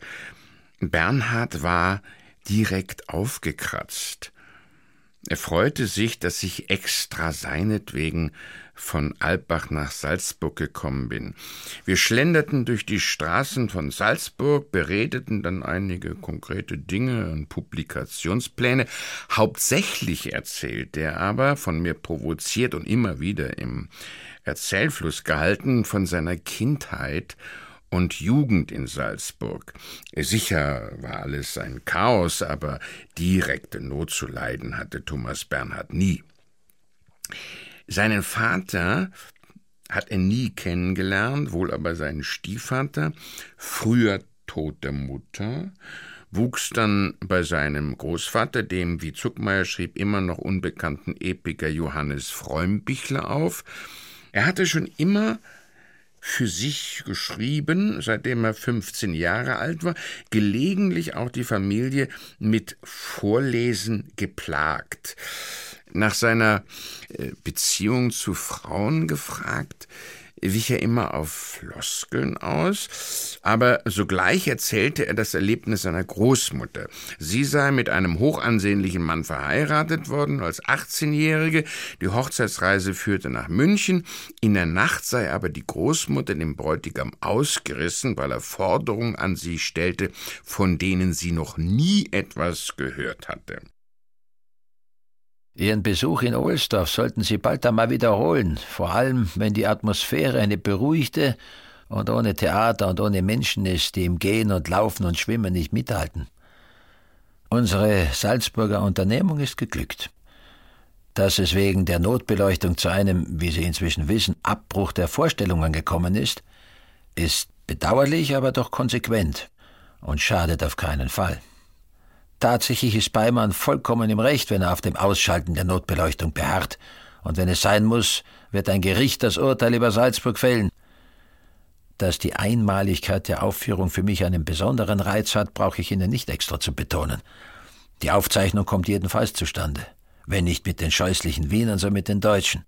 Bernhard 0.79 1.63
war 1.63 2.03
direkt 2.47 3.09
aufgekratzt. 3.09 4.31
Er 5.29 5.37
freute 5.37 5.87
sich, 5.87 6.19
dass 6.19 6.41
ich 6.43 6.69
extra 6.69 7.33
seinetwegen 7.33 8.31
von 8.73 9.15
Alpbach 9.19 9.71
nach 9.71 9.91
Salzburg 9.91 10.55
gekommen 10.55 11.09
bin. 11.09 11.33
Wir 11.83 11.97
schlenderten 11.97 12.63
durch 12.63 12.85
die 12.85 12.99
Straßen 12.99 13.69
von 13.69 13.91
Salzburg, 13.91 14.71
beredeten 14.71 15.43
dann 15.43 15.63
einige 15.63 16.15
konkrete 16.15 16.77
Dinge 16.77 17.29
und 17.31 17.49
Publikationspläne. 17.49 18.85
Hauptsächlich 19.31 20.31
erzählte 20.31 21.01
er 21.01 21.19
aber, 21.19 21.57
von 21.57 21.81
mir 21.81 21.95
provoziert 21.95 22.73
und 22.73 22.87
immer 22.87 23.19
wieder 23.19 23.57
im 23.57 23.89
Erzählfluss 24.43 25.25
gehalten, 25.25 25.83
von 25.83 26.05
seiner 26.05 26.37
Kindheit 26.37 27.35
und 27.89 28.19
Jugend 28.19 28.71
in 28.71 28.87
Salzburg. 28.87 29.73
Sicher 30.15 30.91
war 31.01 31.23
alles 31.23 31.57
ein 31.57 31.85
Chaos, 31.85 32.41
aber 32.41 32.79
direkte 33.17 33.79
Not 33.79 34.11
zu 34.11 34.27
leiden 34.27 34.77
hatte 34.77 35.05
Thomas 35.05 35.45
Bernhard 35.45 35.93
nie. 35.93 36.23
Seinen 37.87 38.23
Vater 38.23 39.11
hat 39.89 40.09
er 40.09 40.17
nie 40.17 40.49
kennengelernt, 40.49 41.51
wohl 41.51 41.73
aber 41.73 41.95
seinen 41.95 42.23
Stiefvater, 42.23 43.13
früher 43.55 44.21
Tod 44.45 44.83
der 44.83 44.91
Mutter, 44.91 45.71
wuchs 46.31 46.69
dann 46.69 47.15
bei 47.19 47.43
seinem 47.43 47.97
Großvater, 47.97 48.63
dem, 48.63 49.01
wie 49.01 49.13
Zuckmeier 49.13 49.65
schrieb, 49.65 49.97
immer 49.97 50.21
noch 50.21 50.37
unbekannten 50.37 51.15
Epiker 51.19 51.69
Johannes 51.69 52.29
Freumbichler 52.29 53.29
auf. 53.29 53.63
Er 54.33 54.45
hatte 54.45 54.65
schon 54.65 54.87
immer 54.97 55.39
für 56.27 56.47
sich 56.47 57.03
geschrieben, 57.05 58.01
seitdem 58.01 58.43
er 58.43 58.53
15 58.53 59.13
Jahre 59.13 59.55
alt 59.55 59.85
war, 59.85 59.95
gelegentlich 60.29 61.15
auch 61.15 61.29
die 61.29 61.45
Familie 61.45 62.09
mit 62.37 62.77
Vorlesen 62.83 64.11
geplagt. 64.17 65.15
Nach 65.93 66.13
seiner 66.13 66.65
äh, 67.09 67.31
Beziehung 67.45 68.11
zu 68.11 68.33
Frauen 68.33 69.07
gefragt, 69.07 69.87
wich 70.41 70.71
er 70.71 70.81
immer 70.81 71.13
auf 71.13 71.29
Floskeln 71.29 72.37
aus, 72.37 73.39
aber 73.41 73.81
sogleich 73.85 74.47
erzählte 74.47 75.05
er 75.05 75.13
das 75.13 75.33
Erlebnis 75.33 75.83
seiner 75.83 76.03
Großmutter. 76.03 76.87
Sie 77.19 77.43
sei 77.43 77.71
mit 77.71 77.89
einem 77.89 78.19
hochansehnlichen 78.19 79.01
Mann 79.01 79.23
verheiratet 79.23 80.09
worden 80.09 80.41
als 80.41 80.63
18-Jährige, 80.63 81.63
die 82.01 82.09
Hochzeitsreise 82.09 82.93
führte 82.93 83.29
nach 83.29 83.47
München, 83.47 84.05
in 84.41 84.53
der 84.53 84.65
Nacht 84.65 85.05
sei 85.05 85.31
aber 85.31 85.49
die 85.49 85.65
Großmutter 85.65 86.35
dem 86.35 86.55
Bräutigam 86.55 87.11
ausgerissen, 87.21 88.17
weil 88.17 88.31
er 88.31 88.41
Forderungen 88.41 89.15
an 89.15 89.35
sie 89.35 89.59
stellte, 89.59 90.11
von 90.43 90.77
denen 90.77 91.13
sie 91.13 91.31
noch 91.31 91.57
nie 91.57 92.07
etwas 92.11 92.75
gehört 92.77 93.27
hatte. 93.27 93.61
Ihren 95.57 95.81
Besuch 95.81 96.21
in 96.21 96.35
Ohlsdorf 96.35 96.87
sollten 96.87 97.23
Sie 97.23 97.39
bald 97.39 97.65
einmal 97.65 97.89
wiederholen, 97.89 98.57
vor 98.57 98.91
allem 98.91 99.27
wenn 99.33 99.55
die 99.55 99.65
Atmosphäre 99.65 100.39
eine 100.39 100.55
beruhigte 100.55 101.35
und 101.89 102.11
ohne 102.11 102.35
Theater 102.35 102.87
und 102.87 102.99
ohne 102.99 103.23
Menschen 103.23 103.65
ist, 103.65 103.95
die 103.95 104.05
im 104.05 104.19
Gehen 104.19 104.51
und 104.51 104.67
Laufen 104.67 105.03
und 105.03 105.17
Schwimmen 105.17 105.53
nicht 105.53 105.73
mithalten. 105.73 106.27
Unsere 107.49 108.05
Salzburger 108.13 108.83
Unternehmung 108.83 109.39
ist 109.39 109.57
geglückt. 109.57 110.11
Dass 111.15 111.39
es 111.39 111.55
wegen 111.55 111.85
der 111.85 111.97
Notbeleuchtung 111.97 112.77
zu 112.77 112.89
einem, 112.89 113.25
wie 113.41 113.49
Sie 113.49 113.63
inzwischen 113.63 114.07
wissen, 114.07 114.35
Abbruch 114.43 114.91
der 114.91 115.07
Vorstellungen 115.07 115.73
gekommen 115.73 116.13
ist, 116.13 116.43
ist 117.15 117.49
bedauerlich, 117.65 118.35
aber 118.35 118.51
doch 118.51 118.69
konsequent 118.69 119.49
und 120.01 120.21
schadet 120.21 120.63
auf 120.63 120.75
keinen 120.75 121.09
Fall. 121.09 121.41
Tatsächlich 122.39 122.95
ist 122.95 123.13
Beimann 123.13 123.51
vollkommen 123.51 124.09
im 124.09 124.19
Recht, 124.19 124.51
wenn 124.51 124.61
er 124.61 124.73
auf 124.73 124.81
dem 124.81 124.95
Ausschalten 124.95 125.55
der 125.55 125.63
Notbeleuchtung 125.63 126.33
beharrt. 126.33 126.77
Und 127.23 127.37
wenn 127.37 127.49
es 127.49 127.61
sein 127.61 127.83
muss, 127.83 128.23
wird 128.51 128.69
ein 128.69 128.81
Gericht 128.81 129.23
das 129.23 129.37
Urteil 129.37 129.73
über 129.73 129.91
Salzburg 129.91 130.37
fällen. 130.37 130.69
Dass 131.97 132.19
die 132.19 132.35
Einmaligkeit 132.35 133.27
der 133.27 133.41
Aufführung 133.41 133.89
für 133.89 134.03
mich 134.03 134.23
einen 134.23 134.45
besonderen 134.45 134.99
Reiz 134.99 135.33
hat, 135.33 135.55
brauche 135.55 135.81
ich 135.81 135.91
Ihnen 135.91 136.11
nicht 136.11 136.29
extra 136.29 136.59
zu 136.59 136.73
betonen. 136.73 137.21
Die 138.03 138.11
Aufzeichnung 138.11 138.65
kommt 138.65 138.87
jedenfalls 138.87 139.33
zustande. 139.33 139.81
Wenn 140.27 140.43
nicht 140.43 140.67
mit 140.67 140.79
den 140.79 140.91
scheußlichen 140.91 141.49
Wienern, 141.49 141.79
so 141.79 141.89
mit 141.89 142.07
den 142.07 142.21
Deutschen. 142.21 142.65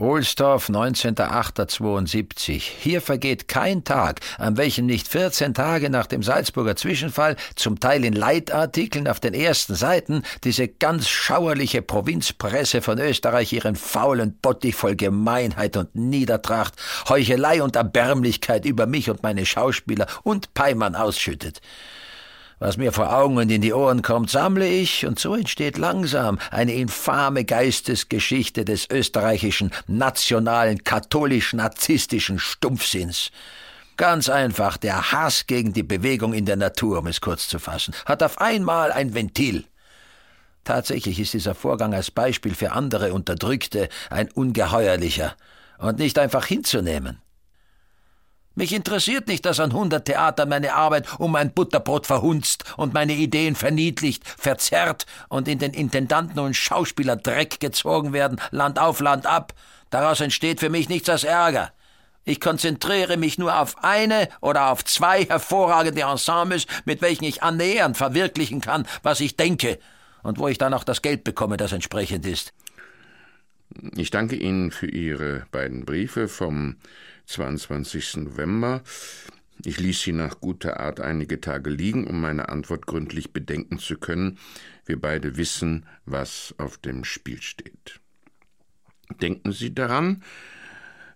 Ohlsdorf, 0.00 0.70
19.08.72. 0.70 2.58
Hier 2.80 3.02
vergeht 3.02 3.48
kein 3.48 3.84
Tag, 3.84 4.20
an 4.38 4.56
welchem 4.56 4.86
nicht 4.86 5.06
14 5.06 5.52
Tage 5.52 5.90
nach 5.90 6.06
dem 6.06 6.22
Salzburger 6.22 6.74
Zwischenfall, 6.74 7.36
zum 7.54 7.80
Teil 7.80 8.06
in 8.06 8.14
Leitartikeln 8.14 9.06
auf 9.06 9.20
den 9.20 9.34
ersten 9.34 9.74
Seiten, 9.74 10.22
diese 10.42 10.68
ganz 10.68 11.10
schauerliche 11.10 11.82
Provinzpresse 11.82 12.80
von 12.80 12.98
Österreich 12.98 13.52
ihren 13.52 13.76
faulen 13.76 14.38
Bottich 14.40 14.74
voll 14.74 14.96
Gemeinheit 14.96 15.76
und 15.76 15.94
Niedertracht, 15.94 16.76
Heuchelei 17.10 17.62
und 17.62 17.76
Erbärmlichkeit 17.76 18.64
über 18.64 18.86
mich 18.86 19.10
und 19.10 19.22
meine 19.22 19.44
Schauspieler 19.44 20.06
und 20.22 20.54
Peimann 20.54 20.94
ausschüttet. 20.94 21.60
Was 22.60 22.76
mir 22.76 22.92
vor 22.92 23.16
Augen 23.16 23.38
und 23.38 23.50
in 23.50 23.62
die 23.62 23.72
Ohren 23.72 24.02
kommt, 24.02 24.28
sammle 24.28 24.68
ich, 24.68 25.06
und 25.06 25.18
so 25.18 25.34
entsteht 25.34 25.78
langsam 25.78 26.38
eine 26.50 26.74
infame 26.74 27.46
Geistesgeschichte 27.46 28.66
des 28.66 28.86
österreichischen 28.90 29.70
nationalen 29.86 30.84
katholisch-narzisstischen 30.84 32.38
Stumpfsinns. 32.38 33.30
Ganz 33.96 34.28
einfach, 34.28 34.76
der 34.76 35.10
Hass 35.10 35.46
gegen 35.46 35.72
die 35.72 35.82
Bewegung 35.82 36.34
in 36.34 36.44
der 36.44 36.56
Natur, 36.56 36.98
um 36.98 37.06
es 37.06 37.22
kurz 37.22 37.48
zu 37.48 37.58
fassen, 37.58 37.94
hat 38.04 38.22
auf 38.22 38.38
einmal 38.42 38.92
ein 38.92 39.14
Ventil. 39.14 39.64
Tatsächlich 40.62 41.18
ist 41.18 41.32
dieser 41.32 41.54
Vorgang 41.54 41.94
als 41.94 42.10
Beispiel 42.10 42.54
für 42.54 42.72
andere 42.72 43.14
Unterdrückte 43.14 43.88
ein 44.10 44.30
ungeheuerlicher 44.30 45.34
und 45.78 45.98
nicht 45.98 46.18
einfach 46.18 46.44
hinzunehmen. 46.44 47.22
Mich 48.60 48.74
interessiert 48.74 49.26
nicht, 49.26 49.46
dass 49.46 49.58
an 49.58 49.72
hundert 49.72 50.04
Theatern 50.04 50.50
meine 50.50 50.74
Arbeit 50.74 51.18
um 51.18 51.34
ein 51.34 51.54
Butterbrot 51.54 52.06
verhunzt 52.06 52.64
und 52.76 52.92
meine 52.92 53.14
Ideen 53.14 53.54
verniedlicht, 53.54 54.22
verzerrt 54.28 55.06
und 55.30 55.48
in 55.48 55.58
den 55.58 55.72
Intendanten 55.72 56.38
und 56.38 56.52
Schauspieler 56.52 57.16
Dreck 57.16 57.58
gezogen 57.60 58.12
werden, 58.12 58.38
Land 58.50 58.78
auf, 58.78 59.00
Land 59.00 59.24
ab. 59.24 59.54
Daraus 59.88 60.20
entsteht 60.20 60.60
für 60.60 60.68
mich 60.68 60.90
nichts 60.90 61.08
als 61.08 61.24
Ärger. 61.24 61.72
Ich 62.26 62.38
konzentriere 62.38 63.16
mich 63.16 63.38
nur 63.38 63.58
auf 63.58 63.82
eine 63.82 64.28
oder 64.42 64.70
auf 64.70 64.84
zwei 64.84 65.24
hervorragende 65.24 66.02
Ensembles, 66.02 66.66
mit 66.84 67.00
welchen 67.00 67.24
ich 67.24 67.42
annähernd 67.42 67.96
verwirklichen 67.96 68.60
kann, 68.60 68.86
was 69.02 69.20
ich 69.20 69.38
denke, 69.38 69.78
und 70.22 70.38
wo 70.38 70.48
ich 70.48 70.58
dann 70.58 70.74
auch 70.74 70.84
das 70.84 71.00
Geld 71.00 71.24
bekomme, 71.24 71.56
das 71.56 71.72
entsprechend 71.72 72.26
ist. 72.26 72.52
Ich 73.96 74.10
danke 74.10 74.36
Ihnen 74.36 74.70
für 74.70 74.88
Ihre 74.88 75.46
beiden 75.50 75.86
Briefe 75.86 76.28
vom 76.28 76.76
22. 77.30 78.16
November. 78.16 78.82
Ich 79.64 79.78
ließ 79.78 80.00
sie 80.00 80.12
nach 80.12 80.40
guter 80.40 80.80
Art 80.80 81.00
einige 81.00 81.40
Tage 81.40 81.70
liegen, 81.70 82.06
um 82.06 82.20
meine 82.20 82.48
Antwort 82.48 82.86
gründlich 82.86 83.32
bedenken 83.32 83.78
zu 83.78 83.96
können. 83.98 84.38
Wir 84.84 85.00
beide 85.00 85.36
wissen, 85.36 85.86
was 86.06 86.54
auf 86.58 86.78
dem 86.78 87.04
Spiel 87.04 87.40
steht. 87.40 88.00
Denken 89.20 89.52
Sie 89.52 89.74
daran, 89.74 90.22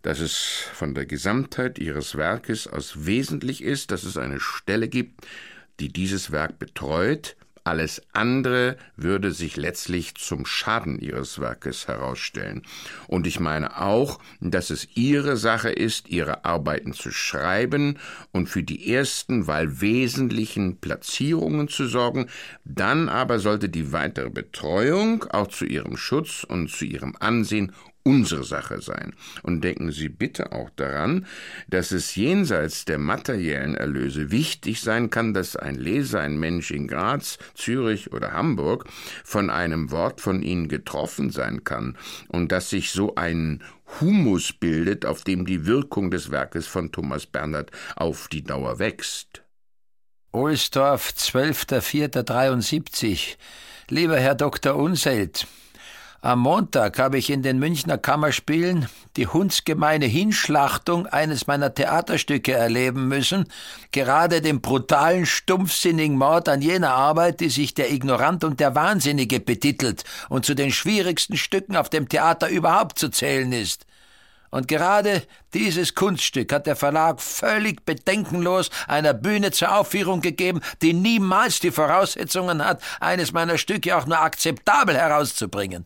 dass 0.02 0.20
es 0.20 0.36
von 0.74 0.94
der 0.94 1.06
Gesamtheit 1.06 1.78
Ihres 1.78 2.16
Werkes 2.16 2.66
aus 2.66 3.06
wesentlich 3.06 3.62
ist, 3.62 3.90
dass 3.90 4.04
es 4.04 4.16
eine 4.16 4.40
Stelle 4.40 4.88
gibt, 4.88 5.26
die 5.80 5.88
dieses 5.92 6.30
Werk 6.30 6.58
betreut, 6.58 7.36
alles 7.64 8.02
andere 8.12 8.76
würde 8.96 9.32
sich 9.32 9.56
letztlich 9.56 10.14
zum 10.16 10.44
Schaden 10.44 10.98
ihres 10.98 11.40
Werkes 11.40 11.88
herausstellen. 11.88 12.62
Und 13.08 13.26
ich 13.26 13.40
meine 13.40 13.80
auch, 13.80 14.20
dass 14.40 14.68
es 14.68 14.86
ihre 14.94 15.38
Sache 15.38 15.70
ist, 15.70 16.10
ihre 16.10 16.44
Arbeiten 16.44 16.92
zu 16.92 17.10
schreiben 17.10 17.98
und 18.32 18.50
für 18.50 18.62
die 18.62 18.92
ersten, 18.92 19.46
weil 19.46 19.80
wesentlichen 19.80 20.78
Platzierungen 20.78 21.68
zu 21.68 21.86
sorgen, 21.86 22.26
dann 22.64 23.08
aber 23.08 23.38
sollte 23.38 23.70
die 23.70 23.92
weitere 23.92 24.28
Betreuung 24.28 25.24
auch 25.24 25.48
zu 25.48 25.64
ihrem 25.64 25.96
Schutz 25.96 26.44
und 26.44 26.70
zu 26.70 26.84
ihrem 26.84 27.16
Ansehen 27.18 27.72
unsere 28.04 28.44
Sache 28.44 28.80
sein. 28.80 29.14
Und 29.42 29.64
denken 29.64 29.90
Sie 29.90 30.08
bitte 30.08 30.52
auch 30.52 30.70
daran, 30.76 31.26
dass 31.68 31.90
es 31.90 32.14
jenseits 32.14 32.84
der 32.84 32.98
materiellen 32.98 33.74
Erlöse 33.74 34.30
wichtig 34.30 34.80
sein 34.80 35.10
kann, 35.10 35.34
dass 35.34 35.56
ein 35.56 35.74
Leser, 35.74 36.20
ein 36.20 36.38
Mensch 36.38 36.70
in 36.70 36.86
Graz, 36.86 37.38
Zürich 37.54 38.12
oder 38.12 38.30
Hamburg 38.32 38.84
von 39.24 39.50
einem 39.50 39.90
Wort 39.90 40.20
von 40.20 40.42
Ihnen 40.42 40.68
getroffen 40.68 41.30
sein 41.30 41.64
kann 41.64 41.96
und 42.28 42.52
dass 42.52 42.70
sich 42.70 42.92
so 42.92 43.16
ein 43.16 43.64
Humus 44.00 44.52
bildet, 44.52 45.04
auf 45.06 45.24
dem 45.24 45.46
die 45.46 45.66
Wirkung 45.66 46.10
des 46.10 46.30
Werkes 46.30 46.66
von 46.66 46.92
Thomas 46.92 47.24
Bernhard 47.26 47.70
auf 47.96 48.28
die 48.28 48.44
Dauer 48.44 48.78
wächst. 48.78 49.42
Ohlsdorf, 50.32 51.12
12.04.73. 51.16 53.36
Lieber 53.88 54.18
Herr 54.18 54.34
Dr. 54.34 54.74
Unselt, 54.74 55.46
am 56.24 56.38
Montag 56.38 56.98
habe 56.98 57.18
ich 57.18 57.28
in 57.28 57.42
den 57.42 57.58
Münchner 57.58 57.98
Kammerspielen 57.98 58.88
die 59.18 59.26
hundsgemeine 59.26 60.06
Hinschlachtung 60.06 61.06
eines 61.06 61.46
meiner 61.46 61.74
Theaterstücke 61.74 62.52
erleben 62.52 63.08
müssen, 63.08 63.46
gerade 63.92 64.40
den 64.40 64.62
brutalen, 64.62 65.26
stumpfsinnigen 65.26 66.16
Mord 66.16 66.48
an 66.48 66.62
jener 66.62 66.94
Arbeit, 66.94 67.40
die 67.40 67.50
sich 67.50 67.74
der 67.74 67.92
Ignorant 67.92 68.42
und 68.42 68.58
der 68.58 68.74
Wahnsinnige 68.74 69.38
betitelt 69.38 70.04
und 70.30 70.46
zu 70.46 70.54
den 70.54 70.72
schwierigsten 70.72 71.36
Stücken 71.36 71.76
auf 71.76 71.90
dem 71.90 72.08
Theater 72.08 72.48
überhaupt 72.48 72.98
zu 72.98 73.10
zählen 73.10 73.52
ist. 73.52 73.84
Und 74.50 74.66
gerade 74.66 75.24
dieses 75.52 75.94
Kunststück 75.94 76.54
hat 76.54 76.66
der 76.66 76.76
Verlag 76.76 77.20
völlig 77.20 77.84
bedenkenlos 77.84 78.70
einer 78.88 79.12
Bühne 79.12 79.50
zur 79.50 79.76
Aufführung 79.76 80.22
gegeben, 80.22 80.62
die 80.80 80.94
niemals 80.94 81.60
die 81.60 81.70
Voraussetzungen 81.70 82.64
hat, 82.64 82.80
eines 82.98 83.32
meiner 83.32 83.58
Stücke 83.58 83.94
auch 83.94 84.06
nur 84.06 84.20
akzeptabel 84.20 84.96
herauszubringen 84.96 85.84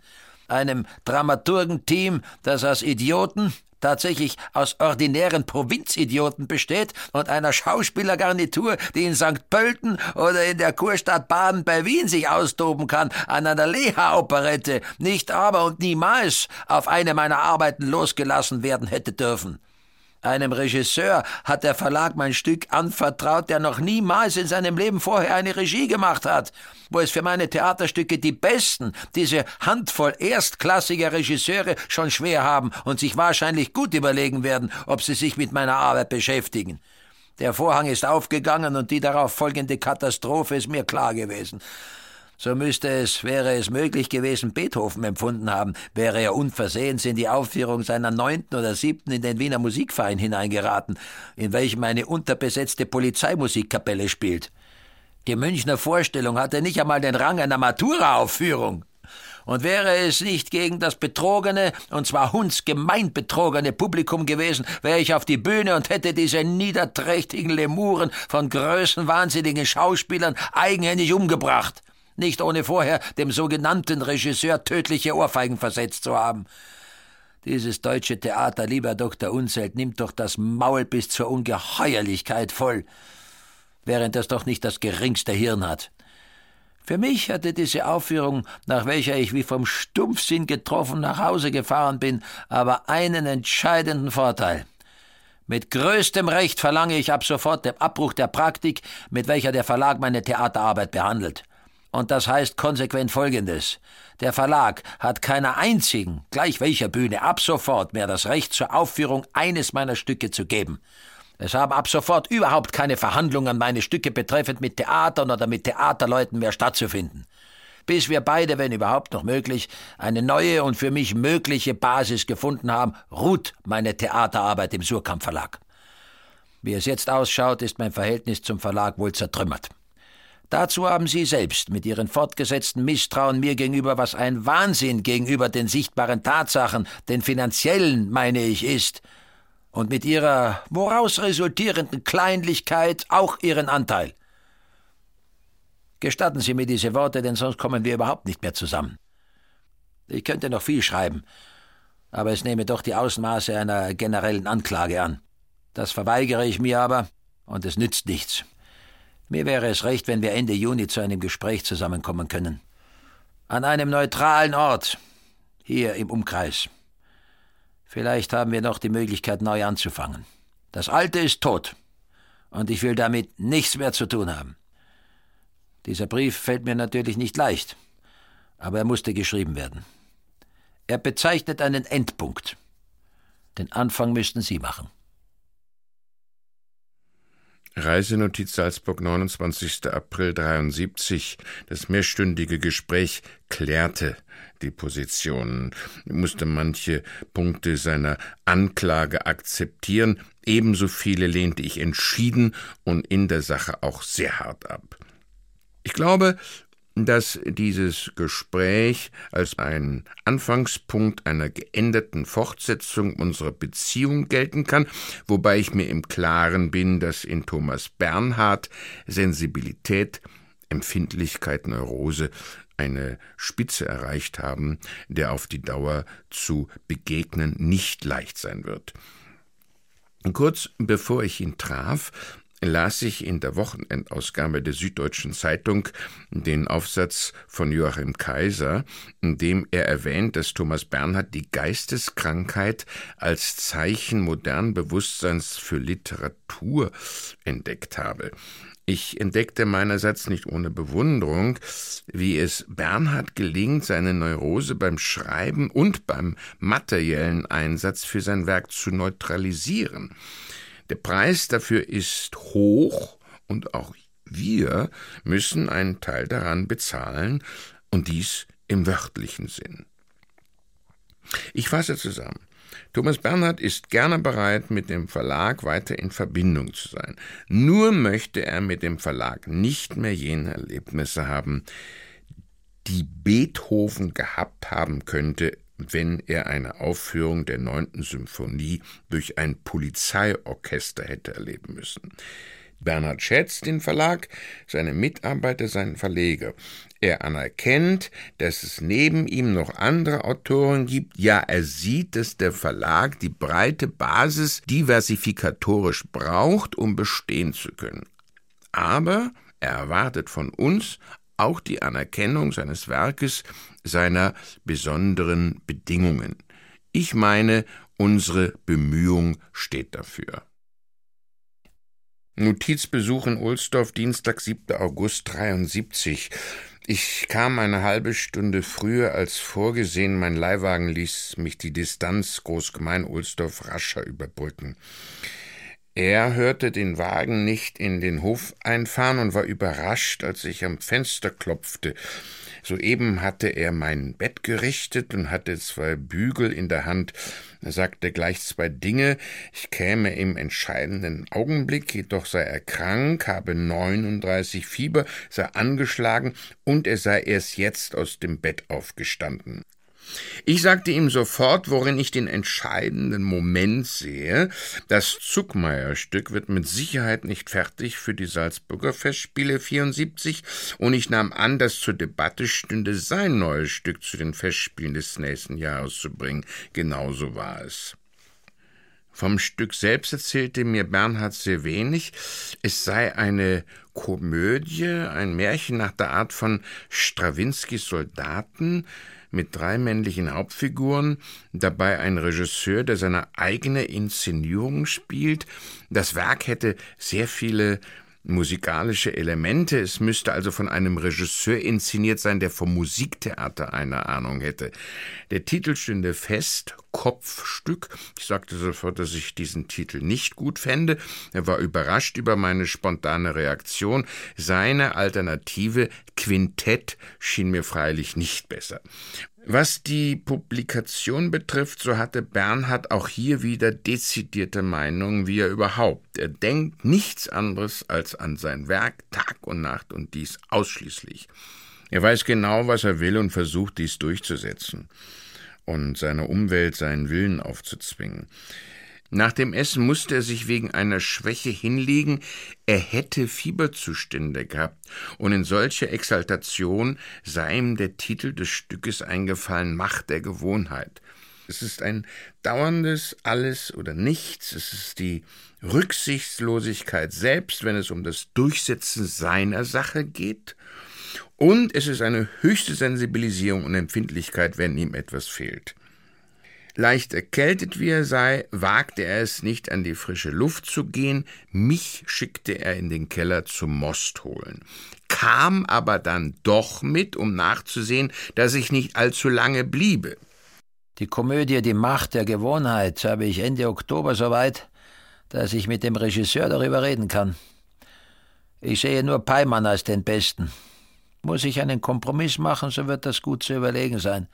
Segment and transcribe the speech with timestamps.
[0.49, 9.15] einem Dramaturgenteam, das aus Idioten, tatsächlich aus ordinären Provinzidioten besteht und einer Schauspielergarnitur, die in
[9.15, 9.49] St.
[9.51, 15.31] Pölten oder in der Kurstadt Baden bei Wien sich austoben kann, an einer Leha-Operette, nicht
[15.31, 19.59] aber und niemals auf eine meiner Arbeiten losgelassen werden hätte dürfen.
[20.21, 25.37] Einem Regisseur hat der Verlag mein Stück anvertraut, der noch niemals in seinem Leben vorher
[25.37, 26.53] eine Regie gemacht hat,
[26.91, 32.99] wo es für meine Theaterstücke die besten, diese Handvoll erstklassiger Regisseure schon schwer haben und
[32.99, 36.81] sich wahrscheinlich gut überlegen werden, ob sie sich mit meiner Arbeit beschäftigen.
[37.39, 41.61] Der Vorhang ist aufgegangen und die darauf folgende Katastrophe ist mir klar gewesen.
[42.41, 47.29] So müsste es, wäre es möglich gewesen, Beethoven empfunden haben, wäre er unversehens in die
[47.29, 51.01] Aufführung seiner neunten oder siebten in den Wiener Musikverein hineingeraten,
[51.35, 54.53] in welchem eine unterbesetzte Polizeimusikkapelle spielt.
[55.27, 58.85] Die Münchner Vorstellung hatte nicht einmal den Rang einer Matura-Aufführung.
[59.45, 65.13] Und wäre es nicht gegen das betrogene, und zwar hundsgemein betrogene Publikum gewesen, wäre ich
[65.13, 71.83] auf die Bühne und hätte diese niederträchtigen Lemuren von größenwahnsinnigen Schauspielern eigenhändig umgebracht
[72.19, 76.47] nicht ohne vorher dem sogenannten Regisseur tödliche Ohrfeigen versetzt zu haben.
[77.45, 79.33] Dieses deutsche Theater, lieber Dr.
[79.33, 82.85] Unselt, nimmt doch das Maul bis zur Ungeheuerlichkeit voll,
[83.85, 85.91] während es doch nicht das geringste Hirn hat.
[86.85, 91.99] Für mich hatte diese Aufführung, nach welcher ich wie vom Stumpfsinn getroffen nach Hause gefahren
[91.99, 94.65] bin, aber einen entscheidenden Vorteil.
[95.47, 100.01] Mit größtem Recht verlange ich ab sofort den Abbruch der Praktik, mit welcher der Verlag
[100.01, 101.45] meine Theaterarbeit behandelt.
[101.91, 103.79] Und das heißt konsequent Folgendes.
[104.21, 109.27] Der Verlag hat keiner einzigen, gleich welcher Bühne, ab sofort mehr das Recht zur Aufführung
[109.33, 110.81] eines meiner Stücke zu geben.
[111.39, 116.41] Es haben ab sofort überhaupt keine Verhandlungen meine Stücke betreffend mit Theatern oder mit Theaterleuten
[116.41, 117.27] mehr stattzufinden.
[117.87, 122.71] Bis wir beide, wenn überhaupt noch möglich, eine neue und für mich mögliche Basis gefunden
[122.71, 125.59] haben, ruht meine Theaterarbeit im Surkamp Verlag.
[126.61, 129.71] Wie es jetzt ausschaut, ist mein Verhältnis zum Verlag wohl zertrümmert.
[130.51, 135.69] Dazu haben Sie selbst mit Ihren fortgesetzten Misstrauen mir gegenüber, was ein Wahnsinn gegenüber den
[135.69, 139.03] sichtbaren Tatsachen, den finanziellen, meine ich, ist,
[139.71, 144.15] und mit Ihrer woraus resultierenden Kleinlichkeit auch Ihren Anteil.
[146.01, 148.99] Gestatten Sie mir diese Worte, denn sonst kommen wir überhaupt nicht mehr zusammen.
[150.07, 151.25] Ich könnte noch viel schreiben,
[152.11, 155.21] aber es nehme doch die Ausmaße einer generellen Anklage an.
[155.75, 157.09] Das verweigere ich mir aber,
[157.45, 158.45] und es nützt nichts.
[159.29, 162.61] Mir wäre es recht, wenn wir Ende Juni zu einem Gespräch zusammenkommen können.
[163.47, 164.99] An einem neutralen Ort,
[165.63, 166.69] hier im Umkreis.
[167.85, 170.25] Vielleicht haben wir noch die Möglichkeit, neu anzufangen.
[170.73, 171.77] Das Alte ist tot,
[172.51, 174.57] und ich will damit nichts mehr zu tun haben.
[175.87, 177.77] Dieser Brief fällt mir natürlich nicht leicht,
[178.59, 179.85] aber er musste geschrieben werden.
[180.87, 182.57] Er bezeichnet einen Endpunkt.
[183.59, 184.91] Den Anfang müssten Sie machen.
[187.79, 189.87] Reisenotiz Salzburg, 29.
[189.87, 191.39] April 73.
[191.67, 194.17] Das mehrstündige Gespräch klärte
[194.63, 195.71] die Positionen,
[196.05, 202.55] musste manche Punkte seiner Anklage akzeptieren, ebenso viele lehnte ich entschieden
[202.85, 204.99] und in der Sache auch sehr hart ab.
[205.85, 206.37] Ich glaube,
[207.05, 214.87] dass dieses Gespräch als ein Anfangspunkt einer geänderten Fortsetzung unserer Beziehung gelten kann,
[215.27, 218.71] wobei ich mir im Klaren bin, dass in Thomas Bernhard
[219.07, 220.21] Sensibilität,
[220.69, 222.31] Empfindlichkeit, Neurose
[222.77, 224.79] eine Spitze erreicht haben,
[225.09, 228.95] der auf die Dauer zu begegnen nicht leicht sein wird.
[230.33, 232.11] Kurz bevor ich ihn traf,
[232.61, 235.89] las ich in der Wochenendausgabe der Süddeutschen Zeitung
[236.31, 238.85] den Aufsatz von Joachim Kaiser,
[239.21, 242.87] in dem er erwähnt, dass Thomas Bernhard die Geisteskrankheit
[243.17, 246.91] als Zeichen modernen Bewusstseins für Literatur
[247.45, 248.33] entdeckt habe.
[248.87, 251.59] Ich entdeckte meinerseits nicht ohne Bewunderung,
[252.07, 258.73] wie es Bernhard gelingt, seine Neurose beim Schreiben und beim materiellen Einsatz für sein Werk
[258.73, 260.15] zu neutralisieren.
[260.91, 264.91] Der Preis dafür ist hoch und auch wir
[265.25, 267.43] müssen einen Teil daran bezahlen
[267.91, 269.87] und dies im wörtlichen Sinn.
[271.53, 272.41] Ich fasse zusammen.
[272.93, 277.17] Thomas Bernhard ist gerne bereit, mit dem Verlag weiter in Verbindung zu sein.
[277.49, 281.65] Nur möchte er mit dem Verlag nicht mehr jene Erlebnisse haben,
[282.87, 291.05] die Beethoven gehabt haben könnte, wenn er eine Aufführung der neunten Symphonie durch ein Polizeiorchester
[291.05, 292.13] hätte erleben müssen.
[292.81, 294.29] Bernhard schätzt den Verlag,
[294.67, 296.55] seine Mitarbeiter, seinen Verleger.
[297.01, 301.19] Er anerkennt, dass es neben ihm noch andere Autoren gibt.
[301.19, 308.05] Ja, er sieht, dass der Verlag die breite Basis diversifikatorisch braucht, um bestehen zu können.
[308.73, 310.99] Aber er erwartet von uns
[311.37, 313.45] auch die Anerkennung seines Werkes,
[313.89, 314.35] seiner
[314.65, 316.37] besonderen Bedingungen.
[316.93, 317.65] Ich meine,
[317.97, 320.43] unsere Bemühung steht dafür.
[322.37, 324.77] Notizbesuch in Ohlsdorf, Dienstag, 7.
[324.77, 326.31] August 73.
[326.87, 330.19] Ich kam eine halbe Stunde früher als vorgesehen.
[330.19, 334.77] Mein Leihwagen ließ mich die Distanz Großgemein-Ohlsdorf rascher überbrücken.
[335.95, 340.79] Er hörte den Wagen nicht in den Hof einfahren und war überrascht, als ich am
[340.79, 341.95] Fenster klopfte.
[342.69, 347.15] Soeben hatte er mein Bett gerichtet und hatte zwei Bügel in der Hand.
[347.63, 349.17] Er sagte gleich zwei Dinge.
[349.55, 356.87] Ich käme im entscheidenden Augenblick, jedoch sei er krank, habe 39 Fieber, sei angeschlagen und
[356.87, 359.63] er sei erst jetzt aus dem Bett aufgestanden.
[360.45, 364.49] Ich sagte ihm sofort, worin ich den entscheidenden Moment sehe.
[364.89, 370.43] Das Zuckmeier-Stück wird mit Sicherheit nicht fertig für die Salzburger Festspiele 74
[370.79, 375.19] und ich nahm an, dass zur Debatte stünde, sein neues Stück zu den Festspielen des
[375.19, 376.45] nächsten Jahres zu bringen.
[376.73, 377.97] Genauso war es.
[379.19, 382.13] Vom Stück selbst erzählte mir Bernhard sehr wenig.
[382.63, 388.87] Es sei eine Komödie, ein Märchen nach der Art von Strawinskys Soldaten,
[389.31, 391.19] mit drei männlichen Hauptfiguren,
[391.53, 395.47] dabei ein Regisseur, der seine eigene Inszenierung spielt.
[395.91, 397.81] Das Werk hätte sehr viele
[398.23, 399.79] musikalische Elemente.
[399.79, 404.71] Es müsste also von einem Regisseur inszeniert sein, der vom Musiktheater eine Ahnung hätte.
[405.31, 407.89] Der Titel stünde fest, Kopfstück.
[408.19, 410.99] Ich sagte sofort, dass ich diesen Titel nicht gut fände.
[411.33, 414.07] Er war überrascht über meine spontane Reaktion.
[414.37, 418.81] Seine Alternative Quintett schien mir freilich nicht besser.
[419.51, 426.19] Was die Publikation betrifft, so hatte Bernhard auch hier wieder dezidierte Meinungen, wie er überhaupt.
[426.19, 431.29] Er denkt nichts anderes als an sein Werk Tag und Nacht und dies ausschließlich.
[431.91, 434.87] Er weiß genau, was er will und versucht dies durchzusetzen
[435.65, 438.27] und seiner Umwelt seinen Willen aufzuzwingen.
[439.11, 442.21] Nach dem Essen musste er sich wegen einer Schwäche hinlegen,
[442.67, 444.87] er hätte Fieberzustände gehabt,
[445.17, 451.01] und in solcher Exaltation sei ihm der Titel des Stückes eingefallen Macht der Gewohnheit.
[451.47, 452.07] Es ist ein
[452.43, 455.25] dauerndes Alles oder Nichts, es ist die
[455.63, 460.55] Rücksichtslosigkeit selbst, wenn es um das Durchsetzen seiner Sache geht,
[461.37, 465.75] und es ist eine höchste Sensibilisierung und Empfindlichkeit, wenn ihm etwas fehlt.
[466.81, 471.25] Leicht erkältet wie er sei, wagte er es nicht, an die frische Luft zu gehen,
[471.51, 474.61] mich schickte er in den Keller zum Most holen,
[475.09, 480.19] kam aber dann doch mit, um nachzusehen, dass ich nicht allzu lange bliebe.
[481.01, 484.69] Die Komödie Die Macht der Gewohnheit habe ich Ende Oktober soweit,
[485.31, 487.35] dass ich mit dem Regisseur darüber reden kann.
[488.61, 490.53] Ich sehe nur Peimann als den Besten.
[491.23, 494.29] Muss ich einen Kompromiss machen, so wird das gut zu überlegen sein.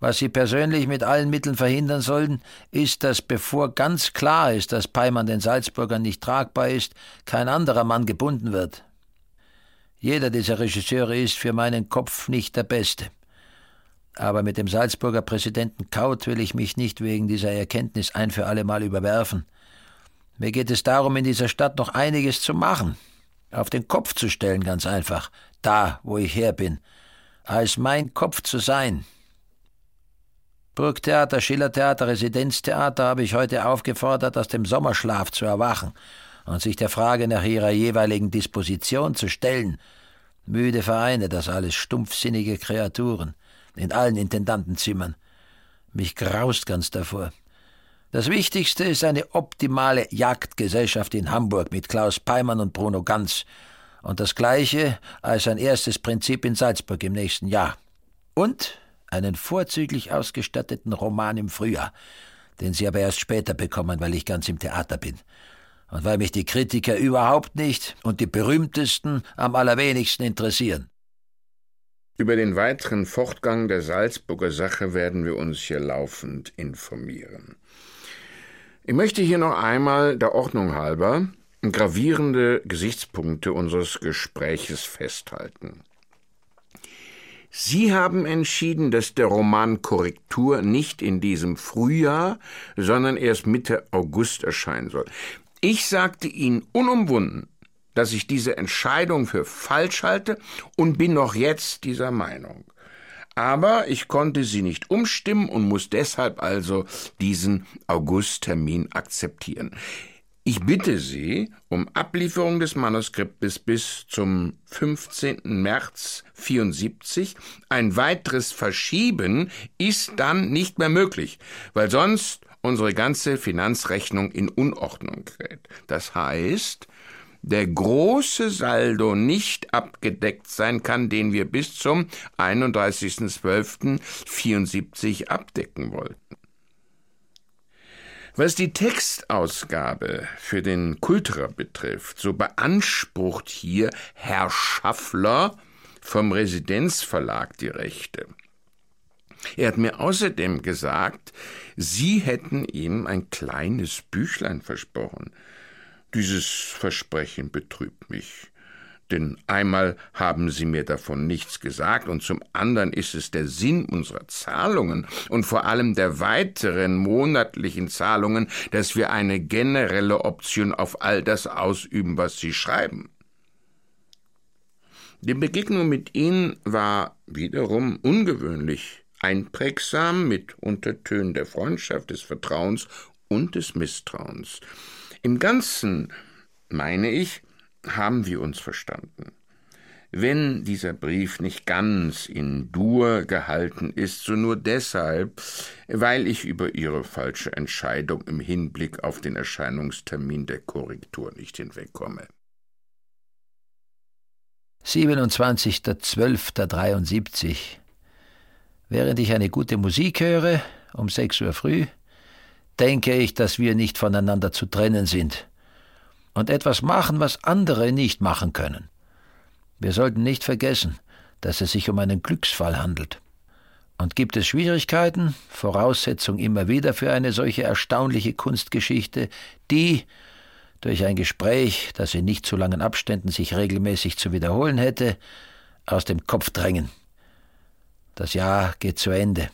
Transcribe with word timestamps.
Was 0.00 0.16
Sie 0.16 0.30
persönlich 0.30 0.86
mit 0.86 1.02
allen 1.02 1.28
Mitteln 1.28 1.56
verhindern 1.56 2.00
sollten, 2.00 2.40
ist, 2.70 3.04
dass 3.04 3.20
bevor 3.20 3.74
ganz 3.74 4.14
klar 4.14 4.52
ist, 4.54 4.72
dass 4.72 4.88
Peimann 4.88 5.26
den 5.26 5.40
Salzburgern 5.40 6.00
nicht 6.00 6.22
tragbar 6.22 6.70
ist, 6.70 6.94
kein 7.26 7.48
anderer 7.48 7.84
Mann 7.84 8.06
gebunden 8.06 8.52
wird. 8.52 8.82
Jeder 9.98 10.30
dieser 10.30 10.58
Regisseure 10.58 11.16
ist 11.16 11.36
für 11.36 11.52
meinen 11.52 11.90
Kopf 11.90 12.28
nicht 12.28 12.56
der 12.56 12.62
Beste. 12.62 13.10
Aber 14.16 14.42
mit 14.42 14.56
dem 14.56 14.66
Salzburger 14.66 15.20
Präsidenten 15.20 15.90
Kaut 15.90 16.26
will 16.26 16.40
ich 16.40 16.54
mich 16.54 16.78
nicht 16.78 17.02
wegen 17.02 17.28
dieser 17.28 17.52
Erkenntnis 17.52 18.14
ein 18.14 18.30
für 18.30 18.46
allemal 18.46 18.82
überwerfen. 18.82 19.46
Mir 20.38 20.52
geht 20.52 20.70
es 20.70 20.82
darum, 20.82 21.16
in 21.16 21.24
dieser 21.24 21.48
Stadt 21.48 21.76
noch 21.76 21.90
einiges 21.90 22.40
zu 22.40 22.54
machen, 22.54 22.96
auf 23.50 23.68
den 23.68 23.86
Kopf 23.86 24.14
zu 24.14 24.30
stellen, 24.30 24.64
ganz 24.64 24.86
einfach, 24.86 25.30
da, 25.60 26.00
wo 26.02 26.16
ich 26.16 26.34
her 26.34 26.52
bin, 26.52 26.80
als 27.44 27.76
mein 27.76 28.14
Kopf 28.14 28.40
zu 28.40 28.58
sein. 28.58 29.04
Burgtheater, 30.74 31.40
Schillertheater, 31.40 32.06
Residenztheater 32.06 33.04
habe 33.04 33.22
ich 33.22 33.34
heute 33.34 33.66
aufgefordert, 33.66 34.38
aus 34.38 34.48
dem 34.48 34.64
Sommerschlaf 34.64 35.30
zu 35.30 35.44
erwachen 35.44 35.92
und 36.46 36.62
sich 36.62 36.76
der 36.76 36.88
Frage 36.88 37.28
nach 37.28 37.44
ihrer 37.44 37.70
jeweiligen 37.70 38.30
Disposition 38.30 39.14
zu 39.14 39.28
stellen. 39.28 39.78
Müde 40.46 40.82
Vereine, 40.82 41.28
das 41.28 41.48
alles 41.48 41.74
stumpfsinnige 41.74 42.58
Kreaturen, 42.58 43.34
in 43.76 43.92
allen 43.92 44.16
Intendantenzimmern. 44.16 45.16
Mich 45.92 46.14
graust 46.14 46.66
ganz 46.66 46.90
davor. 46.90 47.32
Das 48.12 48.28
Wichtigste 48.28 48.84
ist 48.84 49.04
eine 49.04 49.34
optimale 49.34 50.08
Jagdgesellschaft 50.10 51.14
in 51.14 51.30
Hamburg 51.30 51.70
mit 51.70 51.88
Klaus 51.88 52.18
Peimann 52.18 52.58
und 52.58 52.72
Bruno 52.72 53.02
Ganz. 53.02 53.44
Und 54.02 54.18
das 54.18 54.34
Gleiche 54.34 54.98
als 55.22 55.46
ein 55.46 55.58
erstes 55.58 55.98
Prinzip 55.98 56.44
in 56.44 56.54
Salzburg 56.54 57.02
im 57.04 57.12
nächsten 57.12 57.46
Jahr. 57.46 57.76
Und 58.34 58.78
einen 59.10 59.34
vorzüglich 59.34 60.12
ausgestatteten 60.12 60.92
Roman 60.92 61.36
im 61.36 61.48
Frühjahr, 61.48 61.92
den 62.60 62.72
Sie 62.72 62.86
aber 62.86 63.00
erst 63.00 63.20
später 63.20 63.54
bekommen, 63.54 64.00
weil 64.00 64.14
ich 64.14 64.24
ganz 64.24 64.48
im 64.48 64.58
Theater 64.58 64.96
bin. 64.96 65.16
Und 65.90 66.04
weil 66.04 66.18
mich 66.18 66.30
die 66.30 66.44
Kritiker 66.44 66.96
überhaupt 66.96 67.56
nicht 67.56 67.96
und 68.02 68.20
die 68.20 68.26
berühmtesten 68.26 69.22
am 69.36 69.56
allerwenigsten 69.56 70.22
interessieren. 70.24 70.88
Über 72.16 72.36
den 72.36 72.54
weiteren 72.54 73.06
Fortgang 73.06 73.66
der 73.66 73.82
Salzburger 73.82 74.52
Sache 74.52 74.94
werden 74.94 75.24
wir 75.24 75.36
uns 75.36 75.58
hier 75.58 75.80
laufend 75.80 76.52
informieren. 76.56 77.56
Ich 78.84 78.94
möchte 78.94 79.22
hier 79.22 79.38
noch 79.38 79.58
einmal 79.58 80.16
der 80.16 80.34
Ordnung 80.34 80.74
halber 80.74 81.28
gravierende 81.62 82.62
Gesichtspunkte 82.64 83.52
unseres 83.52 84.00
Gespräches 84.00 84.82
festhalten. 84.82 85.82
Sie 87.50 87.92
haben 87.92 88.26
entschieden, 88.26 88.90
dass 88.90 89.14
der 89.14 89.26
Roman 89.26 89.82
Korrektur 89.82 90.62
nicht 90.62 91.02
in 91.02 91.20
diesem 91.20 91.56
Frühjahr, 91.56 92.38
sondern 92.76 93.16
erst 93.16 93.46
Mitte 93.46 93.86
August 93.90 94.44
erscheinen 94.44 94.90
soll. 94.90 95.06
Ich 95.60 95.86
sagte 95.86 96.28
Ihnen 96.28 96.64
unumwunden, 96.72 97.48
dass 97.94 98.12
ich 98.12 98.26
diese 98.26 98.56
Entscheidung 98.56 99.26
für 99.26 99.44
falsch 99.44 100.04
halte 100.04 100.38
und 100.76 100.96
bin 100.96 101.12
noch 101.12 101.34
jetzt 101.34 101.84
dieser 101.84 102.12
Meinung. 102.12 102.64
Aber 103.34 103.88
ich 103.88 104.08
konnte 104.08 104.44
sie 104.44 104.62
nicht 104.62 104.90
umstimmen 104.90 105.48
und 105.48 105.68
muss 105.68 105.90
deshalb 105.90 106.42
also 106.42 106.84
diesen 107.20 107.66
Augusttermin 107.86 108.92
akzeptieren. 108.92 109.76
Ich 110.50 110.58
bitte 110.58 110.98
Sie 110.98 111.52
um 111.68 111.88
Ablieferung 111.94 112.58
des 112.58 112.74
Manuskriptes 112.74 113.60
bis 113.60 114.04
zum 114.08 114.54
15. 114.66 115.42
März 115.44 116.24
74. 116.34 117.36
Ein 117.68 117.94
weiteres 117.94 118.50
Verschieben 118.50 119.52
ist 119.78 120.14
dann 120.16 120.50
nicht 120.50 120.80
mehr 120.80 120.88
möglich, 120.88 121.38
weil 121.72 121.88
sonst 121.88 122.44
unsere 122.62 122.94
ganze 122.94 123.36
Finanzrechnung 123.36 124.32
in 124.32 124.48
Unordnung 124.48 125.24
gerät. 125.24 125.68
Das 125.86 126.16
heißt, 126.16 126.88
der 127.42 127.68
große 127.68 128.50
Saldo 128.50 129.14
nicht 129.14 129.72
abgedeckt 129.72 130.48
sein 130.48 130.82
kann, 130.82 131.08
den 131.08 131.32
wir 131.32 131.44
bis 131.44 131.76
zum 131.76 132.08
31.12.74 132.38 135.28
abdecken 135.28 135.92
wollten. 135.92 136.39
Was 138.40 138.54
die 138.54 138.72
Textausgabe 138.72 140.26
für 140.38 140.62
den 140.62 140.98
Kulturer 141.02 141.48
betrifft, 141.48 142.18
so 142.18 142.32
beansprucht 142.32 143.50
hier 143.50 143.90
Herr 144.14 144.48
Schaffler 144.48 145.58
vom 146.00 146.32
Residenzverlag 146.32 147.58
die 147.58 147.68
Rechte. 147.68 148.26
Er 149.58 149.68
hat 149.68 149.76
mir 149.76 150.00
außerdem 150.00 150.62
gesagt, 150.62 151.34
Sie 151.76 152.20
hätten 152.20 152.64
ihm 152.64 153.06
ein 153.06 153.28
kleines 153.28 154.00
Büchlein 154.10 154.62
versprochen. 154.62 155.34
Dieses 156.14 156.46
Versprechen 156.46 157.50
betrübt 157.50 158.08
mich. 158.08 158.46
Denn 159.10 159.38
einmal 159.46 159.96
haben 160.14 160.50
Sie 160.50 160.64
mir 160.64 160.84
davon 160.84 161.26
nichts 161.26 161.60
gesagt 161.60 162.08
und 162.08 162.22
zum 162.22 162.42
anderen 162.52 162.92
ist 162.92 163.14
es 163.14 163.30
der 163.30 163.48
Sinn 163.48 163.86
unserer 163.86 164.28
Zahlungen 164.28 165.06
und 165.28 165.44
vor 165.44 165.64
allem 165.64 165.94
der 165.94 166.20
weiteren 166.20 166.96
monatlichen 166.96 167.88
Zahlungen, 167.88 168.48
dass 168.70 168.94
wir 168.94 169.10
eine 169.10 169.40
generelle 169.40 170.24
Option 170.24 170.72
auf 170.72 171.02
all 171.02 171.22
das 171.22 171.46
ausüben, 171.46 172.16
was 172.16 172.38
Sie 172.38 172.52
schreiben. 172.52 173.10
Die 175.22 175.34
Begegnung 175.34 175.88
mit 175.88 176.14
Ihnen 176.14 176.56
war 176.64 177.16
wiederum 177.26 177.98
ungewöhnlich, 178.02 179.04
einprägsam 179.20 180.28
mit 180.28 180.54
Untertönen 180.60 181.34
der 181.34 181.44
Freundschaft, 181.44 182.10
des 182.10 182.22
Vertrauens 182.22 182.88
und 183.28 183.54
des 183.54 183.74
Misstrauens. 183.74 184.60
Im 185.22 185.38
Ganzen, 185.38 186.12
meine 186.70 187.10
ich, 187.10 187.42
haben 187.86 188.26
wir 188.26 188.40
uns 188.40 188.58
verstanden. 188.58 189.32
Wenn 190.12 190.64
dieser 190.64 190.92
Brief 190.92 191.38
nicht 191.38 191.66
ganz 191.66 192.26
in 192.26 192.72
Dur 192.72 193.26
gehalten 193.26 193.92
ist, 193.94 194.24
so 194.24 194.32
nur 194.32 194.56
deshalb, 194.56 195.40
weil 195.86 196.26
ich 196.26 196.44
über 196.44 196.74
Ihre 196.74 197.04
falsche 197.04 197.52
Entscheidung 197.52 198.24
im 198.26 198.40
Hinblick 198.40 199.04
auf 199.04 199.20
den 199.20 199.36
Erscheinungstermin 199.36 200.46
der 200.46 200.58
Korrektur 200.58 201.30
nicht 201.36 201.58
hinwegkomme. 201.58 202.26
27.12.73 204.84 207.56
Während 208.88 209.20
ich 209.20 209.32
eine 209.32 209.48
gute 209.48 209.76
Musik 209.76 210.18
höre, 210.20 210.60
um 210.92 211.08
sechs 211.08 211.40
Uhr 211.40 211.52
früh, 211.52 211.86
denke 212.80 213.14
ich, 213.14 213.34
dass 213.34 213.60
wir 213.60 213.76
nicht 213.76 213.96
voneinander 213.96 214.50
zu 214.50 214.66
trennen 214.66 215.06
sind 215.06 215.46
und 216.34 216.50
etwas 216.50 216.82
machen, 216.82 217.20
was 217.20 217.42
andere 217.44 217.92
nicht 217.92 218.20
machen 218.20 218.52
können. 218.52 218.88
Wir 219.78 219.92
sollten 219.92 220.22
nicht 220.22 220.44
vergessen, 220.44 220.98
dass 221.40 221.60
es 221.60 221.72
sich 221.72 221.88
um 221.88 221.98
einen 221.98 222.22
Glücksfall 222.22 222.80
handelt. 222.80 223.20
Und 223.98 224.16
gibt 224.16 224.36
es 224.36 224.46
Schwierigkeiten, 224.46 225.34
Voraussetzung 225.48 226.38
immer 226.38 226.68
wieder 226.68 226.94
für 226.94 227.12
eine 227.12 227.32
solche 227.32 227.64
erstaunliche 227.64 228.32
Kunstgeschichte, 228.32 229.28
die, 229.70 230.04
durch 230.80 231.04
ein 231.04 231.16
Gespräch, 231.16 231.90
das 231.94 232.14
in 232.14 232.24
nicht 232.24 232.46
zu 232.46 232.56
langen 232.56 232.80
Abständen 232.80 233.28
sich 233.28 233.54
regelmäßig 233.54 234.16
zu 234.16 234.32
wiederholen 234.32 234.78
hätte, 234.78 235.18
aus 235.84 236.04
dem 236.04 236.26
Kopf 236.26 236.50
drängen. 236.50 236.90
Das 238.14 238.34
Jahr 238.34 238.74
geht 238.78 238.98
zu 238.98 239.10
Ende. 239.10 239.50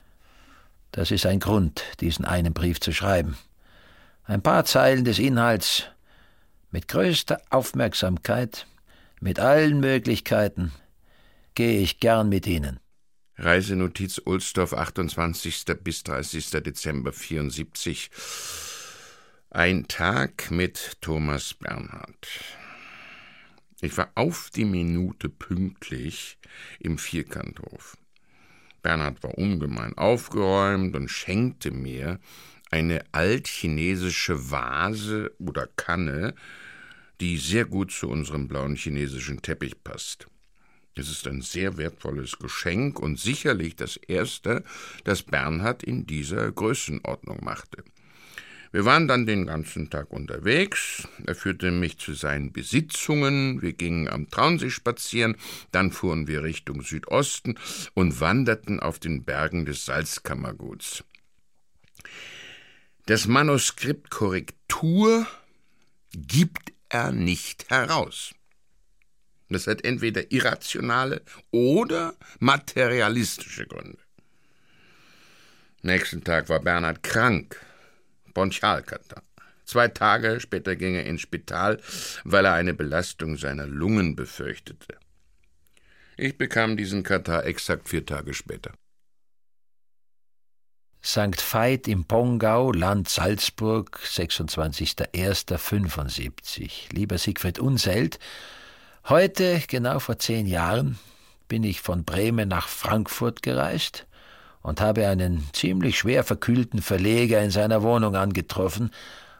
Das 0.93 1.11
ist 1.11 1.27
ein 1.27 1.41
Grund, 1.41 1.83
diesen 2.01 2.25
einen 2.25 2.53
Brief 2.53 2.81
zu 2.81 2.93
schreiben. 2.93 3.37
Ein 4.25 4.43
paar 4.43 4.65
Zeilen 4.65 5.05
des 5.05 5.19
Inhalts 5.19 5.85
mit 6.77 6.89
größter 6.89 7.41
Aufmerksamkeit, 7.49 8.67
mit 9.23 9.39
allen 9.41 9.81
Möglichkeiten, 9.81 10.73
gehe 11.55 11.81
ich 11.81 12.01
gern 12.01 12.29
mit 12.29 12.47
Ihnen. 12.47 12.81
Reisenotiz 13.39 14.21
Ulsdorf, 14.23 14.75
28. 14.75 15.65
bis 15.83 16.03
30. 16.03 16.51
Dezember 16.51 17.15
74. 17.15 18.11
Ein 19.49 19.89
Tag 19.89 20.51
mit 20.51 20.99
Thomas 21.01 21.55
Bernhard. 21.55 22.29
Ich 23.81 23.97
war 23.97 24.11
auf 24.15 24.51
die 24.55 24.67
Minute 24.67 25.31
pünktlich 25.31 26.37
im 26.79 26.99
Vierkanthof. 26.99 27.97
Bernhard 28.83 29.23
war 29.23 29.39
ungemein 29.39 29.97
aufgeräumt 29.97 30.95
und 30.95 31.09
schenkte 31.09 31.71
mir 31.71 32.21
eine 32.71 33.03
altchinesische 33.13 34.51
Vase 34.51 35.33
oder 35.39 35.69
Kanne, 35.77 36.35
die 37.21 37.37
sehr 37.39 37.65
gut 37.65 37.93
zu 37.93 38.09
unserem 38.09 38.49
blauen 38.49 38.77
chinesischen 38.77 39.43
Teppich 39.43 39.83
passt. 39.83 40.27
Es 40.95 41.11
ist 41.11 41.27
ein 41.27 41.43
sehr 41.43 41.77
wertvolles 41.77 42.39
Geschenk 42.39 42.99
und 42.99 43.21
sicherlich 43.21 43.77
das 43.77 43.97
erste, 43.97 44.65
das 45.05 45.23
Bernhard 45.23 45.83
in 45.83 46.07
dieser 46.07 46.51
Größenordnung 46.51 47.45
machte. 47.45 47.85
Wir 48.73 48.85
waren 48.85 49.07
dann 49.07 49.27
den 49.27 49.47
ganzen 49.47 49.91
Tag 49.91 50.11
unterwegs. 50.11 51.07
Er 51.27 51.35
führte 51.35 51.71
mich 51.71 51.99
zu 51.99 52.15
seinen 52.15 52.53
Besitzungen. 52.53 53.63
Wir 53.63 53.73
gingen 53.73 54.09
am 54.09 54.29
Traunsee 54.31 54.71
spazieren. 54.71 55.37
Dann 55.71 55.93
fuhren 55.93 56.29
wir 56.29 56.43
Richtung 56.43 56.83
Südosten 56.83 57.59
und 57.95 58.21
wanderten 58.21 58.81
auf 58.81 58.99
den 58.99 59.25
Bergen 59.25 59.65
des 59.67 59.85
Salzkammerguts. 59.85 61.05
Das 63.07 63.27
Manuskript 63.29 64.11
Korrektur 64.11 65.27
gibt 66.13 66.73
er 66.89 67.13
nicht 67.13 67.71
heraus. 67.71 68.35
Das 69.49 69.67
hat 69.67 69.85
entweder 69.85 70.33
irrationale 70.33 71.23
oder 71.51 72.15
materialistische 72.41 73.67
Gründe. 73.67 73.99
Nächsten 75.83 76.25
Tag 76.25 76.49
war 76.49 76.61
Bernhard 76.61 77.03
krank. 77.03 77.61
Bronchialkatar. 78.35 79.23
Zwei 79.65 79.89
Tage 79.89 80.41
später 80.41 80.77
ging 80.77 80.95
er 80.95 81.07
ins 81.07 81.23
Spital, 81.23 81.81
weil 82.25 82.45
er 82.45 82.55
eine 82.55 82.75
Belastung 82.75 83.37
seiner 83.37 83.67
Lungen 83.67 84.15
befürchtete. 84.15 84.99
Ich 86.17 86.37
bekam 86.39 86.77
diesen 86.77 87.03
Katar 87.03 87.45
exakt 87.45 87.89
vier 87.89 88.05
Tage 88.05 88.35
später. 88.35 88.73
St. 91.07 91.41
Veit 91.41 91.87
im 91.87 92.05
Pongau, 92.05 92.73
Land 92.73 93.09
Salzburg, 93.09 94.01
26.01.75. 94.05 96.93
Lieber 96.93 97.17
Siegfried 97.17 97.61
Unselt, 97.61 98.19
heute, 99.09 99.63
genau 99.69 100.01
vor 100.01 100.19
zehn 100.19 100.47
Jahren, 100.47 100.99
bin 101.47 101.63
ich 101.63 101.81
von 101.81 102.05
Bremen 102.05 102.49
nach 102.49 102.67
Frankfurt 102.67 103.45
gereist 103.45 104.05
und 104.63 104.81
habe 104.81 105.07
einen 105.07 105.49
ziemlich 105.53 105.97
schwer 105.97 106.25
verkühlten 106.25 106.83
Verleger 106.83 107.41
in 107.41 107.53
seiner 107.53 107.85
Wohnung 107.85 108.17
angetroffen 108.17 108.91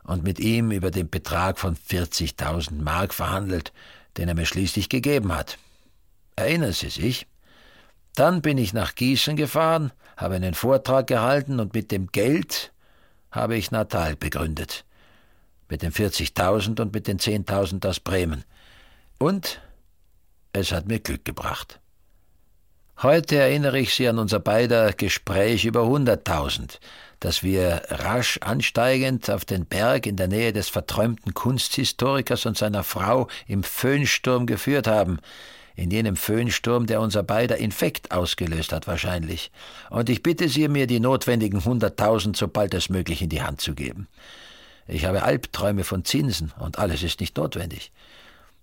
und 0.05 0.23
mit 0.23 0.39
ihm 0.39 0.71
über 0.71 0.93
den 0.93 1.11
Betrag 1.11 1.59
von 1.59 1.77
40.000 1.77 2.81
Mark 2.81 3.13
verhandelt, 3.13 3.73
den 4.19 4.29
er 4.29 4.37
mir 4.37 4.47
schließlich 4.47 4.89
gegeben 4.89 5.35
hat. 5.35 5.59
Erinnern 6.37 6.73
Sie 6.73 6.91
sich? 6.91 7.27
Dann 8.15 8.41
bin 8.41 8.57
ich 8.57 8.73
nach 8.73 8.95
Gießen 8.95 9.35
gefahren, 9.35 9.91
habe 10.17 10.37
einen 10.37 10.55
Vortrag 10.55 11.07
gehalten 11.07 11.61
und 11.61 11.75
mit 11.75 11.93
dem 11.93 12.09
Geld 12.09 12.73
habe 13.31 13.57
ich 13.57 13.71
Natal 13.71 14.17
begründet. 14.17 14.85
Mit 15.69 15.83
den 15.83 15.93
40.000 15.93 16.81
und 16.81 16.95
mit 16.95 17.07
den 17.07 17.19
10.000 17.19 17.87
aus 17.87 18.01
Bremen. 18.01 18.45
Und 19.19 19.61
es 20.53 20.73
hat 20.73 20.87
mir 20.87 21.01
Glück 21.01 21.25
gebracht. 21.25 21.81
Heute 23.03 23.37
erinnere 23.37 23.79
ich 23.79 23.95
Sie 23.95 24.09
an 24.09 24.19
unser 24.19 24.41
beider 24.41 24.91
Gespräch 24.95 25.67
über 25.67 25.85
hunderttausend, 25.85 26.81
das 27.21 27.43
wir 27.43 27.83
rasch 27.91 28.39
ansteigend 28.41 29.29
auf 29.29 29.45
den 29.45 29.67
Berg 29.67 30.07
in 30.07 30.17
der 30.17 30.29
Nähe 30.29 30.55
des 30.55 30.71
verträumten 30.71 31.35
Kunsthistorikers 31.35 32.47
und 32.47 32.57
seiner 32.57 32.85
Frau 32.85 33.29
im 33.47 33.65
Föhnsturm 33.65 34.47
geführt 34.47 34.87
haben, 34.87 35.19
in 35.77 35.91
jenem 35.91 36.17
Föhnsturm, 36.17 36.87
der 36.87 37.01
unser 37.01 37.23
beider 37.23 37.59
Infekt 37.59 38.11
ausgelöst 38.11 38.73
hat 38.73 38.87
wahrscheinlich. 38.87 39.51
Und 39.91 40.09
ich 40.09 40.23
bitte 40.23 40.49
Sie, 40.49 40.67
mir 40.69 40.87
die 40.87 41.01
notwendigen 41.01 41.65
hunderttausend 41.65 42.37
so 42.37 42.49
bald 42.49 42.75
als 42.75 42.89
möglich 42.89 43.23
in 43.23 43.29
die 43.29 43.43
Hand 43.43 43.61
zu 43.61 43.75
geben. 43.75 44.09
Ich 44.89 45.05
habe 45.05 45.23
Albträume 45.23 45.85
von 45.85 46.05
Zinsen 46.05 46.53
und 46.59 46.79
alles 46.79 47.03
ist 47.03 47.21
nicht 47.21 47.37
notwendig. 47.37 47.93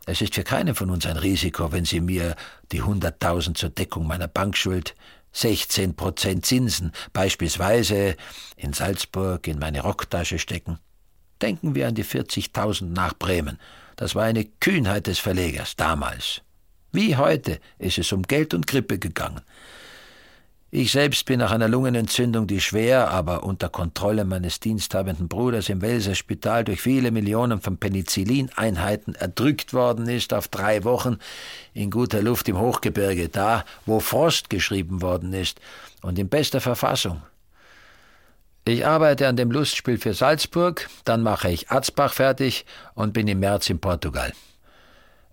Es 0.06 0.22
ist 0.22 0.36
für 0.36 0.44
keinen 0.44 0.76
von 0.76 0.90
uns 0.90 1.06
ein 1.06 1.18
Risiko, 1.18 1.72
wenn 1.72 1.86
Sie 1.86 2.02
mir 2.02 2.36
die 2.72 2.82
hunderttausend 2.82 3.58
zur 3.58 3.70
Deckung 3.70 4.08
meiner 4.08 4.28
Bankschuld 4.28 4.96
16 5.34 5.96
Prozent 5.96 6.46
Zinsen 6.46 6.92
beispielsweise 7.12 8.16
in 8.56 8.74
Salzburg 8.74 9.48
in 9.48 9.60
meine 9.60 9.82
Rocktasche 9.82 10.40
stecken. 10.40 10.80
Denken 11.42 11.76
wir 11.76 11.88
an 11.88 11.96
die 11.96 12.06
40.000 12.06 12.86
nach 12.86 13.14
Bremen. 13.14 13.60
Das 13.96 14.16
war 14.16 14.24
eine 14.24 14.46
Kühnheit 14.46 15.08
des 15.08 15.20
Verlegers 15.20 15.76
damals. 15.76 16.42
Wie 16.94 17.18
heute 17.18 17.60
ist 17.80 17.98
es 17.98 18.14
um 18.14 18.22
Geld 18.22 18.54
und 18.54 18.68
Grippe 18.68 19.00
gegangen. 19.00 19.42
Ich 20.70 20.92
selbst 20.92 21.26
bin 21.26 21.40
nach 21.40 21.52
einer 21.52 21.68
Lungenentzündung, 21.68 22.46
die 22.46 22.62
schwer, 22.62 23.10
aber 23.10 23.44
unter 23.44 23.68
Kontrolle 23.68 24.26
meines 24.26 24.60
diensthabenden 24.60 25.28
Bruders 25.28 25.70
im 25.70 25.82
Welser 25.82 26.14
Spital 26.14 26.64
durch 26.64 26.82
viele 26.82 27.10
Millionen 27.10 27.62
von 27.62 27.78
Penicillineinheiten 27.78 29.16
erdrückt 29.16 29.74
worden 29.74 30.08
ist, 30.08 30.36
auf 30.36 30.50
drei 30.50 30.84
Wochen 30.84 31.18
in 31.74 31.90
guter 31.90 32.22
Luft 32.22 32.48
im 32.48 32.60
Hochgebirge, 32.60 33.28
da, 33.28 33.66
wo 33.88 34.00
Frost 34.00 34.52
geschrieben 34.52 35.02
worden 35.02 35.34
ist 35.34 35.60
und 36.04 36.20
in 36.20 36.30
bester 36.30 36.62
Verfassung. 36.62 37.24
Ich 38.66 38.86
arbeite 38.86 39.28
an 39.28 39.36
dem 39.36 39.50
Lustspiel 39.50 39.98
für 39.98 40.14
Salzburg, 40.14 40.88
dann 41.06 41.24
mache 41.24 41.50
ich 41.50 41.72
Atzbach 41.72 42.14
fertig 42.14 42.68
und 42.94 43.14
bin 43.14 43.28
im 43.28 43.40
März 43.40 43.72
in 43.72 43.80
Portugal. 43.80 44.32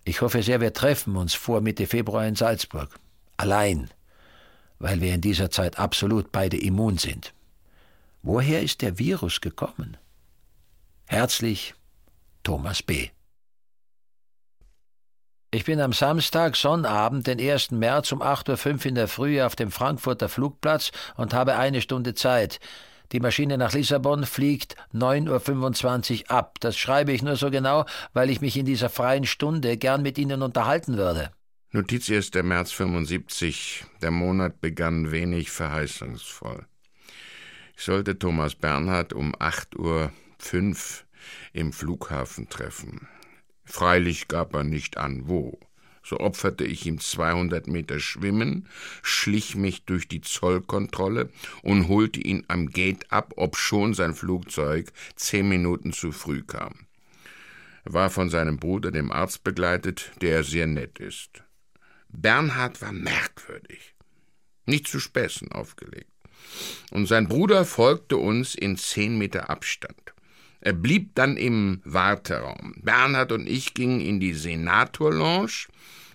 Ich 0.04 0.20
hoffe 0.20 0.42
sehr, 0.42 0.60
wir 0.60 0.72
treffen 0.72 1.16
uns 1.16 1.34
vor 1.34 1.60
Mitte 1.60 1.86
Februar 1.86 2.26
in 2.26 2.36
Salzburg. 2.36 2.98
Allein 3.36 3.90
weil 4.80 5.00
wir 5.00 5.14
in 5.14 5.20
dieser 5.20 5.50
Zeit 5.50 5.78
absolut 5.78 6.32
beide 6.32 6.56
immun 6.56 6.98
sind. 6.98 7.32
Woher 8.22 8.62
ist 8.62 8.82
der 8.82 8.98
Virus 8.98 9.40
gekommen? 9.40 9.96
Herzlich, 11.06 11.74
Thomas 12.42 12.82
B. 12.82 13.10
Ich 15.52 15.64
bin 15.64 15.80
am 15.80 15.92
Samstag, 15.92 16.56
Sonnabend, 16.56 17.26
den 17.26 17.40
1. 17.40 17.72
März 17.72 18.12
um 18.12 18.22
8.05 18.22 18.66
Uhr 18.66 18.86
in 18.86 18.94
der 18.94 19.08
Früh 19.08 19.42
auf 19.42 19.56
dem 19.56 19.70
Frankfurter 19.70 20.28
Flugplatz 20.28 20.92
und 21.16 21.34
habe 21.34 21.56
eine 21.56 21.80
Stunde 21.80 22.14
Zeit. 22.14 22.60
Die 23.12 23.20
Maschine 23.20 23.58
nach 23.58 23.72
Lissabon 23.72 24.24
fliegt 24.24 24.76
9.25 24.94 26.22
Uhr 26.22 26.30
ab. 26.30 26.58
Das 26.60 26.76
schreibe 26.76 27.12
ich 27.12 27.22
nur 27.22 27.36
so 27.36 27.50
genau, 27.50 27.84
weil 28.12 28.30
ich 28.30 28.40
mich 28.40 28.56
in 28.56 28.66
dieser 28.66 28.88
freien 28.88 29.26
Stunde 29.26 29.76
gern 29.76 30.02
mit 30.02 30.16
Ihnen 30.16 30.42
unterhalten 30.42 30.96
würde. 30.96 31.32
Notiz 31.72 32.10
1. 32.10 32.32
März 32.34 32.72
75. 32.72 33.84
Der 34.02 34.10
Monat 34.10 34.60
begann 34.60 35.10
wenig 35.10 35.50
verheißungsvoll. 35.50 36.66
Ich 37.76 37.84
sollte 37.84 38.18
Thomas 38.18 38.54
Bernhard 38.54 39.12
um 39.12 39.34
8.05 39.34 39.78
Uhr 39.78 40.12
im 41.52 41.72
Flughafen 41.72 42.48
treffen. 42.48 43.08
Freilich 43.64 44.28
gab 44.28 44.54
er 44.54 44.64
nicht 44.64 44.98
an, 44.98 45.28
wo. 45.28 45.58
So 46.10 46.18
opferte 46.18 46.64
ich 46.64 46.86
ihm 46.86 46.98
200 46.98 47.68
Meter 47.68 48.00
Schwimmen, 48.00 48.66
schlich 49.00 49.54
mich 49.54 49.84
durch 49.84 50.08
die 50.08 50.20
Zollkontrolle 50.20 51.30
und 51.62 51.86
holte 51.86 52.18
ihn 52.18 52.44
am 52.48 52.66
Gate 52.70 53.12
ab, 53.12 53.34
obschon 53.36 53.94
sein 53.94 54.12
Flugzeug 54.12 54.90
zehn 55.14 55.48
Minuten 55.48 55.92
zu 55.92 56.10
früh 56.10 56.42
kam. 56.42 56.74
Er 57.84 57.92
war 57.92 58.10
von 58.10 58.28
seinem 58.28 58.56
Bruder, 58.56 58.90
dem 58.90 59.12
Arzt, 59.12 59.44
begleitet, 59.44 60.10
der 60.20 60.42
sehr 60.42 60.66
nett 60.66 60.98
ist. 60.98 61.44
Bernhard 62.08 62.82
war 62.82 62.92
merkwürdig, 62.92 63.94
nicht 64.66 64.88
zu 64.88 64.98
Späßen 64.98 65.52
aufgelegt. 65.52 66.10
Und 66.90 67.06
sein 67.06 67.28
Bruder 67.28 67.64
folgte 67.64 68.16
uns 68.16 68.56
in 68.56 68.76
zehn 68.76 69.16
Meter 69.16 69.48
Abstand. 69.48 70.12
Er 70.60 70.74
blieb 70.74 71.14
dann 71.14 71.36
im 71.36 71.80
Warteraum. 71.84 72.74
Bernhard 72.82 73.32
und 73.32 73.48
ich 73.48 73.74
gingen 73.74 74.00
in 74.00 74.20
die 74.20 74.34
Senatorlounge. 74.34 75.48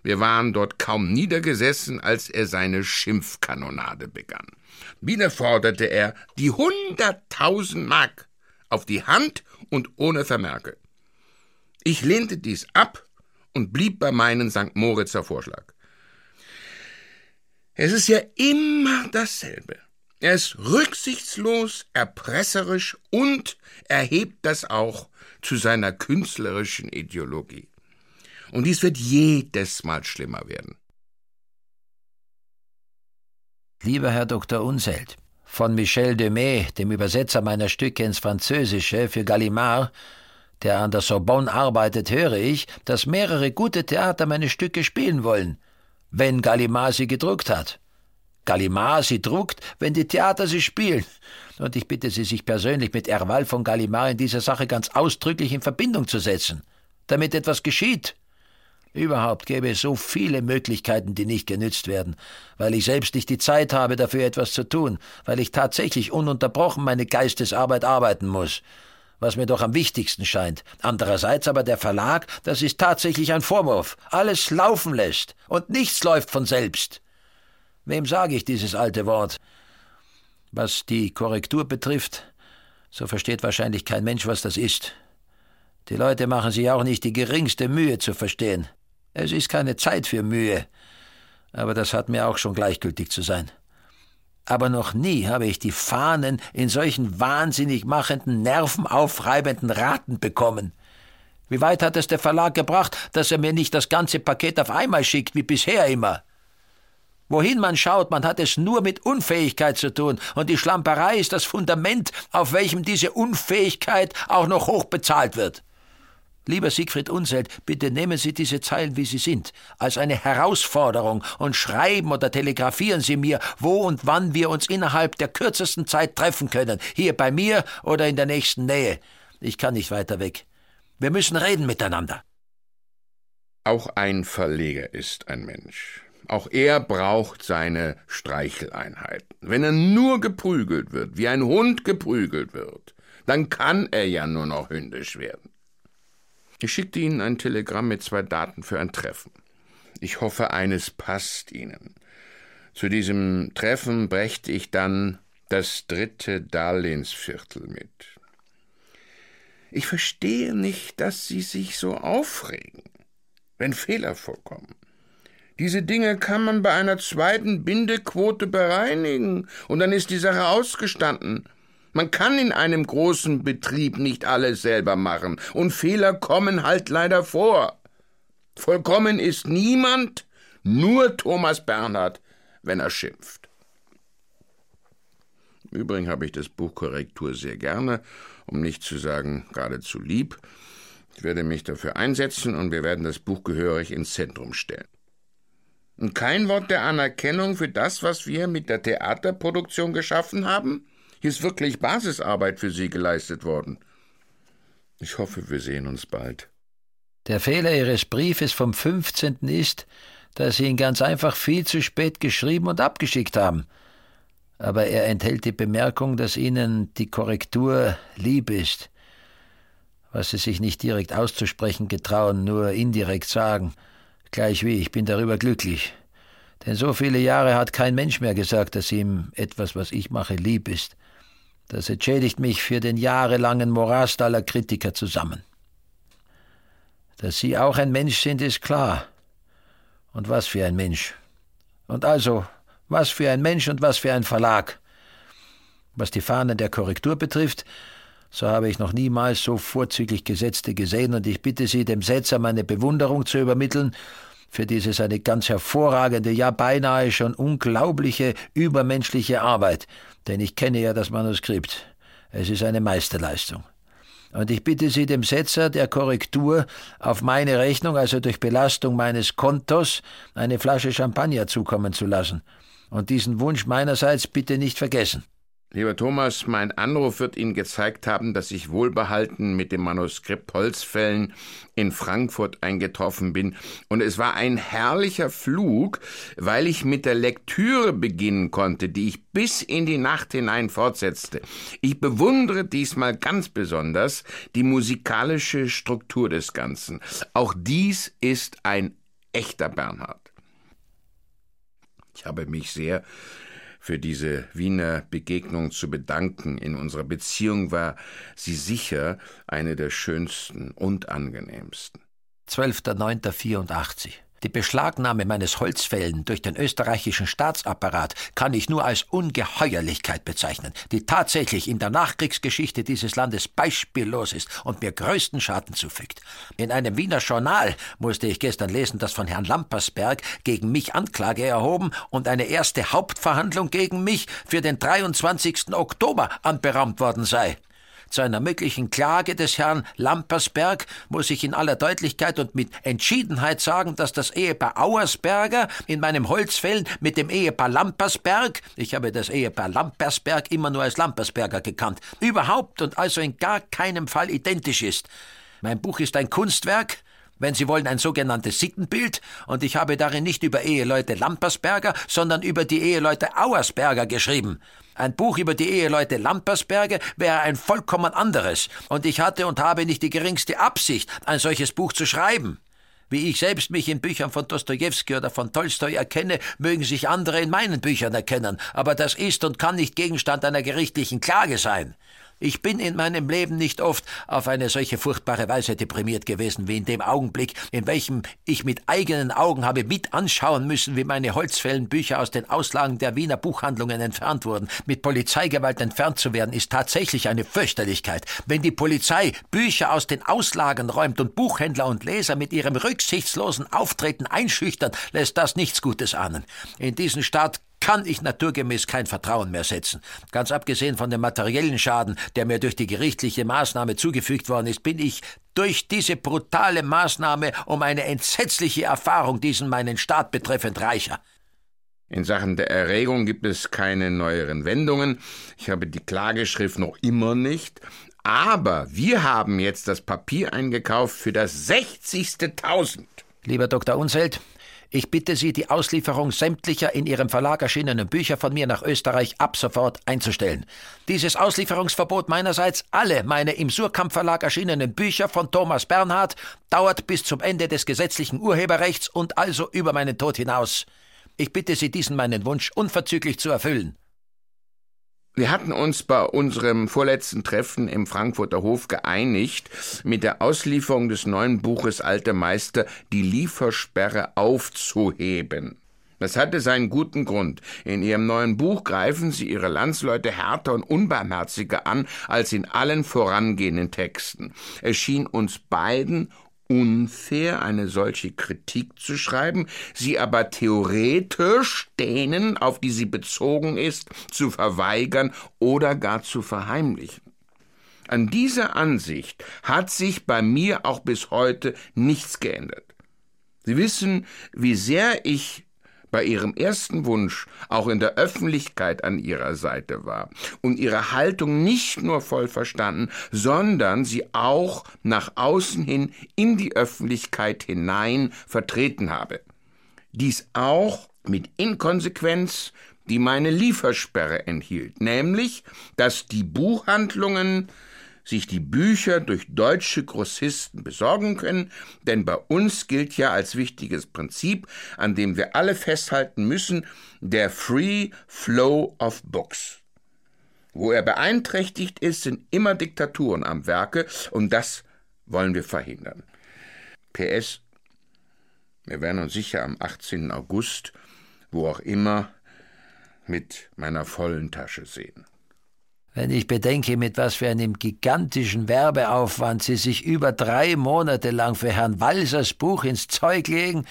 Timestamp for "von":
35.43-35.75, 53.45-53.63, 76.29-76.45, 329.13-329.25, 374.31-374.47, 375.29-375.53, 410.97-411.11, 438.37-438.53, 445.29-445.51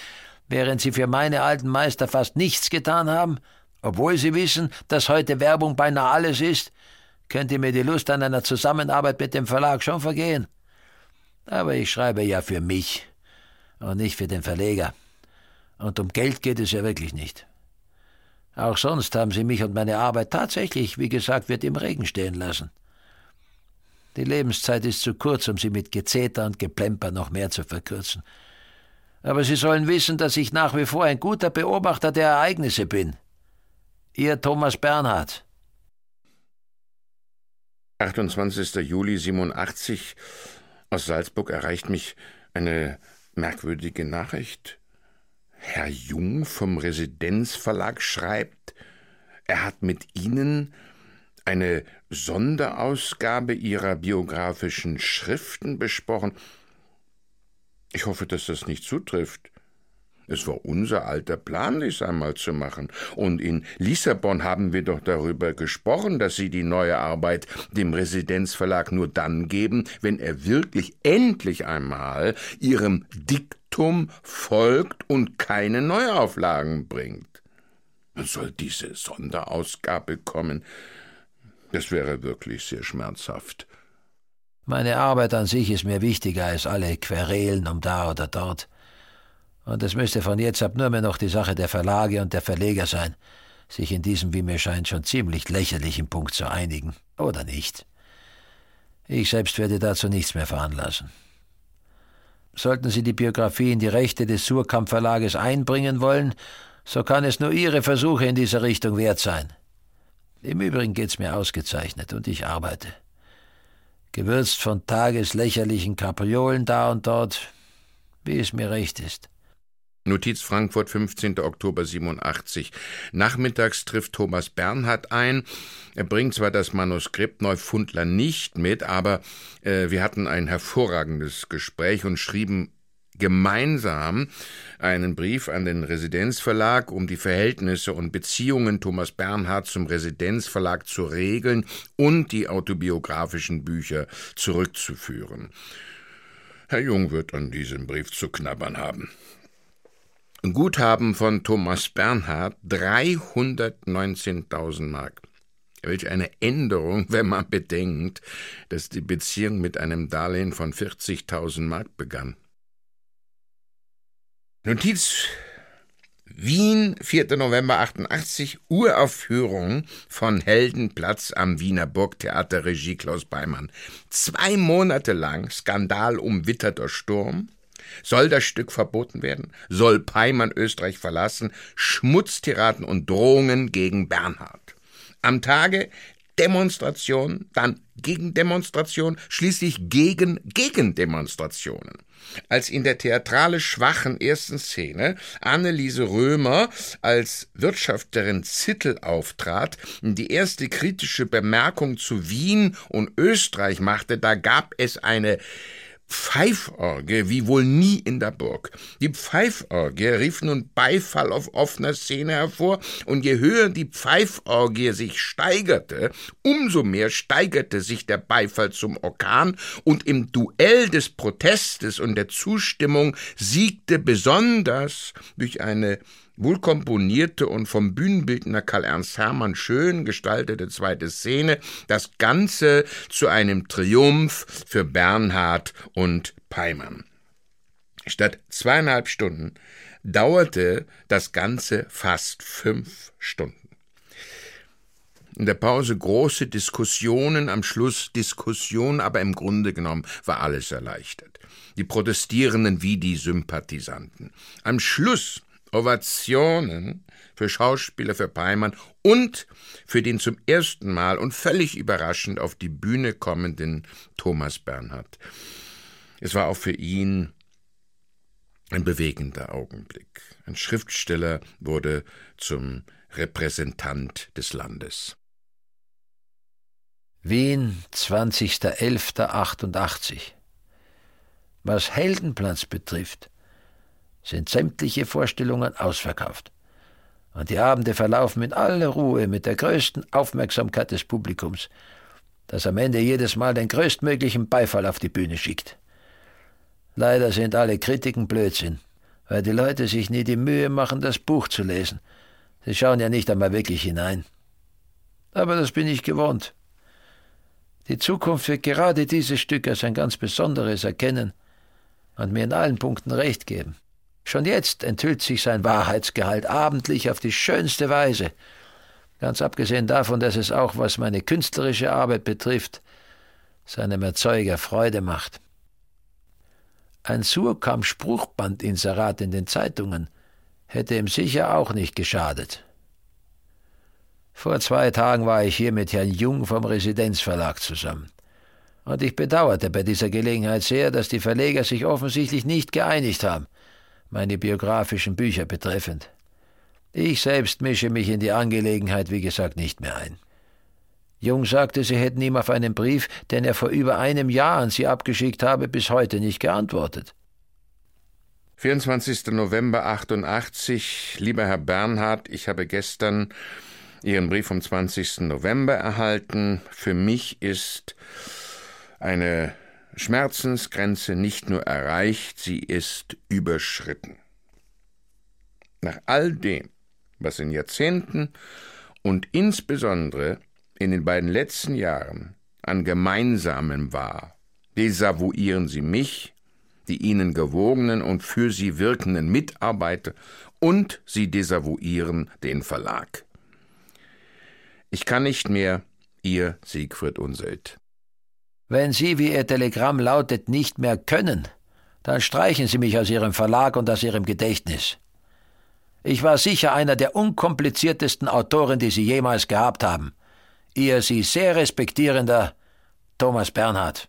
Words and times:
während 0.49 0.81
Sie 0.81 0.93
für 0.93 1.07
meine 1.07 1.43
alten 1.43 1.69
Meister 1.69 2.09
fast 2.09 2.35
nichts 2.37 2.71
getan 2.71 3.11
haben, 3.11 3.37
obwohl 3.83 4.17
Sie 4.17 4.33
wissen, 4.33 4.71
dass 4.89 5.11
heute 5.11 5.39
Werbung 5.39 5.77
beinahe 5.77 6.09
alles 6.09 6.41
ist, 6.41 6.73
könnte 7.29 7.59
mir 7.59 7.73
die 7.73 7.83
Lust 7.83 8.09
an 8.09 8.23
einer 8.23 8.43
Zusammenarbeit 8.43 9.21
mit 9.21 9.35
dem 9.35 9.47
Verlag 9.47 9.83
schon 9.83 10.01
vergehen. 10.01 10.47
Aber 11.45 11.75
ich 11.75 11.91
schreibe 11.91 12.23
ja 12.23 12.41
für 12.41 12.63
mich 12.63 13.07
und 13.81 13.99
nicht 13.99 14.17
für 14.17 14.29
den 14.29 14.43
Verleger. 14.43 14.95
Und 15.77 16.01
um 16.01 16.09
Geld 16.09 16.41
geht 16.41 16.59
es 16.59 16.73
ja 16.73 16.83
wirklich 16.85 17.13
nicht. 17.13 17.47
Auch 18.57 18.77
sonst 18.77 19.15
haben 19.17 19.33
sie 19.33 19.45
mich 19.45 19.63
und 19.63 19.75
meine 19.75 19.99
Arbeit 19.99 20.31
tatsächlich, 20.31 20.99
wie 20.99 21.09
gesagt 21.09 21.49
wird, 21.49 21.65
im 21.65 21.77
Regen 21.77 22.07
stehen 22.07 22.35
lassen. 22.35 22.71
Die 24.17 24.25
Lebenszeit 24.25 24.85
ist 24.85 25.03
zu 25.03 25.15
kurz, 25.15 25.49
um 25.49 25.59
sie 25.59 25.71
mit 25.71 25.91
Gezeter 25.91 26.47
und 26.47 26.59
Geplemper 26.59 27.11
noch 27.11 27.31
mehr 27.31 27.51
zu 27.51 27.65
verkürzen. 27.65 28.23
Aber 29.25 29.43
Sie 29.43 29.57
sollen 29.57 29.87
wissen, 29.87 30.19
dass 30.19 30.37
ich 30.37 30.53
nach 30.53 30.77
wie 30.77 30.85
vor 30.85 31.05
ein 31.05 31.19
guter 31.19 31.49
Beobachter 31.51 32.13
der 32.13 32.29
Ereignisse 32.29 32.85
bin. 32.85 33.17
Ihr 34.15 34.41
Thomas 34.41 34.77
Bernhard. 34.77 35.45
28. 37.99 38.75
Juli 38.87 39.17
87. 39.17 40.15
Aus 40.91 41.07
Salzburg 41.07 41.51
erreicht 41.51 41.89
mich 41.89 42.17
eine 42.53 42.99
merkwürdige 43.35 44.05
Nachricht. 44.05 44.79
Herr 45.67 45.89
Jung 45.89 46.45
vom 46.45 46.77
Residenzverlag 46.77 48.03
schreibt, 48.03 48.75
er 49.47 49.65
hat 49.65 49.83
mit 49.83 50.07
Ihnen 50.15 50.75
eine 51.47 51.85
Sonderausgabe 52.11 53.55
Ihrer 53.55 53.97
biografischen 53.97 54.99
Schriften 54.99 55.79
besprochen. 55.79 56.33
Ich 57.93 58.05
hoffe, 58.05 58.27
dass 58.27 58.47
das 58.47 58.67
nicht 58.67 58.85
zutrifft. 58.85 59.51
Es 60.27 60.47
war 60.47 60.65
unser 60.65 61.07
alter 61.07 61.37
Plan, 61.37 61.81
dies 61.81 62.03
einmal 62.03 62.35
zu 62.35 62.53
machen. 62.53 62.89
Und 63.17 63.41
in 63.41 63.65
Lissabon 63.79 64.43
haben 64.43 64.73
wir 64.73 64.83
doch 64.83 65.01
darüber 65.01 65.53
gesprochen, 65.53 66.19
dass 66.19 66.37
Sie 66.37 66.51
die 66.51 66.63
neue 66.63 66.99
Arbeit 66.99 67.47
dem 67.73 67.95
Residenzverlag 67.95 68.93
nur 68.93 69.09
dann 69.09 69.49
geben, 69.49 69.85
wenn 70.01 70.19
er 70.19 70.45
wirklich 70.45 70.95
endlich 71.03 71.67
einmal 71.67 72.35
Ihrem 72.61 73.07
Diktum 73.15 74.11
folgt 74.23 75.09
und 75.09 75.39
keine 75.39 75.83
Neuauflagen 75.83 76.89
bringt. 76.89 77.43
Soll 78.17 78.53
diese 78.53 78.95
Sonderausgabe 78.95 80.19
kommen? 80.19 80.65
Das 81.73 81.91
wäre 81.91 82.23
wirklich 82.23 82.65
sehr 82.65 82.85
schmerzhaft. 82.85 83.67
Meine 84.65 84.97
Arbeit 84.97 85.35
an 85.35 85.47
sich 85.47 85.71
ist 85.71 85.85
mir 85.85 86.01
wichtiger 86.01 86.47
als 86.47 86.67
alle 86.67 86.97
Querelen 86.97 87.67
um 87.67 87.81
da 87.81 88.11
oder 88.11 88.29
dort. 88.29 88.69
Und 89.65 89.83
es 89.83 89.95
müsste 89.95 90.21
von 90.23 90.39
jetzt 90.39 90.63
ab 90.63 90.77
nur 90.77 90.91
mehr 90.91 91.01
noch 91.01 91.17
die 91.17 91.29
Sache 91.29 91.55
der 91.55 91.69
Verlage 91.69 92.21
und 92.21 92.33
der 92.33 92.43
Verleger 92.43 92.87
sein, 92.87 93.17
sich 93.69 93.93
in 93.93 94.03
diesem, 94.03 94.35
wie 94.35 94.43
mir 94.43 94.59
scheint, 94.59 94.89
schon 94.89 95.05
ziemlich 95.05 95.49
lächerlichen 95.49 96.07
Punkt 96.07 96.35
zu 96.35 96.51
einigen. 96.51 96.95
Oder 97.17 97.45
nicht. 97.45 97.87
Ich 99.09 99.31
selbst 99.31 99.59
werde 99.59 99.79
dazu 99.79 100.09
nichts 100.09 100.35
mehr 100.35 100.47
veranlassen. 100.47 101.11
Sollten 102.55 102.91
Sie 102.91 103.03
die 103.03 103.13
Biografie 103.13 103.73
in 103.73 103.79
die 103.79 103.89
Rechte 103.89 104.27
des 104.27 104.47
Surkamp 104.47 104.89
Verlages 104.89 105.35
einbringen 105.35 106.01
wollen, 106.01 106.35
so 106.85 107.03
kann 107.03 107.25
es 107.25 107.41
nur 107.41 107.51
Ihre 107.51 107.83
Versuche 107.83 108.27
in 108.27 108.35
dieser 108.35 108.63
Richtung 108.63 108.97
wert 108.97 109.19
sein. 109.19 109.53
Im 110.43 110.61
Übrigen 110.61 110.93
geht's 110.93 111.19
mir 111.19 111.35
ausgezeichnet 111.37 112.13
und 112.13 112.29
ich 112.29 112.47
arbeite. 112.47 112.89
Gewürzt 114.13 114.61
von 114.61 114.87
tageslächerlichen 114.87 115.97
Kapriolen 115.97 116.67
da 116.67 116.93
und 116.93 117.07
dort, 117.07 117.49
wie 118.25 118.39
es 118.39 118.53
mir 118.53 118.71
recht 118.71 119.01
ist. 119.01 119.29
Notiz 120.07 120.43
Frankfurt, 120.43 120.91
15. 120.91 121.39
Oktober 121.39 121.87
87. 121.87 122.73
Nachmittags 123.13 123.87
trifft 123.87 124.13
Thomas 124.13 124.51
Bernhard 124.51 125.13
ein. 125.13 125.45
Er 125.95 126.05
bringt 126.05 126.35
zwar 126.35 126.51
das 126.51 126.75
Manuskript 126.75 127.41
Neufundler 127.41 128.05
nicht 128.05 128.59
mit, 128.59 128.83
aber 128.83 129.23
äh, 129.63 129.89
wir 129.89 130.03
hatten 130.03 130.27
ein 130.27 130.47
hervorragendes 130.47 131.49
Gespräch 131.49 132.05
und 132.05 132.19
schrieben 132.19 132.71
gemeinsam 133.19 134.29
einen 134.79 135.15
Brief 135.15 135.49
an 135.49 135.65
den 135.65 135.85
Residenzverlag, 135.85 136.91
um 136.91 137.07
die 137.07 137.17
Verhältnisse 137.17 137.95
und 137.95 138.13
Beziehungen 138.13 138.81
Thomas 138.81 139.13
Bernhard 139.13 139.67
zum 139.67 139.87
Residenzverlag 139.87 140.87
zu 140.87 141.05
regeln 141.05 141.65
und 141.97 142.33
die 142.33 142.49
autobiografischen 142.49 143.65
Bücher 143.65 144.07
zurückzuführen. 144.35 145.49
Herr 146.69 146.81
Jung 146.81 147.11
wird 147.11 147.33
an 147.33 147.51
diesem 147.51 147.87
Brief 147.87 148.11
zu 148.11 148.29
knabbern 148.29 148.77
haben. 148.77 149.11
Guthaben 150.53 151.15
von 151.15 151.43
Thomas 151.43 151.89
Bernhard 151.89 152.57
319.000 152.69 154.83
Mark. 154.83 155.23
Welch 155.83 156.09
eine 156.09 156.31
Änderung, 156.41 157.07
wenn 157.09 157.27
man 157.27 157.49
bedenkt, 157.49 158.21
dass 158.69 158.89
die 158.89 159.01
Beziehung 159.01 159.61
mit 159.61 159.79
einem 159.79 160.09
Darlehen 160.09 160.53
von 160.53 160.73
40.000 160.73 161.63
Mark 161.63 161.97
begann. 161.97 162.37
Notiz 164.65 165.27
Wien, 166.27 166.97
4. 167.01 167.37
November 167.37 167.81
88, 167.81 168.59
Uraufführung 168.69 169.85
von 170.09 170.41
Heldenplatz 170.41 171.33
am 171.35 171.61
Wiener 171.61 171.87
Burgtheater 171.87 172.65
Regie 172.65 172.97
Klaus 172.97 173.25
Beimann. 173.25 173.71
Zwei 174.11 174.57
Monate 174.57 175.13
lang 175.13 175.51
Skandal 175.51 176.19
umwitterter 176.19 176.89
Sturm, 176.89 177.51
soll 178.03 178.29
das 178.29 178.45
Stück 178.45 178.73
verboten 178.73 179.23
werden? 179.23 179.53
Soll 179.69 180.01
Peimann 180.01 180.53
Österreich 180.55 180.99
verlassen? 180.99 181.53
Schmutztiraden 181.75 182.85
und 182.85 183.09
Drohungen 183.09 183.73
gegen 183.73 184.09
Bernhard. 184.09 184.75
Am 185.23 185.41
Tage 185.41 185.91
Demonstration, 186.39 187.47
dann 187.53 187.81
Gegendemonstration, 187.97 189.17
schließlich 189.29 189.89
gegen 189.89 190.41
Gegendemonstrationen. 190.45 191.99
Als 192.49 192.71
in 192.71 192.85
der 192.85 192.99
theatralisch 192.99 193.67
schwachen 193.67 194.21
ersten 194.21 194.59
Szene 194.59 195.17
Anneliese 195.41 196.05
Römer 196.05 196.71
als 197.03 197.49
Wirtschafterin 197.55 198.43
Zittel 198.43 198.99
auftrat, 198.99 199.77
die 200.03 200.29
erste 200.29 200.69
kritische 200.69 201.27
Bemerkung 201.27 201.99
zu 201.99 202.29
Wien 202.29 202.77
und 202.89 203.13
Österreich 203.17 203.81
machte, 203.81 204.19
da 204.19 204.35
gab 204.35 204.75
es 204.79 204.99
eine 204.99 205.39
Pfeiforgie 206.09 207.29
wie 207.29 207.47
wohl 207.47 207.65
nie 207.65 207.99
in 207.99 208.21
der 208.21 208.31
Burg. 208.31 208.71
Die 209.01 209.09
Pfeiforgie 209.09 210.09
rief 210.09 210.43
nun 210.43 210.71
Beifall 210.75 211.33
auf 211.33 211.53
offener 211.55 211.95
Szene 211.95 212.33
hervor, 212.33 212.81
und 213.07 213.25
je 213.25 213.39
höher 213.39 213.69
die 213.69 213.87
Pfeiforgie 213.87 214.93
sich 214.93 215.21
steigerte, 215.21 216.11
umso 216.43 216.83
mehr 216.83 217.11
steigerte 217.11 217.81
sich 217.81 218.07
der 218.07 218.19
Beifall 218.19 218.71
zum 218.71 218.97
Orkan, 218.99 219.57
und 219.85 220.07
im 220.07 220.33
Duell 220.33 220.89
des 220.89 221.09
Protestes 221.09 222.01
und 222.01 222.15
der 222.17 222.29
Zustimmung 222.29 223.17
siegte 223.37 223.99
besonders 223.99 225.13
durch 225.37 225.61
eine 225.61 225.99
wohlkomponierte 226.37 227.47
und 227.47 227.67
vom 227.67 227.95
Bühnenbildner 227.95 228.63
Karl 228.63 228.85
Ernst 228.85 229.19
Hermann 229.19 229.55
schön 229.55 230.05
gestaltete 230.05 230.69
zweite 230.69 231.11
Szene, 231.11 231.59
das 231.87 232.11
Ganze 232.19 232.85
zu 233.09 233.29
einem 233.29 233.69
Triumph 233.69 234.47
für 234.67 234.85
Bernhard 234.85 235.75
und 235.95 236.35
Peimann. 236.49 237.05
Statt 238.07 238.39
zweieinhalb 238.51 239.09
Stunden 239.09 239.55
dauerte 240.03 240.87
das 241.09 241.33
Ganze 241.33 241.87
fast 241.89 242.43
fünf 242.43 243.13
Stunden. 243.19 243.65
In 245.37 245.47
der 245.47 245.55
Pause 245.55 245.97
große 245.97 246.47
Diskussionen, 246.47 247.49
am 247.49 247.65
Schluss 247.65 248.13
Diskussion, 248.15 249.01
aber 249.01 249.21
im 249.21 249.35
Grunde 249.35 249.73
genommen 249.73 250.07
war 250.25 250.41
alles 250.41 250.71
erleichtert. 250.71 251.41
Die 251.77 251.83
Protestierenden 251.83 252.83
wie 252.83 252.99
die 252.99 253.17
Sympathisanten. 253.17 254.31
Am 254.63 254.79
Schluss 254.79 255.43
Ovationen 255.75 257.05
für 257.35 257.49
Schauspieler, 257.49 258.15
für 258.15 258.29
Peimann 258.29 258.77
und 259.03 259.47
für 259.87 260.03
den 260.03 260.21
zum 260.21 260.37
ersten 260.47 260.93
Mal 260.93 261.19
und 261.19 261.35
völlig 261.35 261.77
überraschend 261.77 262.39
auf 262.39 262.55
die 262.55 262.69
Bühne 262.69 263.13
kommenden 263.13 263.87
Thomas 264.17 264.59
Bernhard. 264.59 265.19
Es 266.21 266.35
war 266.35 266.47
auch 266.47 266.57
für 266.57 266.73
ihn 266.73 267.33
ein 268.71 268.85
bewegender 268.85 269.55
Augenblick. 269.55 270.23
Ein 270.47 270.57
Schriftsteller 270.57 271.41
wurde 271.61 272.05
zum 272.37 272.85
Repräsentant 273.13 274.31
des 274.37 274.53
Landes. 274.53 275.17
Wien, 277.23 277.83
20.11.88. 277.93 280.33
Was 281.63 281.93
Heldenplatz 281.93 282.67
betrifft, 282.67 283.31
sind 284.25 284.49
sämtliche 284.49 285.07
Vorstellungen 285.07 285.77
ausverkauft. 285.77 286.51
Und 287.35 287.51
die 287.51 287.59
Abende 287.59 287.95
verlaufen 287.95 288.43
in 288.43 288.53
aller 288.53 288.89
Ruhe 288.89 289.29
mit 289.29 289.45
der 289.47 289.57
größten 289.57 290.13
Aufmerksamkeit 290.13 290.91
des 290.91 291.05
Publikums, 291.05 291.69
das 292.47 292.67
am 292.67 292.79
Ende 292.79 292.99
jedes 292.99 293.37
Mal 293.37 293.55
den 293.55 293.69
größtmöglichen 293.69 294.49
Beifall 294.49 294.87
auf 294.87 294.99
die 294.99 295.09
Bühne 295.09 295.37
schickt. 295.37 295.77
Leider 296.97 297.33
sind 297.33 297.55
alle 297.55 297.79
Kritiken 297.79 298.29
Blödsinn, 298.29 298.79
weil 299.29 299.43
die 299.43 299.51
Leute 299.51 299.89
sich 299.89 300.11
nie 300.11 300.25
die 300.25 300.37
Mühe 300.37 300.69
machen, 300.69 301.01
das 301.01 301.19
Buch 301.19 301.49
zu 301.49 301.63
lesen. 301.63 302.01
Sie 302.65 302.75
schauen 302.75 303.01
ja 303.01 303.09
nicht 303.09 303.31
einmal 303.31 303.53
wirklich 303.53 303.83
hinein. 303.83 304.25
Aber 305.33 305.57
das 305.57 305.73
bin 305.73 305.89
ich 305.89 306.03
gewohnt. 306.03 306.55
Die 307.89 307.99
Zukunft 307.99 308.49
wird 308.49 308.63
gerade 308.63 309.07
dieses 309.07 309.41
Stück 309.41 309.67
als 309.67 309.85
ein 309.85 309.93
ganz 309.93 310.17
besonderes 310.17 310.85
erkennen 310.85 311.33
und 312.17 312.33
mir 312.33 312.45
in 312.45 312.53
allen 312.53 312.79
Punkten 312.79 313.11
recht 313.11 313.47
geben. 313.47 313.77
Schon 314.25 314.47
jetzt 314.47 314.83
enthüllt 314.83 315.23
sich 315.23 315.43
sein 315.43 315.65
Wahrheitsgehalt 315.65 316.47
abendlich 316.47 317.11
auf 317.11 317.21
die 317.21 317.33
schönste 317.33 317.91
Weise, 317.91 318.33
ganz 319.21 319.43
abgesehen 319.43 319.87
davon, 319.87 320.19
dass 320.19 320.37
es 320.37 320.51
auch, 320.51 320.77
was 320.77 320.97
meine 320.99 321.21
künstlerische 321.21 321.93
Arbeit 321.93 322.25
betrifft, 322.25 322.81
seinem 323.67 324.03
Erzeuger 324.03 324.59
Freude 324.59 325.03
macht. 325.03 325.41
Ein 327.03 327.23
Surkamp-Spruchbandinserat 327.23 329.21
in 329.21 329.31
den 329.31 329.47
Zeitungen 329.47 330.09
hätte 330.67 330.97
ihm 330.97 331.09
sicher 331.09 331.55
auch 331.55 331.75
nicht 331.75 331.95
geschadet. 331.95 332.65
Vor 334.33 334.59
zwei 334.61 334.91
Tagen 334.91 335.27
war 335.27 335.45
ich 335.45 335.55
hier 335.57 335.71
mit 335.71 335.93
Herrn 335.93 336.11
Jung 336.11 336.47
vom 336.47 336.65
Residenzverlag 336.65 337.61
zusammen. 337.61 338.11
Und 338.85 339.03
ich 339.03 339.15
bedauerte 339.17 339.69
bei 339.71 339.83
dieser 339.83 340.09
Gelegenheit 340.11 340.63
sehr, 340.63 340.91
dass 340.91 341.09
die 341.09 341.21
Verleger 341.21 341.63
sich 341.63 341.85
offensichtlich 341.85 342.47
nicht 342.47 342.73
geeinigt 342.73 343.23
haben 343.23 343.47
meine 344.15 344.39
biografischen 344.39 345.17
Bücher 345.17 345.45
betreffend. 345.45 346.09
Ich 346.93 347.21
selbst 347.21 347.61
mische 347.61 347.91
mich 347.91 348.09
in 348.09 348.21
die 348.21 348.31
Angelegenheit, 348.31 349.11
wie 349.11 349.21
gesagt, 349.21 349.57
nicht 349.57 349.81
mehr 349.81 349.97
ein. 349.97 350.19
Jung 351.19 351.45
sagte, 351.45 351.83
Sie 351.83 351.97
hätten 351.97 352.23
ihm 352.23 352.37
auf 352.37 352.49
einen 352.49 352.75
Brief, 352.75 353.09
den 353.33 353.45
er 353.45 353.55
vor 353.55 353.71
über 353.71 353.99
einem 353.99 354.31
Jahr 354.31 354.59
an 354.59 354.71
Sie 354.71 354.87
abgeschickt 354.87 355.43
habe, 355.43 355.67
bis 355.67 355.91
heute 355.91 356.21
nicht 356.21 356.39
geantwortet. 356.39 357.13
24. 358.57 359.27
November 359.33 359.85
88. 359.85 361.17
Lieber 361.19 361.45
Herr 361.45 361.59
Bernhard, 361.59 362.29
ich 362.29 362.47
habe 362.47 362.67
gestern 362.67 363.31
Ihren 364.05 364.29
Brief 364.29 364.47
vom 364.47 364.61
20. 364.61 365.23
November 365.23 365.75
erhalten. 365.75 366.63
Für 366.71 366.95
mich 366.95 367.43
ist 367.43 367.97
eine 369.01 369.55
Schmerzensgrenze 369.97 371.15
nicht 371.15 371.49
nur 371.49 371.63
erreicht, 371.63 372.39
sie 372.39 372.59
ist 372.59 373.17
überschritten. 373.29 374.17
Nach 375.81 375.99
all 376.07 376.33
dem, 376.33 376.71
was 377.19 377.39
in 377.39 377.51
Jahrzehnten 377.51 378.31
und 379.03 379.29
insbesondere 379.33 380.41
in 380.79 380.91
den 380.91 381.05
beiden 381.05 381.29
letzten 381.29 381.75
Jahren 381.75 382.35
an 382.63 382.85
Gemeinsamem 382.85 383.93
war, 383.93 384.37
desavouieren 384.77 385.69
Sie 385.69 385.83
mich, 385.83 386.35
die 386.89 387.03
Ihnen 387.03 387.35
gewogenen 387.35 388.03
und 388.03 388.23
für 388.23 388.51
Sie 388.51 388.79
wirkenden 388.79 389.31
Mitarbeiter, 389.31 390.15
und 390.59 391.03
Sie 391.07 391.31
desavouieren 391.31 392.31
den 392.43 392.63
Verlag. 392.63 393.25
Ich 394.91 395.05
kann 395.05 395.25
nicht 395.25 395.49
mehr, 395.49 395.83
Ihr 396.23 396.59
Siegfried 396.65 397.19
Unselt. 397.19 397.79
Wenn 398.69 398.93
Sie, 398.93 399.19
wie 399.19 399.33
Ihr 399.33 399.47
Telegramm 399.47 399.99
lautet, 399.99 400.49
nicht 400.49 400.79
mehr 400.79 400.97
können, 400.97 401.49
dann 402.03 402.21
streichen 402.21 402.67
Sie 402.67 402.79
mich 402.79 402.99
aus 402.99 403.11
Ihrem 403.11 403.33
Verlag 403.33 403.77
und 403.77 403.89
aus 403.91 404.03
Ihrem 404.03 404.25
Gedächtnis. 404.25 404.99
Ich 406.03 406.23
war 406.23 406.39
sicher 406.39 406.75
einer 406.75 406.97
der 406.97 407.17
unkompliziertesten 407.17 408.29
Autoren, 408.29 408.79
die 408.79 408.91
Sie 408.91 409.05
jemals 409.05 409.49
gehabt 409.49 409.83
haben. 409.83 410.15
Ihr 410.75 411.03
Sie 411.03 411.23
sehr 411.23 411.57
respektierender 411.57 412.55
Thomas 413.19 413.51
Bernhard. 413.51 414.09